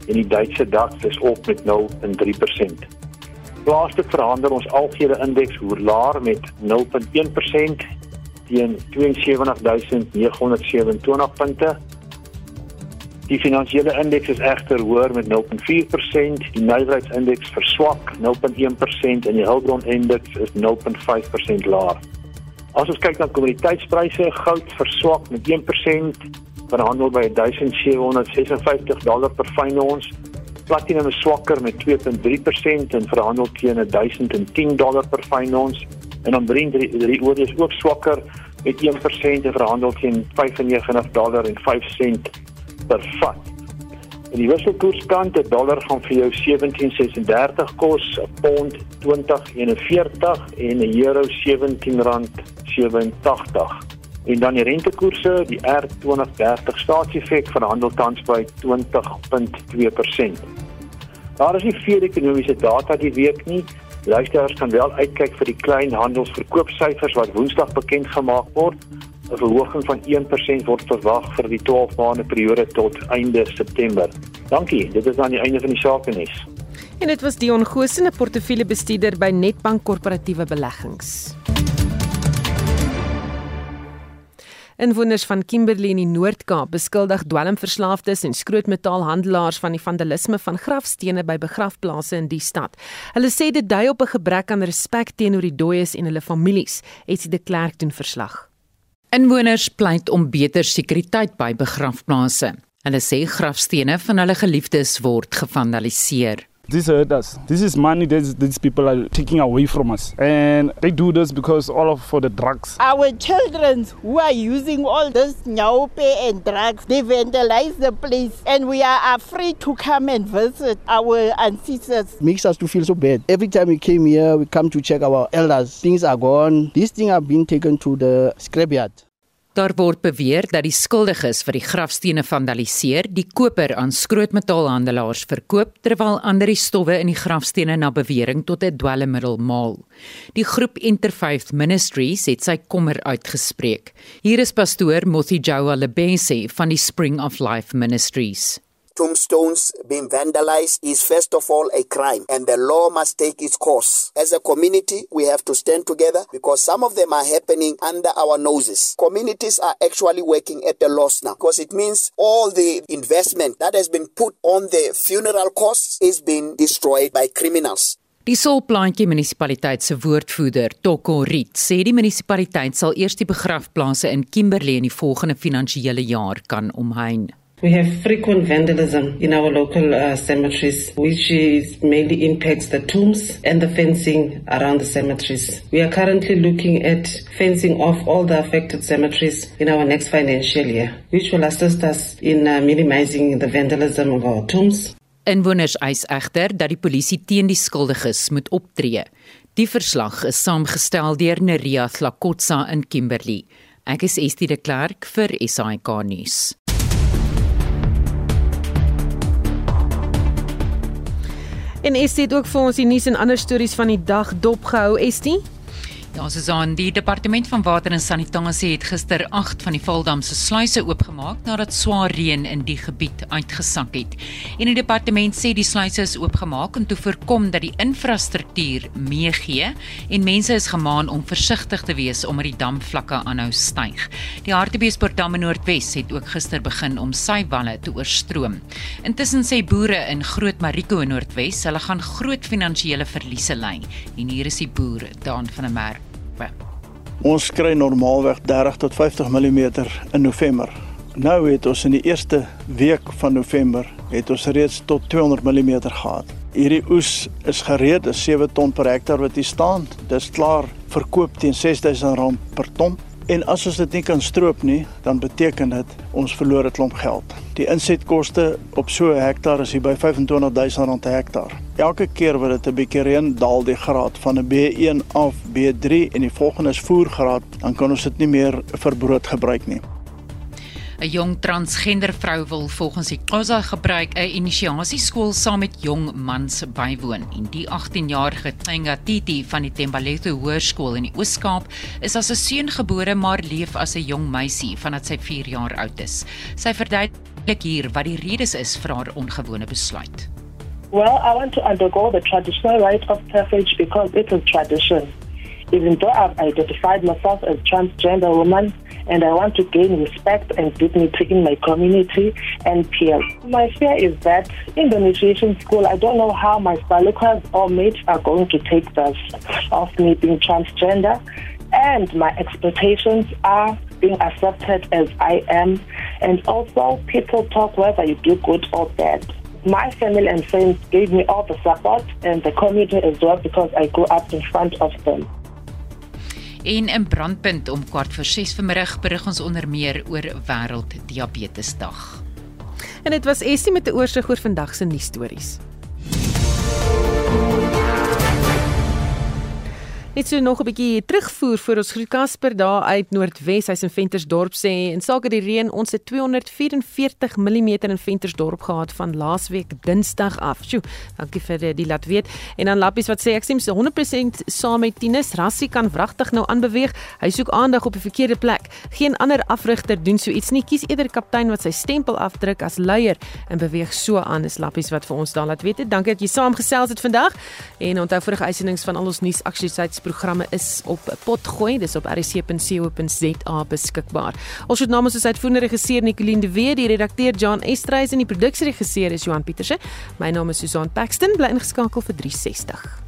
en 0.08 0.14
die 0.14 0.26
Duitse 0.26 0.68
DAX 0.68 1.04
is 1.04 1.18
op 1.18 1.46
met 1.46 1.62
0.3% 1.64 2.98
plaaslike 3.68 4.08
verhandel 4.14 4.54
ons 4.56 4.68
algehele 4.80 5.16
indeks 5.24 5.56
hoër 5.60 5.80
laer 5.84 6.16
met 6.24 6.42
0.1% 6.64 7.82
teen 8.48 8.72
72927 8.94 11.32
punte. 11.36 11.68
Die 13.28 13.36
finansiële 13.36 13.92
indeks 14.00 14.30
is 14.32 14.38
egter 14.40 14.80
hoër 14.80 15.12
met 15.12 15.26
0.4%, 15.28 16.46
die 16.54 16.62
nywerheidsindeks 16.64 17.50
verswak 17.52 18.14
0.1% 18.24 19.28
en 19.28 19.36
die 19.36 19.44
hulpbron 19.44 19.84
indeks 19.84 20.38
is 20.40 20.54
0.5% 20.56 21.68
laer. 21.68 22.00
As 22.72 22.88
ons 22.88 23.02
kyk 23.04 23.20
na 23.20 23.28
kommoditeitspryse, 23.36 24.30
goud 24.38 24.72
verswak 24.80 25.28
met 25.34 25.52
1%, 25.52 26.24
verhandel 26.72 27.12
by 27.12 27.26
1756 27.36 29.04
dollar 29.04 29.36
per 29.36 29.52
fyn 29.58 29.76
ons. 29.84 30.08
Platinum 30.72 31.12
is 31.12 31.20
swakker 31.20 31.60
met 31.60 31.76
2.3% 31.84 32.96
en 32.96 33.12
verhandel 33.12 33.52
teen 33.60 33.84
1010 33.92 34.76
dollar 34.80 35.04
per 35.12 35.20
fyn 35.28 35.52
ons. 35.66 35.84
En 36.24 36.32
dan 36.32 36.48
Brent 36.48 36.80
die 36.80 37.20
olie 37.20 37.44
is 37.44 37.56
ook 37.60 37.76
swakker 37.76 38.24
met 38.64 38.88
1% 38.88 39.48
en 39.52 39.56
verhandel 39.60 39.96
teen 40.00 40.22
95 40.40 41.12
dollar 41.12 41.44
en 41.44 41.64
5 41.68 41.96
sent 42.00 42.36
per 42.88 43.04
vat. 43.20 43.54
En 44.32 44.36
die 44.36 44.48
wisselkoerskant, 44.48 45.38
'n 45.38 45.48
dollar 45.48 45.80
gaan 45.88 46.02
vir 46.02 46.16
jou 46.16 46.30
17.36 46.32 47.74
kos, 47.76 48.18
'n 48.20 48.28
pond 48.40 48.76
20.41 49.00 50.40
en 50.56 50.76
'n 50.78 51.04
euro 51.04 51.22
17 51.22 52.02
rand 52.02 52.30
87. 52.64 53.78
En 54.24 54.38
dan 54.38 54.54
die 54.54 54.62
rentekoerse, 54.62 55.44
die 55.46 55.60
R2030 55.62 56.78
staatsefek 56.78 57.46
verhandel 57.48 57.90
tans 57.90 58.22
by 58.22 58.44
20.2%. 58.60 60.40
Daar 61.36 61.54
is 61.56 61.62
nie 61.62 61.80
veel 61.84 62.00
ekonomiese 62.00 62.56
data 62.56 62.96
die 62.96 63.12
week 63.12 63.44
nie. 63.46 63.64
Luisteraars 64.04 64.52
kan 64.52 64.70
wel 64.70 64.92
uitkyk 64.92 65.36
vir 65.36 65.44
die 65.44 65.56
kleinhandelsverkoopsyfers 65.56 67.14
wat 67.14 67.32
Woensdag 67.32 67.72
bekend 67.72 68.06
gemaak 68.06 68.46
word. 68.52 68.76
'n 69.30 69.36
Verhoging 69.36 69.84
van 69.84 70.00
1% 70.06 70.64
word 70.64 70.82
verwag 70.86 71.34
vir 71.36 71.48
die 71.48 71.62
12 71.62 71.96
maande 71.96 72.24
periode 72.24 72.66
tot 72.66 72.96
einde 73.08 73.44
September. 73.54 74.08
Dankie. 74.48 74.88
Dit 74.92 75.06
is 75.06 75.16
dan 75.16 75.30
die 75.30 75.40
einde 75.40 75.60
van 75.60 75.70
die 75.70 75.80
sake 75.80 76.10
nuus. 76.10 76.46
En 76.98 77.06
dit 77.06 77.20
was 77.20 77.36
Dion 77.36 77.64
Gosen, 77.64 78.06
'n 78.06 78.16
portefeuljebestuurder 78.16 79.18
by 79.18 79.30
Netbank 79.30 79.84
Korporatiewe 79.84 80.44
Beleggings. 80.44 81.34
Inwoners 84.78 85.24
van 85.26 85.44
Kimberley 85.44 85.90
in 85.90 85.96
die 85.96 86.06
Noord-Kaap 86.06 86.70
beskuldig 86.70 87.24
dwelmverslaafdes 87.26 88.22
en 88.22 88.34
skrootmetaalhandelaars 88.34 89.58
van 89.58 89.74
die 89.74 89.82
vandalisme 89.82 90.38
van 90.38 90.58
grafstene 90.58 91.24
by 91.24 91.34
begrafplaase 91.38 92.16
in 92.16 92.28
die 92.28 92.38
stad. 92.38 92.78
Hulle 93.12 93.30
sê 93.34 93.50
dit 93.50 93.68
dui 93.68 93.88
op 93.88 94.02
'n 94.02 94.06
gebrek 94.06 94.50
aan 94.50 94.62
respek 94.62 95.10
teenoor 95.16 95.42
die 95.42 95.56
dooies 95.56 95.94
en 95.94 96.04
hulle 96.04 96.20
families, 96.20 96.82
sie 97.06 97.28
de 97.28 97.38
Klerk 97.38 97.78
doen 97.78 97.90
verslag. 97.90 98.47
Inwoners 99.08 99.70
pleit 99.72 100.10
om 100.12 100.26
beter 100.28 100.66
sekuriteit 100.68 101.38
by 101.40 101.54
begrafplase. 101.56 102.50
Hulle 102.84 102.98
sê 103.00 103.22
grafstene 103.24 103.96
van 104.04 104.20
hulle 104.20 104.34
geliefdes 104.36 104.98
word 105.00 105.32
gevandaliseer. 105.32 106.42
This 106.70 106.86
hurt 106.88 107.12
us. 107.12 107.38
This 107.46 107.62
is 107.62 107.78
money 107.78 108.04
that 108.04 108.38
these 108.38 108.58
people 108.58 108.90
are 108.90 109.08
taking 109.08 109.40
away 109.40 109.64
from 109.64 109.90
us. 109.90 110.14
And 110.18 110.70
they 110.82 110.90
do 110.90 111.12
this 111.12 111.32
because 111.32 111.70
all 111.70 111.90
of 111.90 112.04
for 112.04 112.20
the 112.20 112.28
drugs. 112.28 112.76
Our 112.78 113.10
children 113.12 113.84
who 114.02 114.18
are 114.18 114.32
using 114.32 114.84
all 114.84 115.10
this 115.10 115.32
nyaope 115.46 115.98
and 115.98 116.44
drugs, 116.44 116.84
they 116.84 117.00
vandalize 117.00 117.78
the 117.78 117.90
place 117.90 118.42
and 118.46 118.68
we 118.68 118.82
are 118.82 119.14
afraid 119.14 119.60
to 119.60 119.76
come 119.76 120.10
and 120.10 120.28
visit 120.28 120.78
our 120.86 121.32
ancestors. 121.40 122.20
Makes 122.20 122.44
us 122.44 122.58
to 122.58 122.68
feel 122.68 122.84
so 122.84 122.94
bad. 122.94 123.24
Every 123.30 123.48
time 123.48 123.68
we 123.68 123.78
came 123.78 124.04
here, 124.04 124.36
we 124.36 124.44
come 124.44 124.68
to 124.68 124.82
check 124.82 125.00
our 125.00 125.26
elders. 125.32 125.80
Things 125.80 126.04
are 126.04 126.18
gone. 126.18 126.70
These 126.74 126.90
things 126.90 127.08
have 127.08 127.26
been 127.26 127.46
taken 127.46 127.78
to 127.78 127.96
the 127.96 128.34
scrapyard. 128.36 128.90
Daar 129.58 129.72
word 129.74 130.04
beweer 130.06 130.46
dat 130.46 130.62
die 130.62 130.70
skuldiges 130.70 131.40
vir 131.42 131.56
die 131.56 131.64
grafstene 131.64 132.22
vandaliseer, 132.22 133.08
die 133.10 133.24
koper 133.26 133.72
aan 133.74 133.90
skrootmetaalhandelaars 133.90 135.24
verkoop 135.26 135.72
terwyl 135.82 136.20
ander 136.22 136.46
die 136.46 136.60
stowwe 136.62 137.00
in 137.02 137.10
die 137.10 137.16
grafstene 137.18 137.74
na 137.74 137.90
bewering 137.90 138.44
tot 138.46 138.62
'n 138.62 138.78
dwelmmiddel 138.78 139.34
maal. 139.42 139.74
Die 140.38 140.44
groep 140.44 140.78
Interfaith 140.78 141.50
Ministries 141.50 142.26
het 142.30 142.44
sy 142.44 142.56
kommer 142.68 143.02
uitgespreek. 143.02 143.94
Hier 144.22 144.38
is 144.38 144.52
pastoor 144.52 145.02
Mothijawa 145.06 145.74
Lebese 145.74 146.48
van 146.54 146.68
die 146.68 146.78
Spring 146.78 147.20
of 147.20 147.40
Life 147.40 147.74
Ministries. 147.76 148.60
Tombstones 148.98 149.72
being 149.86 150.08
vandalized 150.08 150.80
is 150.82 151.06
first 151.06 151.32
of 151.32 151.48
all 151.48 151.70
a 151.72 151.84
crime 151.84 152.24
and 152.28 152.48
the 152.48 152.56
law 152.56 152.90
must 152.90 153.16
take 153.16 153.40
its 153.40 153.56
course. 153.56 154.10
As 154.16 154.32
a 154.32 154.40
community, 154.40 155.04
we 155.12 155.24
have 155.26 155.44
to 155.44 155.54
stand 155.54 155.86
together 155.86 156.24
because 156.32 156.60
some 156.60 156.82
of 156.82 156.96
them 156.96 157.12
are 157.12 157.24
happening 157.24 157.76
under 157.80 158.10
our 158.16 158.36
noses. 158.36 158.96
Communities 158.98 159.60
are 159.60 159.76
actually 159.80 160.22
working 160.22 160.64
at 160.66 160.82
a 160.82 160.88
loss 160.88 161.22
now 161.22 161.34
because 161.34 161.60
it 161.60 161.72
means 161.72 162.10
all 162.16 162.50
the 162.50 162.82
investment 162.88 163.60
that 163.60 163.76
has 163.76 163.88
been 163.88 164.08
put 164.08 164.34
on 164.42 164.62
the 164.74 164.90
funeral 164.94 165.50
costs 165.50 165.98
is 166.02 166.20
being 166.20 166.56
destroyed 166.56 167.12
by 167.12 167.28
criminals. 167.28 167.98
Die 168.26 168.36
Solplaatjie 168.36 169.06
munisipaliteit 169.08 169.80
se 169.80 169.94
woordvoerder, 170.02 170.74
Tokko 170.82 171.22
Riet, 171.24 171.54
sê 171.56 171.78
die 171.86 171.94
munisipaliteit 171.96 172.76
sal 172.76 172.98
eers 172.98 173.16
die 173.16 173.30
begrafplase 173.30 174.10
in 174.12 174.26
Kimberley 174.28 174.74
in 174.76 174.84
die 174.84 174.92
volgende 174.92 175.38
finansiële 175.38 176.04
jaar 176.04 176.42
kan 176.50 176.68
omheind. 176.74 177.37
We 177.60 177.72
have 177.72 178.02
frequent 178.02 178.44
vandalism 178.44 179.18
in 179.20 179.32
our 179.32 179.50
local 179.50 179.92
uh, 179.92 180.14
cemeteries, 180.14 180.92
which 180.94 181.28
is 181.28 181.82
mainly 181.82 182.24
impacts 182.24 182.68
the 182.68 182.78
tombs 182.78 183.36
and 183.42 183.60
the 183.60 183.68
fencing 183.68 184.46
around 184.46 184.78
the 184.78 184.86
cemeteries. 184.86 185.60
We 185.72 185.80
are 185.80 185.90
currently 185.90 186.36
looking 186.36 186.84
at 186.84 187.08
fencing 187.36 187.80
off 187.80 187.98
all 188.06 188.24
the 188.24 188.38
affected 188.38 188.84
cemeteries 188.84 189.50
in 189.58 189.68
our 189.68 189.84
next 189.84 190.06
financial 190.06 190.66
year, 190.66 190.94
which 191.10 191.32
will 191.32 191.42
assist 191.42 191.82
us 191.82 192.14
in 192.20 192.46
uh, 192.46 192.60
minimizing 192.60 193.40
the 193.40 193.48
vandalism 193.48 194.12
of 194.12 194.24
our 194.24 194.46
tombs. 194.46 194.94
Inwoners 195.26 195.74
eis 195.82 196.06
egter 196.06 196.54
dat 196.54 196.70
die 196.70 196.78
polisie 196.78 197.18
teen 197.26 197.50
die 197.50 197.58
skuldiges 197.58 198.28
moet 198.30 198.52
optree. 198.54 199.02
Die 199.58 199.66
verslag 199.66 200.22
is 200.30 200.38
saamgestel 200.46 201.18
deur 201.18 201.42
Neria 201.42 201.90
Thlakotsa 201.90 202.62
in 202.70 202.86
Kimberley. 202.86 203.42
Ek 203.82 204.06
is 204.06 204.16
Estie 204.22 204.46
de 204.46 204.62
Klerk 204.62 205.10
vir 205.10 205.34
SAK 205.42 205.96
nuus. 206.06 206.54
En 211.80 211.94
Estie 211.94 212.24
het 212.24 212.34
ook 212.34 212.46
vir 212.46 212.60
ons 212.60 212.76
die 212.76 212.86
nuus 212.86 213.06
en 213.06 213.16
ander 213.16 213.38
stories 213.38 213.74
van 213.78 213.86
die 213.86 214.00
dag 214.04 214.32
dopgehou, 214.42 214.98
Estie. 214.98 215.38
Ja, 216.18 216.24
Susan, 216.26 216.72
die 216.74 216.88
departement 216.90 217.46
van 217.46 217.62
water 217.62 217.94
en 217.94 218.00
sanitasie 218.02 218.72
het 218.72 218.82
gister 218.88 219.22
8 219.38 219.60
van 219.62 219.76
die 219.76 219.80
Valdam 219.84 220.18
se 220.26 220.34
sluise 220.34 220.80
oopgemaak 220.82 221.44
nadat 221.46 221.70
swaar 221.70 222.10
reën 222.10 222.42
in 222.42 222.64
die 222.66 222.74
gebied 222.80 223.22
uitgesak 223.30 223.94
het. 223.94 224.16
En 224.58 224.66
die 224.66 224.74
departement 224.74 225.36
sê 225.38 225.52
die 225.54 225.66
sluise 225.66 226.02
is 226.02 226.16
oopgemaak 226.18 226.74
om 226.80 226.88
te 226.90 226.96
voorkom 226.98 227.46
dat 227.54 227.62
die 227.62 227.70
infrastruktuur 227.84 228.88
meegee 228.98 229.68
en 230.08 230.26
mense 230.26 230.56
is 230.58 230.66
gemaan 230.72 231.06
om 231.06 231.22
versigtig 231.22 231.86
te 231.86 231.94
wees 231.94 232.24
omdat 232.26 232.48
die 232.50 232.58
damvlakke 232.64 233.22
aanhou 233.22 233.52
styg. 233.54 234.08
Die 234.48 234.56
Hartbeespoort 234.56 235.14
dam 235.20 235.38
in 235.38 235.46
Noordwes 235.46 235.92
het 236.00 236.10
ook 236.10 236.34
gister 236.34 236.66
begin 236.66 236.98
om 236.98 237.14
sy 237.14 237.44
walle 237.54 237.76
te 237.78 237.94
oorstroom. 237.94 238.58
Intussen 239.06 239.46
sê 239.46 239.62
boere 239.62 240.02
in 240.10 240.26
Groot 240.26 240.66
Mariko 240.66 240.98
in 241.06 241.14
Noordwes, 241.14 241.62
hulle 241.70 241.86
gaan 241.86 242.02
groot 242.02 242.50
finansiële 242.50 243.06
verliese 243.06 243.54
ly. 243.54 243.76
En 244.18 244.34
hier 244.34 244.50
is 244.50 244.58
die 244.64 244.70
boer, 244.74 245.06
Daan 245.22 245.46
van 245.54 245.70
der 245.70 245.76
Merwe. 245.78 246.07
Ons 247.26 247.48
kry 247.50 247.72
normaalweg 247.74 248.38
30 248.46 248.76
tot 248.78 248.94
50 248.94 249.26
mm 249.28 249.58
in 250.14 250.22
November. 250.22 250.70
Nou 251.18 251.48
het 251.50 251.66
ons 251.66 251.80
in 251.88 251.96
die 251.96 252.04
eerste 252.06 252.44
week 252.66 253.10
van 253.18 253.34
November 253.34 253.88
het 254.12 254.30
ons 254.30 254.44
reeds 254.54 254.82
tot 254.86 255.02
200 255.10 255.42
mm 255.42 255.72
gehad. 255.82 256.30
Hierdie 256.54 256.84
oes 256.86 257.26
is 257.42 257.64
gereed, 257.66 258.06
is 258.06 258.22
7 258.22 258.46
ton 258.54 258.70
per 258.72 258.86
hektaar 258.86 259.18
wat 259.18 259.34
hier 259.34 259.44
staan. 259.44 259.88
Dis 260.06 260.30
klaar 260.30 260.70
verkoop 260.94 261.34
teen 261.42 261.58
R6000 261.58 262.38
per 262.54 262.70
ton. 262.78 262.94
En 263.28 263.42
as 263.44 263.66
ons 263.68 263.76
dit 263.76 263.98
nie 263.98 264.00
kan 264.00 264.22
stroop 264.24 264.62
nie, 264.64 264.86
dan 265.04 265.18
beteken 265.20 265.74
dit 265.74 265.90
ons 266.16 266.32
verloor 266.36 266.64
'n 266.64 266.72
klomp 266.72 266.94
geld. 266.96 267.34
Die 267.60 267.66
insetkoste 267.68 268.58
op 268.72 268.88
so 268.88 269.12
'n 269.12 269.20
hektaar 269.20 269.60
is 269.60 269.72
hier 269.72 269.82
by 269.82 269.94
R25000 269.94 271.00
per 271.00 271.12
hektaar. 271.12 271.52
Elke 271.76 272.06
keer 272.06 272.38
wat 272.38 272.50
dit 272.50 272.66
'n 272.72 272.74
bietjie 272.74 273.02
reën, 273.02 273.34
daal 273.34 273.64
die 273.64 273.76
graad 273.76 274.18
van 274.18 274.38
'n 274.38 274.48
B1 274.48 275.02
af 275.12 275.34
B3 275.52 276.08
en 276.12 276.20
die 276.20 276.32
volgende 276.32 276.70
is 276.70 276.80
voergraad, 276.80 277.42
dan 277.58 277.74
kan 277.74 277.90
ons 277.90 278.02
dit 278.02 278.18
nie 278.18 278.28
meer 278.28 278.62
vir 278.64 278.96
brood 278.96 279.26
gebruik 279.26 279.66
nie. 279.66 279.80
'n 280.98 281.06
Jong 281.06 281.36
transgender 281.38 282.10
vrou 282.10 282.44
wil 282.50 282.68
volgens 282.68 283.08
die 283.08 283.20
Khoza 283.24 283.60
gebruik 283.62 284.18
'n 284.18 284.34
inisiasieskool 284.34 285.32
saam 285.32 285.58
met 285.58 285.76
jong 285.82 286.12
mans 286.14 286.64
bywoon. 286.74 287.22
En 287.36 287.46
die 287.50 287.68
18-jarige 287.70 288.56
Tsenga 288.56 288.96
Titi 289.04 289.44
van 289.44 289.62
die 289.62 289.72
Tembalethu 289.72 290.30
Hoërskool 290.30 290.96
in 290.96 291.02
die 291.02 291.12
Oos-Kaap 291.14 291.70
is 292.00 292.16
as 292.16 292.30
'n 292.30 292.34
seun 292.34 292.70
gebore 292.70 293.14
maar 293.14 293.38
leef 293.38 293.76
as 293.76 293.94
'n 293.94 294.06
jong 294.06 294.30
meisie 294.30 294.76
vandat 294.76 295.06
sy 295.06 295.18
4 295.18 295.48
jaar 295.48 295.74
oud 295.76 296.00
is. 296.00 296.24
Sy 296.56 296.74
verduidelik 296.74 297.62
hier 297.62 297.90
wat 297.92 298.04
die 298.04 298.16
redes 298.16 298.54
is 298.54 298.76
vir 298.76 298.94
haar 298.94 299.10
ongewone 299.14 299.66
besluit. 299.66 300.28
Well, 300.90 301.20
I 301.22 301.34
want 301.34 301.52
to 301.52 301.60
undergo 301.60 302.10
the 302.10 302.20
traditional 302.20 302.80
rite 302.80 303.06
of 303.08 303.20
passage 303.28 303.76
because 303.76 304.10
it 304.14 304.32
is 304.32 304.42
tradition. 304.44 305.06
Even 305.72 305.98
though 305.98 306.10
I've 306.10 306.38
identified 306.38 307.04
myself 307.04 307.42
as 307.44 307.58
transgender 307.58 308.34
woman, 308.34 308.72
and 309.08 309.24
I 309.24 309.32
want 309.32 309.54
to 309.56 309.64
gain 309.64 310.02
respect 310.02 310.52
and 310.56 310.72
dignity 310.74 311.26
in 311.30 311.42
my 311.42 311.56
community 311.56 312.34
and 312.64 312.88
peers. 312.90 313.24
My 313.44 313.70
fear 313.72 313.96
is 313.96 314.18
that 314.20 314.50
in 314.76 314.90
the 314.90 314.96
initiation 314.98 315.58
school, 315.60 315.86
I 315.86 315.96
don't 315.96 316.18
know 316.18 316.32
how 316.32 316.58
my 316.58 316.76
spallicas 316.76 317.42
or 317.52 317.68
mates 317.68 317.98
are 318.06 318.18
going 318.18 318.48
to 318.48 318.58
take 318.58 318.94
this 318.94 319.16
of 319.72 319.98
me 319.98 320.14
being 320.14 320.38
transgender, 320.40 321.20
and 321.72 322.12
my 322.14 322.30
expectations 322.36 323.26
are 323.44 323.78
being 324.00 324.20
accepted 324.20 324.88
as 324.92 325.08
I 325.20 325.44
am, 325.48 325.80
and 326.20 326.46
also 326.46 327.02
people 327.06 327.44
talk 327.48 327.76
whether 327.76 328.04
you 328.04 328.14
do 328.16 328.36
good 328.36 328.66
or 328.72 328.88
bad. 328.90 329.34
My 329.66 329.90
family 329.92 330.28
and 330.28 330.44
friends 330.46 330.78
gave 330.90 331.12
me 331.12 331.24
all 331.26 331.42
the 331.42 331.60
support 331.62 332.04
and 332.22 332.42
the 332.42 332.52
community 332.52 332.98
as 332.98 333.20
well 333.20 333.36
because 333.36 333.70
I 333.76 333.88
grew 333.88 334.04
up 334.04 334.32
in 334.32 334.40
front 334.42 334.80
of 334.80 334.92
them. 335.04 335.28
En 336.62 336.88
in 336.88 337.06
brandpunt 337.08 337.68
om 337.68 337.84
kwart 337.84 338.14
voor 338.14 338.24
6 338.24 338.54
vanmiddag 338.54 339.00
berig 339.00 339.26
ons 339.26 339.40
onder 339.40 339.68
meer 339.68 340.02
oor 340.08 340.32
wêreld 340.46 340.94
diabetesdag. 341.06 342.22
En 343.02 343.10
dit 343.10 343.24
was 343.24 343.40
Essie 343.40 343.72
met 343.72 343.86
'n 343.86 343.94
oorsig 343.94 344.28
oor 344.28 344.36
vandag 344.36 344.74
se 344.74 344.84
nuusstories. 344.84 345.58
Net 350.18 350.28
so 350.28 350.40
nog 350.40 350.58
'n 350.58 350.64
bietjie 350.64 351.04
terugvoer 351.06 351.58
vir 351.58 351.76
ons 351.76 351.90
groet 351.90 352.08
Casper 352.08 352.56
daar 352.56 352.82
uit 352.82 353.10
Noordwes, 353.10 353.66
hy's 353.66 353.82
in 353.82 353.90
Ventersdorp 353.90 354.52
sê 354.52 354.90
en 354.92 355.00
sake 355.00 355.28
die 355.28 355.40
reën, 355.40 355.70
ons 355.70 355.90
het 355.92 356.06
244 356.06 357.36
mm 357.36 357.68
in 357.68 357.98
Ventersdorp 357.98 358.62
gehad 358.62 358.92
van 358.92 359.16
laasweek 359.16 359.70
Dinsdag 359.82 360.38
af. 360.40 360.58
Sjoe, 360.64 360.82
dankie 361.16 361.40
vir 361.40 361.74
die 361.74 361.86
laat 361.86 362.06
weet. 362.06 362.26
En 362.56 362.64
dan 362.64 362.78
Lappies 362.78 363.06
wat 363.06 363.20
sê 363.20 363.30
ek 363.36 363.44
sê 363.44 363.54
100% 363.70 364.42
saam 364.46 364.80
met 364.80 364.98
Tinus, 364.98 365.34
Rassie 365.34 365.68
kan 365.68 365.88
wragtig 365.90 366.32
nou 366.32 366.44
aanbeweeg. 366.46 366.92
Hy 367.20 367.30
soek 367.30 367.48
aandag 367.48 367.86
op 367.86 367.92
die 367.92 368.02
verkeerde 368.02 368.36
plek. 368.36 368.66
Geen 368.90 369.16
ander 369.16 369.42
afrigter 369.46 370.02
doen 370.02 370.18
so 370.18 370.30
iets 370.30 370.50
nie. 370.50 370.64
Kies 370.64 370.82
eerder 370.88 371.08
kaptein 371.10 371.48
wat 371.48 371.62
sy 371.62 371.70
stempel 371.70 372.18
afdruk 372.18 372.62
as 372.62 372.78
leier 372.78 373.16
en 373.48 373.58
beweeg 373.58 373.94
so 373.94 374.16
aan. 374.16 374.44
Is 374.44 374.58
Lappies 374.58 374.90
wat 374.90 375.06
vir 375.06 375.16
ons 375.16 375.32
daar 375.32 375.46
laat 375.46 375.62
weet. 375.62 375.88
Dankie 375.88 376.12
dat 376.12 376.20
jy 376.20 376.26
saamgesels 376.26 376.88
het 376.88 377.00
vandag. 377.00 377.32
En 377.78 378.00
onthou 378.00 378.20
vorige 378.20 378.44
uitsendings 378.44 378.84
van 378.84 378.96
al 378.96 379.06
ons 379.06 379.20
nuus 379.20 379.42
aktiwiteite 379.42 379.94
programme 380.08 380.46
is 380.54 380.68
op 380.88 381.04
Potgooi, 381.24 381.76
dis 381.82 381.96
op 381.98 382.08
rc.co.za 382.08 383.64
beskikbaar. 383.68 384.38
Ons 384.66 384.84
het 384.84 384.92
namens 384.92 385.18
ons 385.18 385.26
uitvoerende 385.28 385.64
regisseur 385.66 386.02
Nicoline 386.06 386.46
de 386.46 386.52
Weer, 386.52 386.76
die 386.78 386.88
redakteur 386.88 387.36
Jan 387.36 387.64
Estreys 387.66 388.14
en 388.16 388.24
die 388.24 388.30
produksieregisseur 388.30 389.12
is 389.12 389.28
Johan 389.28 389.44
Pieterse. 389.44 389.78
My 390.22 390.32
naam 390.32 390.54
is 390.54 390.64
Susan 390.64 390.92
Paxton, 390.92 391.36
bly 391.36 391.52
ingeskakel 391.56 392.08
vir 392.08 392.20
360. 392.24 393.07